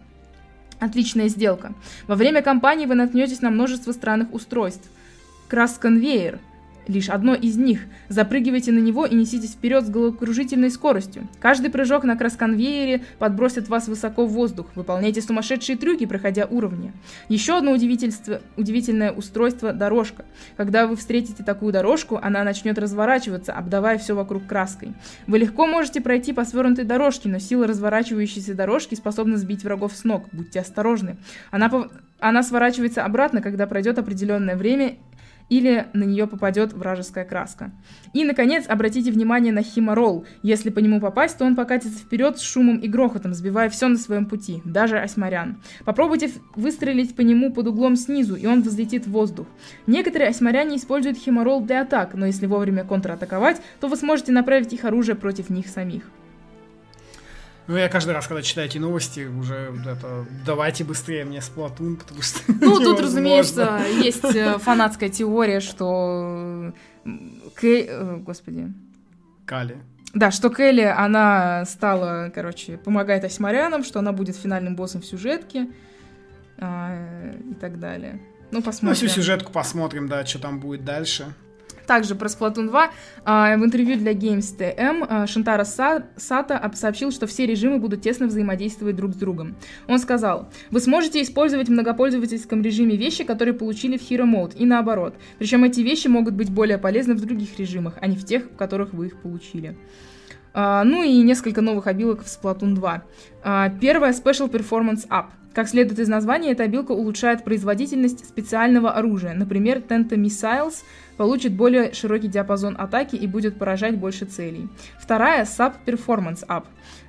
Отличная 0.79 1.27
сделка. 1.27 1.73
Во 2.07 2.15
время 2.15 2.43
кампании 2.43 2.85
вы 2.85 2.93
наткнетесь 2.93 3.41
на 3.41 3.49
множество 3.49 3.91
странных 3.93 4.31
устройств. 4.31 4.87
Крас-конвейер– 5.47 6.37
лишь 6.89 7.09
одно 7.09 7.35
из 7.35 7.55
них. 7.55 7.81
Запрыгивайте 8.09 8.71
на 8.71 8.79
него 8.79 9.05
и 9.05 9.15
неситесь 9.15 9.53
вперед 9.53 9.85
с 9.85 9.89
головокружительной 9.89 10.71
скоростью. 10.71 11.29
Каждый 11.39 11.69
прыжок 11.69 12.03
на 12.03 12.17
кросс-конвейере 12.17 13.03
подбросит 13.19 13.69
вас 13.69 13.87
высоко 13.87 14.25
в 14.25 14.31
воздух. 14.31 14.67
Выполняйте 14.75 15.21
сумасшедшие 15.21 15.77
трюки, 15.77 16.05
проходя 16.05 16.45
уровни. 16.45 16.91
Еще 17.29 17.57
одно 17.57 17.71
удивительное 17.71 19.11
устройство– 19.11 19.71
дорожка. 19.73 20.25
Когда 20.57 20.87
вы 20.87 20.95
встретите 20.95 21.43
такую 21.43 21.71
дорожку, 21.71 22.19
она 22.21 22.43
начнет 22.43 22.77
разворачиваться, 22.79 23.53
обдавая 23.53 23.97
все 23.99 24.15
вокруг 24.15 24.47
краской. 24.47 24.93
Вы 25.27 25.37
легко 25.37 25.67
можете 25.67 26.01
пройти 26.01 26.33
по 26.33 26.43
свернутой 26.43 26.85
дорожке, 26.85 27.29
но 27.29 27.37
сила 27.37 27.67
разворачивающейся 27.67 28.55
дорожки 28.55 28.95
способна 28.95 29.37
сбить 29.37 29.63
врагов 29.63 29.93
с 29.95 30.03
ног. 30.03 30.25
Будьте 30.31 30.59
осторожны. 30.59 31.17
Она, 31.51 31.71
она 32.19 32.41
сворачивается 32.41 33.05
обратно, 33.05 33.41
когда 33.41 33.67
пройдет 33.67 33.99
определенное 33.99 34.55
время 34.55 34.97
или 35.49 35.87
на 35.93 36.03
нее 36.03 36.27
попадет 36.27 36.73
вражеская 36.73 37.25
краска. 37.25 37.71
И, 38.13 38.23
наконец, 38.23 38.65
обратите 38.67 39.11
внимание 39.11 39.51
на 39.51 39.63
химорол. 39.63 40.25
Если 40.43 40.69
по 40.69 40.79
нему 40.79 40.99
попасть, 40.99 41.37
то 41.37 41.45
он 41.45 41.55
покатится 41.55 41.99
вперед 41.99 42.37
с 42.37 42.41
шумом 42.41 42.77
и 42.77 42.87
грохотом, 42.87 43.33
сбивая 43.33 43.69
все 43.69 43.87
на 43.87 43.97
своем 43.97 44.25
пути, 44.25 44.61
даже 44.65 44.99
осьмарян. 44.99 45.61
Попробуйте 45.85 46.31
выстрелить 46.55 47.15
по 47.15 47.21
нему 47.21 47.51
под 47.51 47.67
углом 47.67 47.95
снизу, 47.95 48.35
и 48.35 48.45
он 48.45 48.61
взлетит 48.61 49.07
в 49.07 49.11
воздух. 49.11 49.47
Некоторые 49.87 50.29
осьмаряне 50.29 50.77
используют 50.77 51.17
химорол 51.17 51.61
для 51.61 51.81
атак, 51.81 52.13
но 52.13 52.25
если 52.25 52.45
вовремя 52.45 52.83
контратаковать, 52.83 53.61
то 53.79 53.87
вы 53.87 53.95
сможете 53.95 54.31
направить 54.31 54.73
их 54.73 54.85
оружие 54.85 55.15
против 55.15 55.49
них 55.49 55.67
самих. 55.67 56.03
Ну, 57.69 57.77
я 57.77 57.87
каждый 57.87 58.15
раз, 58.15 58.25
когда 58.25 58.41
читаю 58.41 58.67
эти 58.67 58.79
новости, 58.79 59.27
уже 59.27 59.71
это, 59.85 60.25
давайте 60.43 60.83
быстрее 60.83 61.23
мне 61.23 61.39
Сплатун, 61.39 61.97
потому 61.97 62.23
что 62.23 62.39
Ну, 62.47 62.79
тут, 62.79 62.99
разумеется, 62.99 63.79
есть 64.01 64.25
э, 64.25 64.57
фанатская 64.57 65.09
теория, 65.09 65.59
что... 65.59 66.73
Э, 67.05 68.17
господи. 68.25 68.73
Кали. 69.45 69.77
Да, 70.15 70.31
что 70.31 70.49
Келли, 70.49 70.81
она 70.81 71.63
стала, 71.65 72.31
короче, 72.33 72.77
помогает 72.77 73.23
осьмарянам, 73.23 73.83
что 73.83 73.99
она 73.99 74.13
будет 74.13 74.35
финальным 74.35 74.75
боссом 74.75 75.01
в 75.01 75.05
сюжетке 75.05 75.69
а, 76.57 77.35
и 77.51 77.53
так 77.53 77.79
далее. 77.79 78.19
Ну, 78.49 78.63
посмотрим. 78.63 78.89
Ну, 78.89 78.95
всю 78.95 79.07
сюжетку 79.09 79.51
посмотрим, 79.51 80.07
да, 80.07 80.25
что 80.25 80.39
там 80.39 80.59
будет 80.59 80.83
дальше. 80.83 81.35
Также 81.89 82.13
про 82.13 82.27
Splatoon 82.27 82.67
2 82.67 82.91
а, 83.25 83.57
в 83.57 83.65
интервью 83.65 83.97
для 83.97 84.13
Games 84.13 84.55
TM 84.55 85.07
а, 85.09 85.25
Шантара 85.25 85.63
Сата 85.63 86.71
сообщил, 86.75 87.11
что 87.11 87.25
все 87.25 87.47
режимы 87.47 87.79
будут 87.79 88.03
тесно 88.03 88.27
взаимодействовать 88.27 88.95
друг 88.95 89.13
с 89.13 89.15
другом. 89.15 89.55
Он 89.87 89.97
сказал, 89.97 90.51
вы 90.69 90.81
сможете 90.81 91.19
использовать 91.23 91.67
в 91.67 91.71
многопользовательском 91.71 92.61
режиме 92.61 92.95
вещи, 92.95 93.23
которые 93.23 93.55
получили 93.55 93.97
в 93.97 94.01
Hero 94.01 94.31
Mode, 94.31 94.55
и 94.55 94.67
наоборот. 94.67 95.15
Причем 95.39 95.63
эти 95.63 95.81
вещи 95.81 96.07
могут 96.07 96.35
быть 96.35 96.51
более 96.51 96.77
полезны 96.77 97.15
в 97.15 97.21
других 97.21 97.57
режимах, 97.57 97.95
а 97.99 98.05
не 98.05 98.15
в 98.15 98.23
тех, 98.23 98.51
в 98.51 98.55
которых 98.55 98.93
вы 98.93 99.07
их 99.07 99.19
получили. 99.19 99.75
Uh, 100.53 100.83
ну 100.83 101.01
и 101.01 101.23
несколько 101.23 101.61
новых 101.61 101.87
обилок 101.87 102.23
в 102.23 102.25
Splatoon 102.25 102.75
2. 102.75 103.03
Uh, 103.43 103.79
первая 103.79 104.13
Special 104.13 104.47
Performance 104.47 105.07
Up. 105.07 105.29
Как 105.53 105.67
следует 105.67 105.99
из 105.99 106.07
названия, 106.07 106.51
эта 106.51 106.63
обилка 106.63 106.91
улучшает 106.91 107.43
производительность 107.43 108.25
специального 108.25 108.91
оружия. 108.91 109.33
Например, 109.33 109.79
Tenta 109.79 110.11
Missiles 110.11 110.83
получит 111.19 111.51
более 111.51 111.93
широкий 111.93 112.29
диапазон 112.29 112.77
атаки 112.79 113.17
и 113.17 113.27
будет 113.27 113.59
поражать 113.59 113.97
больше 113.97 114.23
целей. 114.23 114.69
Вторая— 114.97 115.43
Sub 115.43 115.73
Performance 115.85 116.47
Up. 116.47 116.63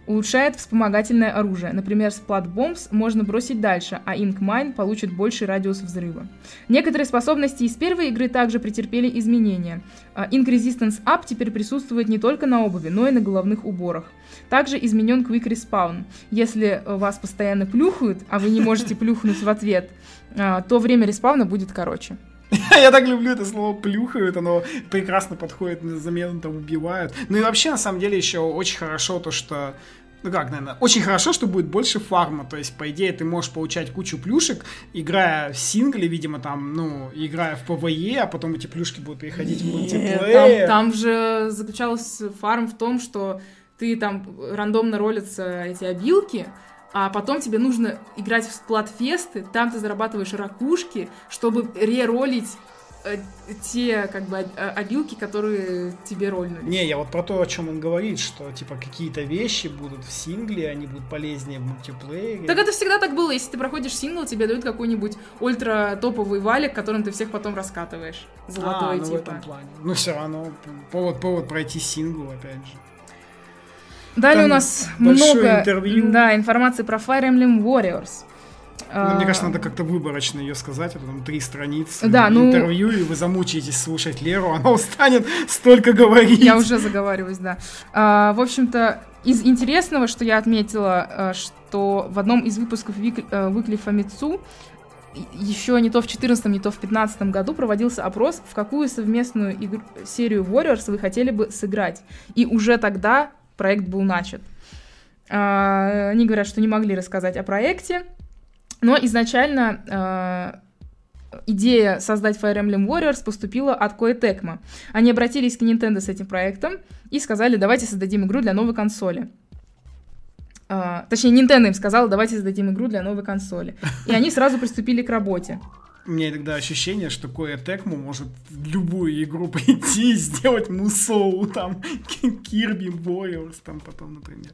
Улучшает 0.08 0.56
вспомогательное 0.56 1.30
оружие. 1.30 1.72
Например, 1.72 2.10
Splat 2.10 2.52
Bombs 2.52 2.88
можно 2.90 3.22
бросить 3.22 3.60
дальше, 3.60 4.00
а 4.04 4.16
Ink 4.16 4.40
Mine 4.40 4.72
получит 4.72 5.14
больший 5.14 5.46
радиус 5.46 5.80
взрыва. 5.82 6.26
Некоторые 6.68 7.06
способности 7.06 7.62
из 7.62 7.76
первой 7.76 8.08
игры 8.08 8.28
также 8.28 8.58
претерпели 8.58 9.16
изменения. 9.20 9.80
А, 10.16 10.26
Ink 10.26 10.46
Resistance 10.46 11.00
Up 11.04 11.20
теперь 11.24 11.52
присутствует 11.52 12.08
не 12.08 12.18
только 12.18 12.46
на 12.46 12.64
обуви, 12.64 12.88
но 12.88 13.06
и 13.06 13.12
на 13.12 13.20
головных 13.20 13.64
уборах. 13.64 14.10
Также 14.48 14.76
изменен 14.84 15.24
Quick 15.24 15.44
Respawn. 15.44 16.02
Если 16.32 16.82
вас 16.84 17.16
постоянно 17.16 17.64
плюхают, 17.64 18.18
а 18.28 18.40
вы 18.40 18.50
не 18.50 18.60
можете 18.60 18.96
плюхнуть 18.96 19.40
в 19.40 19.48
ответ, 19.48 19.92
а, 20.36 20.62
то 20.62 20.80
время 20.80 21.06
респауна 21.06 21.46
будет 21.46 21.70
короче. 21.70 22.16
Я 22.70 22.90
так 22.90 23.06
люблю 23.06 23.32
это 23.32 23.44
слово 23.44 23.76
плюхают, 23.76 24.36
оно 24.36 24.62
прекрасно 24.90 25.36
подходит, 25.36 25.82
замену 25.82 26.40
там 26.40 26.56
убивают. 26.56 27.14
Ну 27.28 27.38
и 27.38 27.40
вообще, 27.40 27.70
на 27.70 27.78
самом 27.78 28.00
деле, 28.00 28.16
еще 28.16 28.38
очень 28.38 28.78
хорошо 28.78 29.18
то, 29.20 29.30
что 29.30 29.74
ну 30.22 30.30
как, 30.30 30.50
наверное, 30.50 30.76
очень 30.80 31.00
хорошо, 31.00 31.32
что 31.32 31.46
будет 31.46 31.66
больше 31.66 31.98
фарма, 31.98 32.44
то 32.44 32.56
есть, 32.56 32.76
по 32.76 32.90
идее, 32.90 33.12
ты 33.12 33.24
можешь 33.24 33.50
получать 33.50 33.90
кучу 33.90 34.18
плюшек, 34.18 34.64
играя 34.92 35.52
в 35.52 35.58
сингле, 35.58 36.08
видимо, 36.08 36.40
там, 36.40 36.74
ну, 36.74 37.10
играя 37.14 37.56
в 37.56 37.64
PvE, 37.64 38.20
а 38.20 38.26
потом 38.26 38.54
эти 38.54 38.66
плюшки 38.66 39.00
будут 39.00 39.20
переходить 39.20 39.62
в 39.62 39.72
мультиплеер. 39.72 40.66
Там, 40.66 40.90
там 40.90 40.92
же 40.92 41.46
заключался 41.50 42.30
фарм 42.30 42.68
в 42.68 42.76
том, 42.76 43.00
что 43.00 43.40
ты 43.78 43.96
там 43.96 44.26
рандомно 44.52 44.98
ролятся 44.98 45.62
эти 45.62 45.84
обилки, 45.84 46.46
а 46.92 47.08
потом 47.10 47.40
тебе 47.40 47.58
нужно 47.58 47.98
играть 48.16 48.46
в 48.46 48.52
сплатфесты, 48.52 49.46
там 49.52 49.70
ты 49.70 49.78
зарабатываешь 49.78 50.32
ракушки, 50.32 51.08
чтобы 51.28 51.68
реролить 51.80 52.56
э, 53.04 53.18
те, 53.62 54.08
как 54.08 54.24
бы, 54.24 54.38
обилки, 54.38 55.14
которые 55.14 55.96
тебе 56.04 56.30
рольнули. 56.30 56.64
Не, 56.64 56.86
я 56.86 56.96
вот 56.96 57.08
про 57.10 57.22
то, 57.22 57.40
о 57.40 57.46
чем 57.46 57.68
он 57.68 57.78
говорит, 57.78 58.18
что, 58.18 58.50
типа, 58.50 58.74
какие-то 58.74 59.20
вещи 59.20 59.68
будут 59.68 60.04
в 60.04 60.10
сингле, 60.10 60.68
они 60.68 60.86
будут 60.86 61.08
полезнее 61.08 61.60
в 61.60 61.62
мультиплеере. 61.62 62.46
Так 62.46 62.58
это 62.58 62.72
всегда 62.72 62.98
так 62.98 63.14
было, 63.14 63.30
если 63.30 63.52
ты 63.52 63.58
проходишь 63.58 63.96
сингл, 63.96 64.26
тебе 64.26 64.48
дают 64.48 64.64
какой-нибудь 64.64 65.16
ультра 65.38 65.96
топовый 66.00 66.40
валик, 66.40 66.74
которым 66.74 67.04
ты 67.04 67.12
всех 67.12 67.30
потом 67.30 67.54
раскатываешь. 67.54 68.26
Золотой, 68.48 68.96
а, 68.96 68.98
ну 68.98 69.04
типа. 69.04 69.16
в 69.16 69.20
этом 69.20 69.40
плане. 69.42 69.68
Ну, 69.84 69.94
все 69.94 70.12
равно, 70.12 70.52
повод, 70.90 71.20
повод 71.20 71.48
пройти 71.48 71.78
сингл, 71.78 72.30
опять 72.32 72.66
же. 72.66 72.72
Далее 74.16 74.42
Там 74.42 74.50
у 74.50 74.54
нас 74.54 74.88
много 74.98 75.58
интервью. 75.60 76.10
Да, 76.10 76.34
информации 76.34 76.82
про 76.82 76.98
Fire 76.98 77.28
Emblem 77.28 77.62
Warriors. 77.62 78.24
Ну, 78.92 79.14
мне 79.14 79.24
кажется, 79.24 79.46
надо 79.46 79.60
как-то 79.60 79.84
выборочно 79.84 80.40
ее 80.40 80.54
сказать. 80.54 80.96
Это 80.96 81.04
там 81.04 81.22
три 81.22 81.38
страницы 81.40 82.08
да, 82.08 82.28
ну... 82.28 82.48
интервью, 82.48 82.90
и 82.90 83.02
вы 83.02 83.14
замучаетесь 83.14 83.80
слушать 83.80 84.20
Леру, 84.20 84.50
она 84.52 84.70
устанет 84.70 85.26
столько 85.48 85.92
говорить. 85.92 86.40
Я 86.40 86.56
уже 86.56 86.78
заговариваюсь, 86.78 87.38
да. 87.38 87.58
А, 87.92 88.32
в 88.32 88.40
общем-то, 88.40 89.00
из 89.22 89.42
интересного, 89.44 90.08
что 90.08 90.24
я 90.24 90.38
отметила, 90.38 91.06
а, 91.08 91.34
что 91.34 92.08
в 92.10 92.18
одном 92.18 92.40
из 92.40 92.58
выпусков 92.58 92.96
Вик, 92.96 93.18
Викли 93.30 93.76
Фамицу 93.76 94.40
еще 95.32 95.80
не 95.80 95.90
то 95.90 96.00
в 96.00 96.06
2014, 96.06 96.46
не 96.46 96.60
то 96.60 96.70
в 96.70 96.78
2015 96.78 97.22
году 97.30 97.54
проводился 97.54 98.04
опрос, 98.04 98.42
в 98.48 98.54
какую 98.54 98.88
совместную 98.88 99.56
игру, 99.64 99.82
серию 100.04 100.44
Warriors 100.44 100.90
вы 100.90 100.98
хотели 100.98 101.30
бы 101.30 101.50
сыграть. 101.50 102.02
И 102.34 102.46
уже 102.46 102.76
тогда 102.76 103.30
проект 103.60 103.86
был 103.88 104.00
начат. 104.00 104.40
А, 105.28 106.08
они 106.12 106.24
говорят, 106.24 106.46
что 106.46 106.62
не 106.62 106.66
могли 106.66 106.96
рассказать 106.96 107.36
о 107.36 107.42
проекте, 107.42 108.04
но 108.80 108.96
изначально 108.96 109.84
а, 109.90 110.60
идея 111.46 112.00
создать 112.00 112.38
Fire 112.40 112.56
Emblem 112.56 112.86
Warriors 112.86 113.22
поступила 113.22 113.74
от 113.74 114.00
Koei 114.00 114.18
Tecmo. 114.18 114.60
Они 114.94 115.10
обратились 115.10 115.58
к 115.58 115.62
Nintendo 115.62 116.00
с 116.00 116.08
этим 116.08 116.24
проектом 116.24 116.78
и 117.10 117.20
сказали, 117.20 117.56
давайте 117.56 117.84
создадим 117.84 118.24
игру 118.24 118.40
для 118.40 118.54
новой 118.54 118.74
консоли. 118.74 119.28
Uh, 120.68 121.04
точнее, 121.10 121.32
Nintendo 121.32 121.66
им 121.66 121.74
сказала, 121.74 122.08
давайте 122.08 122.36
создадим 122.36 122.70
игру 122.70 122.86
для 122.86 123.02
новой 123.02 123.24
консоли. 123.24 123.74
И 124.06 124.12
они 124.12 124.30
сразу 124.30 124.56
приступили 124.56 125.02
к 125.02 125.10
работе. 125.10 125.58
У 126.10 126.12
меня 126.12 126.32
тогда 126.32 126.56
ощущение, 126.56 127.08
что 127.08 127.28
Коя 127.28 127.56
Текму 127.56 127.96
может 127.96 128.26
любую 128.50 129.22
игру 129.22 129.46
пойти 129.52 130.10
и 130.10 130.16
сделать 130.16 130.68
Мусоу, 130.68 131.46
там, 131.46 131.80
Кирби 132.42 132.88
Warriors, 132.88 133.58
там 133.64 133.78
потом, 133.78 134.14
например. 134.14 134.50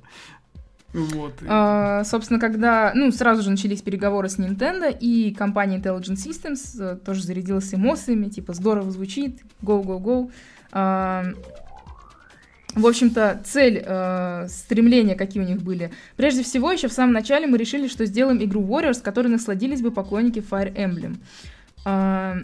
Вот. 0.93 1.33
А, 1.49 2.05
собственно, 2.05 2.39
когда, 2.39 2.93
ну, 2.95 3.11
сразу 3.11 3.43
же 3.43 3.49
начались 3.49 3.81
переговоры 3.81 4.29
с 4.29 4.39
Nintendo, 4.39 4.95
и 4.95 5.33
компания 5.33 5.79
Intelligent 5.79 6.17
Systems 6.17 6.79
э, 6.79 6.97
тоже 6.97 7.23
зарядилась 7.23 7.73
эмоциями, 7.73 8.29
типа, 8.29 8.53
здорово 8.53 8.91
звучит, 8.91 9.41
go, 9.63 9.83
go, 9.83 9.99
go. 9.99 10.31
А, 10.73 11.25
в 12.77 12.87
общем-то, 12.87 13.43
цель, 13.45 13.83
э, 13.85 14.47
стремления, 14.49 15.15
какие 15.15 15.43
у 15.43 15.47
них 15.47 15.63
были. 15.63 15.91
Прежде 16.17 16.43
всего, 16.43 16.71
еще 16.71 16.89
в 16.89 16.93
самом 16.93 17.15
начале 17.15 17.47
мы 17.47 17.57
решили, 17.57 17.89
что 17.89 18.05
сделаем 18.05 18.43
игру 18.45 18.61
Warriors, 18.63 19.03
которой 19.03 19.29
насладились 19.29 19.81
бы 19.81 19.91
поклонники 19.91 20.41
Fire 20.41 20.75
Emblem. 20.75 21.17
Э, 21.87 22.43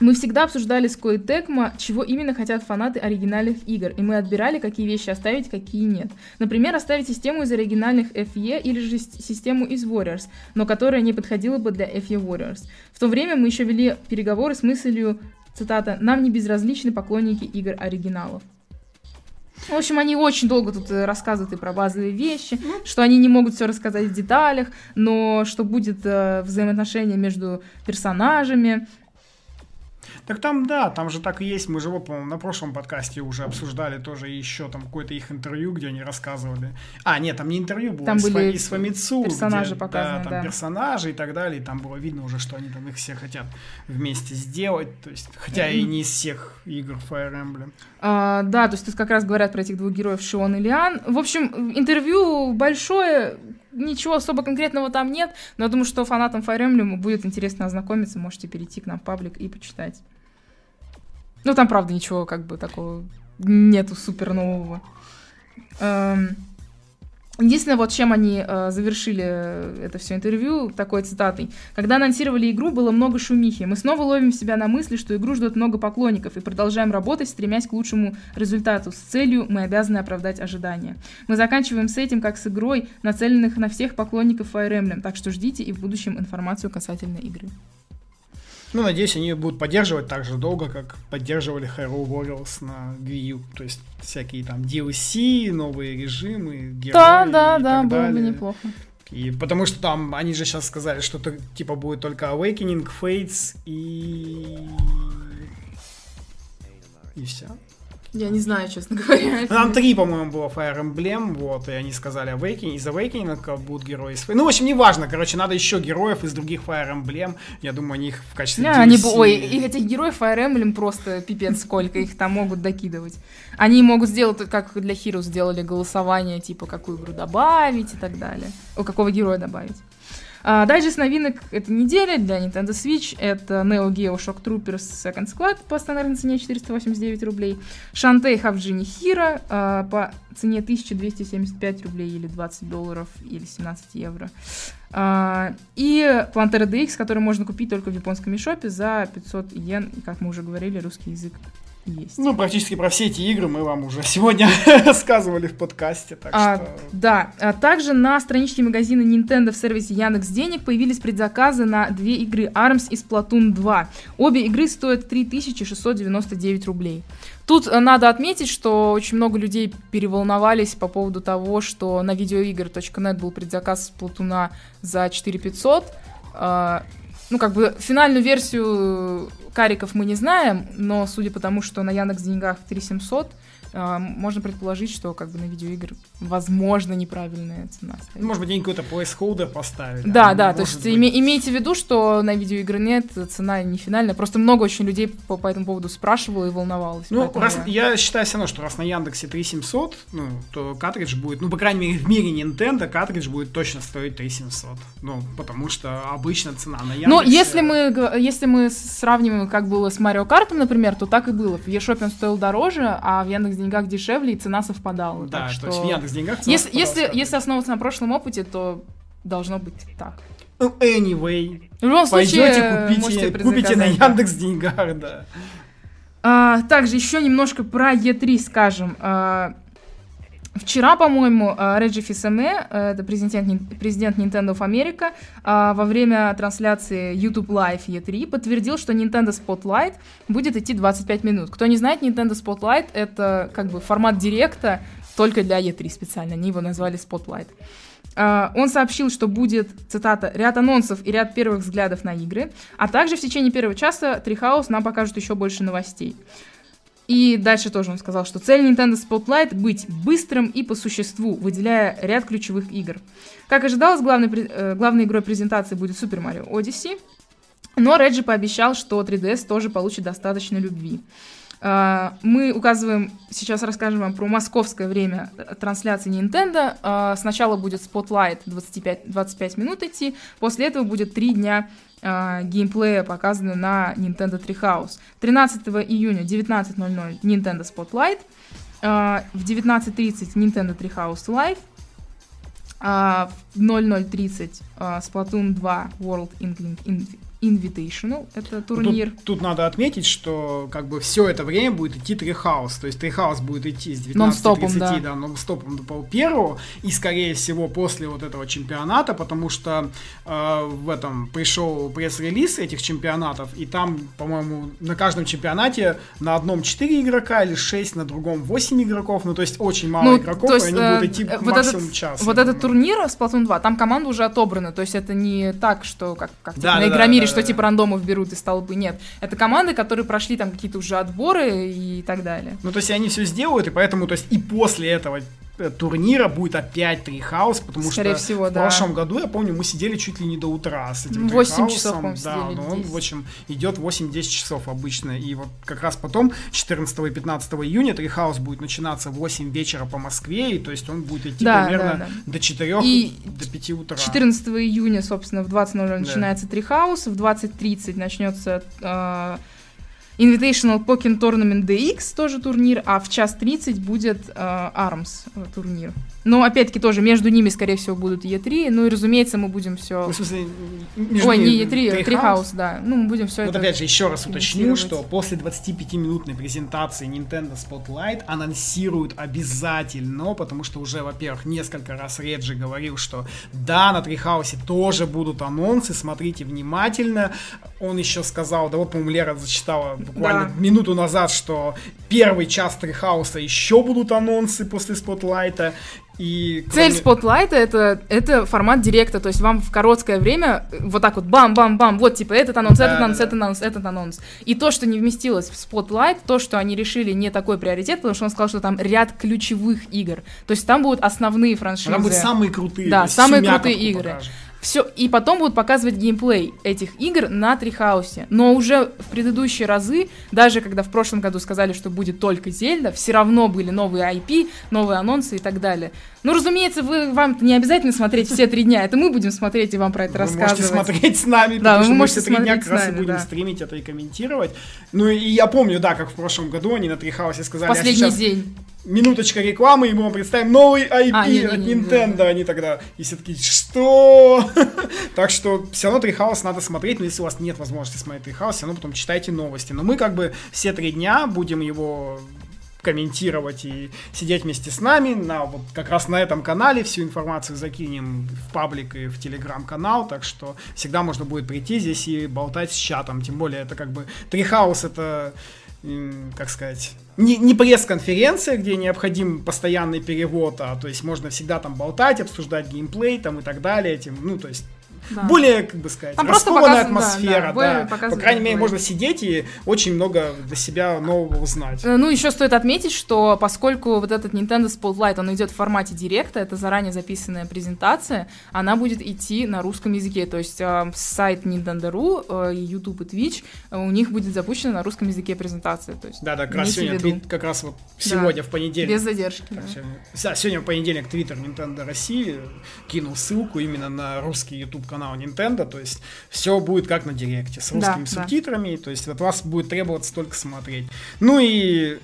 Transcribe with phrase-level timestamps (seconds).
[0.00, 4.58] мы всегда обсуждали с Кои Текма, чего именно хотят фанаты оригинальных игр, и мы отбирали,
[4.58, 6.08] какие вещи оставить, какие нет.
[6.40, 11.58] Например, оставить систему из оригинальных FE или же систему из Warriors, но которая не подходила
[11.58, 12.66] бы для FE Warriors.
[12.92, 15.20] В то время мы еще вели переговоры с мыслью,
[15.54, 18.42] цитата, «Нам не безразличны поклонники игр оригиналов».
[19.68, 23.28] В общем, они очень долго тут э, рассказывают и про базовые вещи, что они не
[23.28, 28.86] могут все рассказать в деталях, но что будет э, взаимоотношение между персонажами,
[30.26, 31.68] так там, да, там же так и есть.
[31.68, 35.72] Мы же его, по-моему, на прошлом подкасте уже обсуждали тоже еще там какое-то их интервью,
[35.72, 36.74] где они рассказывали.
[37.04, 39.24] А, нет, там не интервью было, там из, были из Фомицу.
[39.24, 40.42] Персонажи где, показаны, да, там да.
[40.42, 41.60] персонажи и так далее.
[41.60, 43.46] И там было видно уже, что они там их все хотят
[43.88, 45.00] вместе сделать.
[45.00, 47.72] То есть, хотя и не из всех игр Fire Emblem.
[48.00, 51.00] А, да, то есть тут как раз говорят про этих двух героев Шион и Лиан.
[51.06, 53.36] В общем, интервью большое,
[53.74, 58.18] ничего особо конкретного там нет, но я думаю, что фанатам Fire Emblem будет интересно ознакомиться,
[58.18, 60.02] можете перейти к нам в паблик и почитать.
[61.44, 63.04] Ну, там, правда, ничего как бы такого
[63.38, 64.80] нету супер нового.
[65.80, 66.36] Эм...
[67.40, 71.50] Единственное, вот чем они э, завершили это все интервью, такой цитатой.
[71.74, 73.64] Когда анонсировали игру, было много шумихи.
[73.64, 77.66] Мы снова ловим себя на мысли, что игру ждет много поклонников, и продолжаем работать, стремясь
[77.66, 78.92] к лучшему результату.
[78.92, 80.96] С целью мы обязаны оправдать ожидания.
[81.26, 85.32] Мы заканчиваем с этим, как с игрой, нацеленных на всех поклонников Fire Emblem, так что
[85.32, 87.48] ждите и в будущем информацию касательно игры.
[88.74, 93.42] Ну, надеюсь, они будут поддерживать так же долго, как поддерживали Hero Warriors на Wii U.
[93.54, 98.22] То есть всякие там DLC, новые режимы, герои Да, да, да, было далее.
[98.22, 98.58] бы неплохо.
[99.12, 103.56] И потому что там они же сейчас сказали, что то, типа будет только Awakening, Fates
[103.64, 104.58] и...
[107.14, 107.46] И все.
[108.14, 109.40] Я не знаю, честно говоря.
[109.42, 113.86] Ну, Там три, по-моему, было Fire Emblem, вот, и они сказали Awakening, из Awakening будут
[113.86, 114.26] герои из...
[114.28, 118.08] Ну, в общем, неважно, короче, надо еще героев из других Fire Emblem, я думаю, они
[118.08, 118.76] их в качестве Не, DLC...
[118.76, 123.14] они, ой, и этих героев Fire Emblem просто пипец сколько, их там могут докидывать.
[123.58, 128.50] Они могут сделать, как для Heroes сделали голосование, типа, какую игру добавить и так далее.
[128.76, 129.76] О, какого героя добавить.
[130.46, 133.16] А, дайджест новинок этой недели для Nintendo Switch.
[133.18, 137.58] Это Neo Geo Shock Troopers Second Squad по стандартной цене 489 рублей,
[137.94, 144.28] Shantae Havjini Hero а, по цене 1275 рублей или 20 долларов или 17 евро.
[144.92, 146.02] А, и
[146.34, 150.42] Plantera DX, который можно купить только в японском мишопе за 500 йен, как мы уже
[150.42, 151.32] говорили, русский язык
[151.86, 152.18] есть.
[152.18, 154.48] Ну, практически про все эти игры мы вам уже сегодня
[154.84, 156.68] рассказывали в подкасте, так А, что...
[156.92, 162.16] да, а также на страничке магазина Nintendo в сервисе Яндекс Денег появились предзаказы на две
[162.16, 163.88] игры ARMS и Splatoon 2.
[164.18, 167.02] Обе игры стоят 3699 рублей.
[167.46, 173.18] Тут э, надо отметить, что очень много людей переволновались по поводу того, что на videoigр.net
[173.18, 174.50] был предзаказ Splatoon
[174.82, 175.84] за 4500.
[177.30, 181.90] Ну, как бы финальную версию кариков мы не знаем, но судя по тому, что на
[181.90, 183.34] Яндекс Деньгах 3700, а,
[183.98, 188.24] можно предположить, что как бы на видеоигр возможно неправильная цена стоит.
[188.24, 190.08] Может быть, где-нибудь какой-то placeholder поставили.
[190.08, 193.62] Да, а да, то есть быть- име- имейте в виду, что на видеоигры нет, цена
[193.62, 194.14] не финальная.
[194.14, 197.06] Просто много очень людей по, по этому поводу спрашивало и волновалось.
[197.10, 201.16] Ну, раз, я- я считаю все равно, что раз на Яндексе 3700, ну, то картридж
[201.16, 204.70] будет, ну, по крайней мере, в мире Nintendo картридж будет точно стоить 3700.
[205.02, 207.08] Ну, потому что обычно цена на Яндексе...
[207.08, 207.76] Ну, если мы,
[208.18, 211.58] если мы с- сравниваем, как было с Марио Картом, например, то так и было.
[211.58, 215.26] В eShop он стоил дороже, а в Яндекс Деньгах дешевле, и цена совпадала.
[215.26, 215.66] Да, так то что...
[215.66, 218.84] есть в Яндекс деньгах цена Если, если, если основываться на прошлом опыте, то
[219.24, 220.14] должно быть так.
[220.58, 223.84] Ну, anyway, В любом случае, пойдете, можете купите, купите на.
[223.84, 225.24] Яндекс деньгах, да.
[226.22, 228.96] А, также еще немножко про E3 скажем.
[229.00, 229.54] А,
[230.54, 235.12] Вчера, по-моему, э, Реджи Фисаме, э, это президент, президент Nintendo of America,
[235.44, 239.94] во время трансляции YouTube Live E3 подтвердил, что Nintendo Spotlight
[240.28, 241.50] будет идти 25 минут.
[241.50, 244.80] Кто не знает, Nintendo Spotlight— это как бы формат директа
[245.16, 247.48] только для E3 специально, они его назвали Spotlight.
[248.16, 253.16] Он сообщил, что будет, цитата, ряд анонсов и ряд первых взглядов на игры, а также
[253.16, 256.14] в течение первого часа Treehouse нам покажут еще больше новостей.
[257.06, 261.98] И дальше тоже он сказал, что цель Nintendo Spotlight— быть быстрым и по существу, выделяя
[262.00, 262.96] ряд ключевых игр.
[263.48, 266.98] Как ожидалось, главной, э, главной игрой презентации будет Super Mario Odyssey,
[267.76, 271.00] но Реджи пообещал, что 3DS тоже получит достаточно любви.
[271.60, 276.76] Uh, мы указываем, сейчас расскажем вам про московское время трансляции Nintendo.
[276.82, 281.70] Uh, сначала будет Spotlight 25, 25 минут идти, после этого будет 3 дня
[282.04, 284.98] э, геймплея показаны на Nintendo Treehouse.
[285.20, 288.20] 13 июня 19.00 Nintendo Spotlight,
[288.82, 291.58] э, в 19.30 Nintendo Treehouse Live,
[292.80, 296.30] э, в 00.30 э, Splatoon 2 World
[297.48, 299.10] Invitational, это турнир.
[299.10, 302.98] Тут, тут надо отметить, что как бы все это время будет идти Трихаус, то есть
[302.98, 304.98] Трихаус будет идти с 19.30 да.
[305.00, 309.90] да, нон-стопом до полпервого, и скорее всего после вот этого чемпионата, потому что
[310.24, 316.62] э, в этом пришел пресс-релиз этих чемпионатов, и там, по-моему, на каждом чемпионате на одном
[316.62, 320.50] 4 игрока или 6, на другом 8 игроков, ну то есть очень мало ну, игроков,
[320.52, 322.22] есть, и они э, будут идти э, вот максимум этот, час.
[322.22, 326.14] Вот этот турнир Splatoon 2, там команда уже отобрана, то есть это не так, что
[326.14, 328.74] как, как да, типа, да, на Игромире, да, что типа рандомов берут из толпы.
[328.74, 329.00] Нет.
[329.20, 332.56] Это команды, которые прошли там какие-то уже отборы и так далее.
[332.62, 335.20] Ну, то есть они все сделают, и поэтому, то есть и после этого
[335.78, 338.62] турнира будет опять Трихаус, потому Скорее что всего, в да.
[338.62, 342.02] прошлом году, я помню, мы сидели чуть ли не до утра с этим 8 часов,
[342.02, 345.18] Да, сидели но он, в общем, идет 8-10 часов обычно.
[345.18, 349.84] И вот как раз потом, 14 и 15 июня, Трихаус будет начинаться в 8 вечера
[349.84, 352.32] по Москве, и то есть он будет идти да, примерно да, да.
[352.32, 353.96] до 4 и до 5 утра.
[353.96, 355.98] 14 июня, собственно, в 20.00 да.
[355.98, 359.36] начинается Трихаус, в 20.30 начнется э,
[360.18, 365.92] Invitational Pokémon Tournament DX тоже турнир, а в час 30 будет э, ARMS э, турнир.
[366.24, 368.70] Но опять-таки тоже между ними, скорее всего, будут E3.
[368.70, 370.04] Ну и разумеется, мы будем все.
[370.06, 370.46] Ну, в смысле,
[370.96, 372.80] Ой, не E3, Treehouse, да.
[372.82, 373.58] Ну, мы будем все вот это.
[373.58, 380.80] опять же, еще раз уточню, что после 25-минутной презентации Nintendo Spotlight анонсируют обязательно, потому что
[380.80, 387.32] уже, во-первых, несколько раз Реджи говорил, что да, на Трихаусе тоже будут анонсы, смотрите внимательно.
[387.80, 390.50] Он еще сказал, да вот, по-моему, Лера зачитала буквально да.
[390.60, 391.74] минуту назад, что
[392.08, 395.74] первый час Трихауса еще будут анонсы после Спотлайта.
[396.18, 396.90] И кроме...
[396.90, 401.24] Цель спотлайта это, это формат директа, то есть вам в короткое время вот так вот
[401.24, 403.24] бам-бам-бам, вот типа этот анонс, да, этот анонс, да.
[403.24, 404.20] этот анонс, этот анонс.
[404.44, 408.14] И то, что не вместилось в спотлайт, то, что они решили не такой приоритет, потому
[408.14, 410.22] что он сказал, что там ряд ключевых игр.
[410.46, 411.90] То есть там будут основные франшизы.
[411.90, 412.88] Там будут самые крутые.
[412.88, 414.10] Да, самые крутые игры.
[414.10, 414.30] Покажет.
[414.64, 418.26] Все, и потом будут показывать геймплей этих игр на Трихаусе.
[418.30, 422.90] Но уже в предыдущие разы, даже когда в прошлом году сказали, что будет только Зельда,
[422.90, 425.92] все равно были новые IP, новые анонсы и так далее.
[426.22, 429.76] Ну, разумеется, вы, вам не обязательно смотреть все три дня, это мы будем смотреть и
[429.76, 430.58] вам про это вы рассказывать.
[430.58, 432.92] Вы можете смотреть с нами, да, потому что мы все три дня как раз и
[432.92, 433.18] будем да.
[433.18, 434.52] стримить это и комментировать.
[434.92, 437.70] Ну, и я помню, да, как в прошлом году они на Трихаусе сказали...
[437.70, 438.16] А Последний а сейчас...
[438.16, 438.54] день
[438.84, 442.24] минуточка рекламы, и мы вам представим новый IP а, не, не, от Nintendo.
[442.24, 444.48] Не, Они тогда, и все такие, что?
[445.14, 448.56] так что все равно Трихаус надо смотреть, но если у вас нет возможности смотреть Трихаус,
[448.56, 449.72] все равно потом читайте новости.
[449.72, 452.20] Но мы как бы все три дня будем его
[452.84, 455.14] комментировать и сидеть вместе с нами.
[455.14, 460.06] На, вот как раз на этом канале всю информацию закинем в паблик и в телеграм-канал,
[460.06, 463.22] так что всегда можно будет прийти здесь и болтать с чатом.
[463.22, 465.34] Тем более это как бы Трихаус это
[466.36, 471.74] как сказать, не, не пресс-конференция, где необходим постоянный перевод, а то есть можно всегда там
[471.74, 474.64] болтать, обсуждать геймплей там и так далее, этим, ну, то есть
[475.10, 475.22] да.
[475.22, 477.98] более, как бы сказать, Там раскованная атмосфера, да, да.
[477.98, 478.08] да.
[478.08, 481.84] По крайней мере, можно сидеть и очень много для себя нового узнать.
[481.84, 485.94] Э, ну, еще стоит отметить, что поскольку вот этот Nintendo Spotlight, он идет в формате
[485.94, 491.44] директа, это заранее записанная презентация, она будет идти на русском языке, то есть э, сайт
[491.44, 496.08] Nintendo.ru, э, YouTube и Twitch, э, у них будет запущена на русском языке презентация, то
[496.08, 498.94] есть Да, да, как раз сегодня, твит, как раз вот сегодня да, в понедельник.
[498.94, 499.46] Без задержки.
[499.50, 499.62] да.
[499.66, 502.40] Сегодня, сегодня в понедельник Twitter Nintendo России
[502.88, 507.60] кинул ссылку именно на русский YouTube канал Nintendo, то есть все будет как на директе,
[507.60, 508.82] с русскими да, субтитрами, да.
[508.84, 510.86] то есть от вас будет требоваться только смотреть.
[511.20, 511.98] Ну и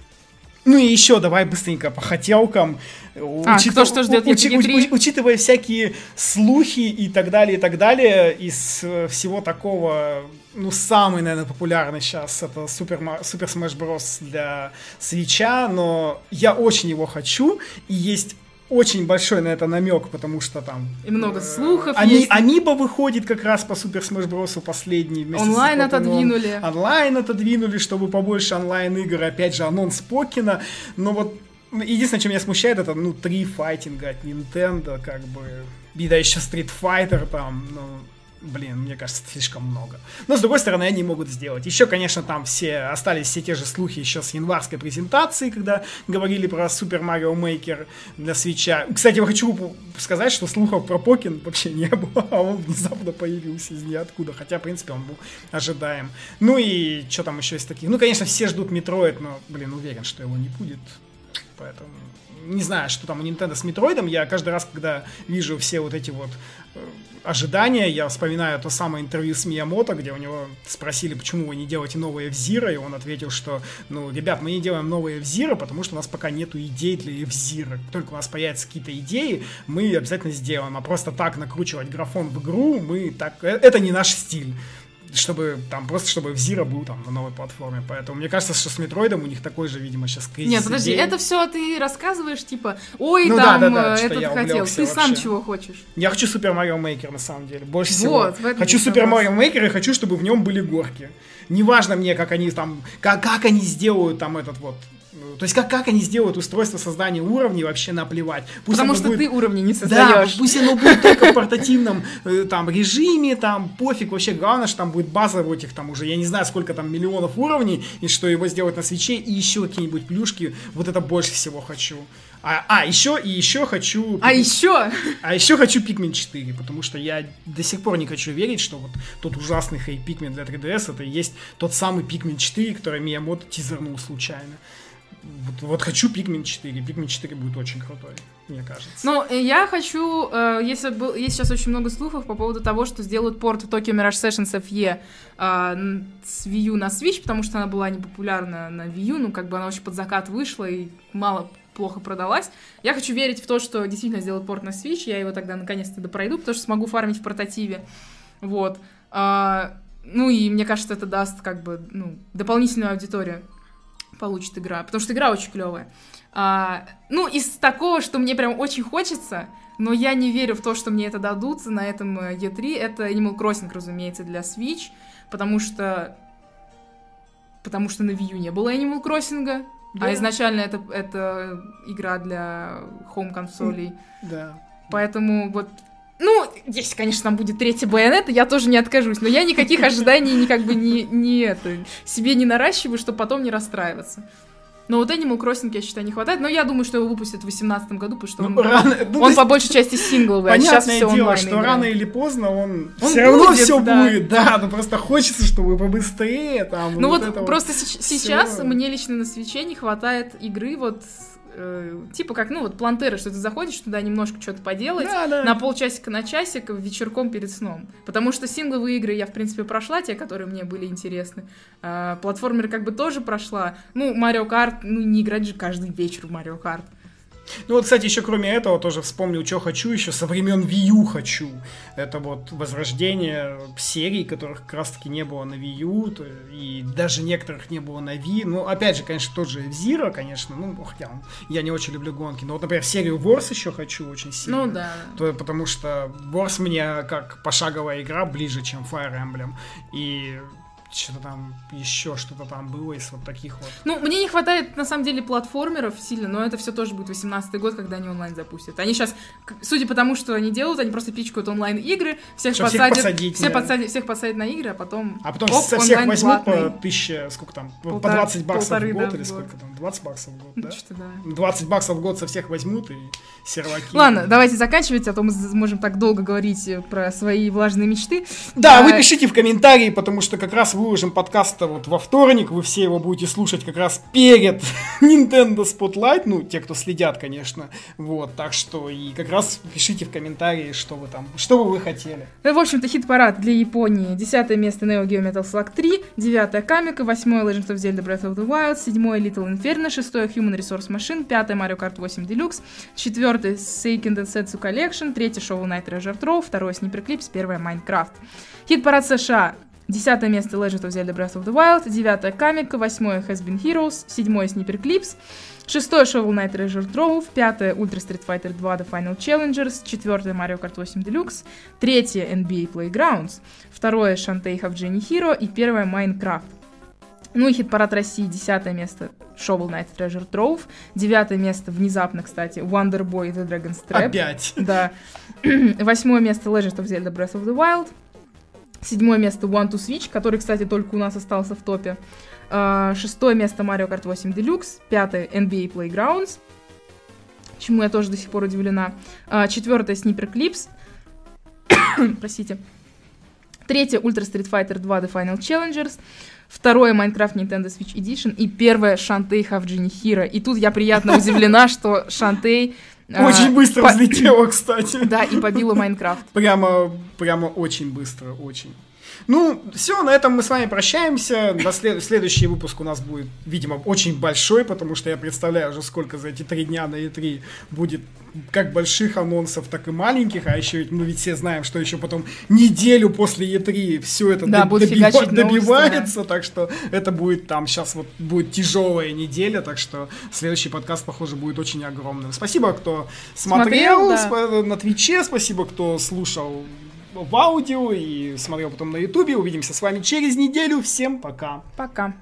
[0.64, 2.78] Ну и еще давай быстренько по хотелкам.
[3.16, 3.72] А, Учит...
[3.72, 4.44] кто что ждет уч...
[4.90, 10.22] Учитывая всякие слухи и так далее, и так далее, из э, всего такого,
[10.54, 14.18] ну, самый, наверное, популярный сейчас это Супер, Супер Smash Bros.
[14.20, 18.36] для свеча, но я очень его хочу, и есть
[18.70, 20.88] очень большой на это намек, потому что там...
[21.04, 22.30] И много слухов Ами, есть.
[22.30, 24.60] Амиба выходит как раз по Супер Smash Bros.
[24.60, 25.26] последний.
[25.34, 26.60] Онлайн отодвинули.
[26.62, 29.22] Онлайн отодвинули, чтобы побольше онлайн-игр.
[29.22, 30.62] Опять же, анонс Покина.
[30.96, 31.34] Но вот
[31.72, 35.42] единственное, чем меня смущает, это, ну, три файтинга от Nintendo, как бы...
[35.96, 37.82] И да еще Street Fighter там, ну
[38.40, 40.00] блин, мне кажется, слишком много.
[40.26, 41.66] Но, с другой стороны, они могут сделать.
[41.66, 46.46] Еще, конечно, там все остались все те же слухи еще с январской презентации, когда говорили
[46.46, 47.86] про Super Mario Maker
[48.16, 48.86] для свеча.
[48.94, 53.74] Кстати, я хочу сказать, что слухов про Покин вообще не было, а он внезапно появился
[53.74, 55.16] из ниоткуда, хотя, в принципе, он был
[55.50, 56.10] ожидаем.
[56.40, 57.88] Ну и что там еще из таких?
[57.88, 60.80] Ну, конечно, все ждут Метроид, но, блин, уверен, что его не будет,
[61.56, 61.90] поэтому
[62.46, 65.94] не знаю, что там у Nintendo с Метроидом, я каждый раз, когда вижу все вот
[65.94, 66.30] эти вот
[66.74, 66.80] э,
[67.24, 67.88] ожидания.
[67.88, 71.98] Я вспоминаю то самое интервью с Миямото, где у него спросили, почему вы не делаете
[71.98, 75.94] новые F-Zero, и он ответил, что, ну, ребят, мы не делаем новые F-Zero, потому что
[75.94, 77.78] у нас пока нету идей для F-Zero.
[77.92, 80.76] только у нас появятся какие-то идеи, мы обязательно сделаем.
[80.76, 83.42] А просто так накручивать графон в игру, мы так...
[83.42, 84.54] Э, это не наш стиль
[85.14, 87.82] чтобы там просто чтобы F-Zero был там на новой платформе.
[87.88, 90.52] Поэтому мне кажется, что с Метроидом у них такой же, видимо, сейчас кризис.
[90.52, 91.00] Нет, подожди, идей.
[91.00, 94.66] это все ты рассказываешь, типа, ой, ну, там да, да, да, этот хотел.
[94.66, 94.86] Ты вообще.
[94.86, 95.84] сам чего хочешь?
[95.96, 97.64] Я хочу Super Mario Maker, на самом деле.
[97.64, 98.54] Больше вот, всего.
[98.54, 101.10] Хочу Super Mario Maker и хочу, чтобы в нем были горки.
[101.48, 104.76] Неважно мне, как они там, как, как они сделают там этот вот
[105.40, 108.44] то есть как, как они сделают устройство создания уровней, вообще наплевать.
[108.66, 109.20] Пусть Потому что будет...
[109.20, 110.32] ты уровни не создаешь.
[110.32, 114.76] Да, пусть оно будет только в портативном э, там режиме, там пофиг, вообще главное, что
[114.76, 118.08] там будет база в этих там уже, я не знаю, сколько там миллионов уровней, и
[118.08, 121.96] что его сделать на свече, и еще какие-нибудь плюшки, вот это больше всего хочу.
[122.42, 124.18] А, а еще и еще хочу...
[124.20, 124.92] А еще?
[125.22, 128.76] А еще хочу Pikmin 4, потому что я до сих пор не хочу верить, что
[128.76, 128.90] вот
[129.22, 133.46] тот ужасный хей Pikmin для 3DS это и есть тот самый Pikmin 4, который Миямото
[133.48, 134.58] тизернул случайно
[135.22, 136.80] вот, вот хочу Pikmin 4.
[136.80, 138.12] Pikmin 4 будет очень крутой,
[138.48, 139.04] мне кажется.
[139.04, 143.02] Ну, я хочу, э, если был, есть сейчас очень много слухов по поводу того, что
[143.02, 144.98] сделают порт Tokyo Mirage Sessions FE
[145.38, 149.30] э, с Wii U на Switch, потому что она была непопулярна на Wii U, ну,
[149.30, 152.50] как бы она очень под закат вышла и мало плохо продалась.
[152.82, 156.00] Я хочу верить в то, что действительно сделают порт на Switch, я его тогда наконец-то
[156.00, 157.84] допройду, потому что смогу фармить в портативе.
[158.40, 158.78] Вот.
[159.10, 163.42] А, ну и мне кажется, это даст как бы ну, дополнительную аудиторию
[164.20, 165.88] получит игра, потому что игра очень клевая.
[166.32, 169.46] А, ну, из такого, что мне прям очень хочется,
[169.78, 173.08] но я не верю в то, что мне это дадут на этом E3, э, это
[173.08, 174.90] Animal Crossing, разумеется, для Switch,
[175.30, 176.16] потому что...
[177.62, 179.64] Потому что на Wii U не было Animal Crossing, а
[179.98, 180.06] да.
[180.06, 182.82] а изначально это, это игра для
[183.14, 183.92] home консолей.
[184.22, 184.54] Да.
[184.90, 185.68] Поэтому вот
[186.66, 189.20] если, конечно, будет третий байонет, я тоже не откажусь.
[189.20, 193.42] Но я никаких ожиданий ни как бы не, не это, себе не наращиваю, чтобы потом
[193.42, 194.24] не расстраиваться.
[194.90, 196.40] Но вот Animal Crossing, я считаю, не хватает.
[196.40, 199.20] Но я думаю, что его выпустят в 2018 году, потому что он, ну, рано, ну,
[199.20, 201.62] он по большей части сингловый, а сейчас все дело, что игра.
[201.62, 204.02] рано или поздно он, он все равно все да.
[204.02, 207.00] будет, да, но просто хочется, чтобы побыстрее там.
[207.00, 208.64] Ну вот, вот просто вот сейчас все.
[208.64, 211.04] мне лично на свече не хватает игры вот
[211.54, 215.44] э, типа как, ну, вот плантеры, что ты заходишь туда немножко что-то поделать, да, да.
[215.44, 217.88] на полчасика, на часик, вечерком перед сном.
[218.06, 221.44] Потому что сингловые игры я, в принципе, прошла, те, которые мне были интересны.
[221.82, 223.76] Э, платформеры как бы тоже прошла.
[223.94, 226.84] Ну, Марио Карт, ну, не играть же каждый вечер в Марио Карт.
[227.68, 231.04] Ну вот, кстати, еще кроме этого тоже вспомнил, что хочу еще со времен Wii U
[231.04, 231.50] хочу.
[231.96, 236.14] Это вот возрождение серий, которых как раз таки не было на Wii U,
[236.52, 238.42] и даже некоторых не было на Wii.
[238.44, 241.10] Ну, опять же, конечно, тот же Zero, конечно, ну, хотя
[241.48, 244.66] я не очень люблю гонки, но вот, например, серию Wars еще хочу очень сильно.
[244.66, 244.92] Ну да.
[245.16, 249.50] То, потому что Wars мне как пошаговая игра ближе, чем Fire Emblem.
[249.92, 250.40] И
[250.92, 253.70] что-то там еще что-то там было из вот таких вот.
[253.84, 257.60] Ну, мне не хватает, на самом деле, платформеров сильно, но это все тоже будет 18
[257.60, 258.78] год, когда они онлайн запустят.
[258.80, 259.14] Они сейчас,
[259.62, 263.36] судя по тому, что они делают, они просто пичкают онлайн-игры, всех Чтобы посадят, всех посадить,
[263.36, 266.66] все посадят, всех посадят на игры, а потом А потом оп, со всех возьмут по
[266.66, 270.02] 1000, сколько там, Полтора, по 20 баксов в год да, или в сколько там, 20
[270.02, 270.70] баксов в год, да?
[270.70, 271.34] Что-то да.
[271.34, 272.96] 20 баксов в год со всех возьмут и
[273.44, 273.94] серваки.
[273.94, 278.26] Ладно, давайте заканчивать, а то мы можем так долго говорить про свои влажные мечты.
[278.54, 278.82] Да, а...
[278.82, 282.82] вы пишите в комментарии, потому что как раз выложим подкаст вот во вторник, вы все
[282.82, 284.62] его будете слушать как раз перед
[285.00, 287.68] Nintendo Spotlight, ну, те, кто следят, конечно,
[287.98, 291.80] вот, так что и как раз пишите в комментарии, что вы там, что бы вы
[291.80, 292.26] хотели.
[292.42, 294.14] Ну, в общем-то, хит-парад для Японии.
[294.16, 298.34] Десятое место Neo Geo Metal Slug 3, девятое Камика, восьмое Legend of Zelda Breath of
[298.34, 302.62] the Wild, седьмое Little Inferno, шестое Human Resource Machine, пятое Mario Kart 8 Deluxe,
[302.94, 308.12] четвертое Seiken Densetsu Collection, третье Shovel Knight Treasure Trove, второе Sniper Clips, первое Minecraft.
[308.68, 309.56] Хит-парад США.
[309.90, 314.04] Десятое место Legend of Zelda Breath of the Wild, девятое Камика, восьмое Has Been Heroes,
[314.06, 315.16] седьмое Sniper Clips,
[315.66, 320.60] шестое Shovel Knight Treasure Trove, пятое Ultra Street Fighter 2 The Final Challengers, четвертое Mario
[320.60, 321.44] Kart 8 Deluxe,
[321.80, 323.40] третье NBA Playgrounds,
[323.72, 326.44] второе Shantae Have Genie Hero и первое Minecraft.
[327.34, 330.60] Ну и хит-парад России, десятое место Shovel Knight Treasure Trove,
[330.94, 334.06] девятое место, внезапно, кстати, Wonder Boy The Dragon's Trap.
[334.06, 334.52] Опять.
[334.56, 334.92] Да.
[335.42, 337.88] Восьмое место Legend of Zelda Breath of the Wild.
[338.82, 341.98] Седьмое место One to Switch, который, кстати, только у нас остался в топе.
[342.48, 344.80] А, Шестое место Mario Kart 8 Deluxe.
[344.88, 346.38] Пятое NBA Playgrounds.
[347.58, 348.94] Чему я тоже до сих пор удивлена.
[349.26, 350.68] А, Четвертое Sniper Clips.
[352.20, 352.58] Простите.
[353.66, 355.98] Третье Ultra Street Fighter 2 The Final Challengers.
[356.48, 358.34] Второе Minecraft Nintendo Switch Edition.
[358.34, 360.26] И первое Shantae Have Genie Hero.
[360.26, 362.50] И тут я приятно удивлена, что а,
[363.18, 364.98] Очень быстро взлетела, кстати.
[365.04, 366.24] Да, и побила Майнкрафт.
[366.32, 368.74] Прямо, прямо очень быстро, очень.
[369.26, 371.54] Ну, все, на этом мы с вами прощаемся.
[371.62, 375.82] До след- следующий выпуск у нас будет, видимо, очень большой, потому что я представляю уже,
[375.82, 377.40] сколько за эти три дня на E3
[377.70, 378.00] будет
[378.52, 381.98] как больших анонсов, так и маленьких, а еще ведь мы ведь все знаем, что еще
[381.98, 387.48] потом неделю после E3 все это Да, доб- фигачить новости, добивается, так что это будет
[387.48, 392.32] там сейчас вот будет тяжелая неделя, так что следующий подкаст, похоже, будет очень огромным.
[392.32, 394.68] Спасибо, кто смотрел, Смотрел, да.
[394.68, 396.64] на Твиче, спасибо, кто слушал
[397.14, 399.36] в аудио и смотрел потом на Ютубе.
[399.36, 400.82] Увидимся с вами через неделю.
[400.82, 401.62] Всем пока.
[401.76, 402.14] Пока.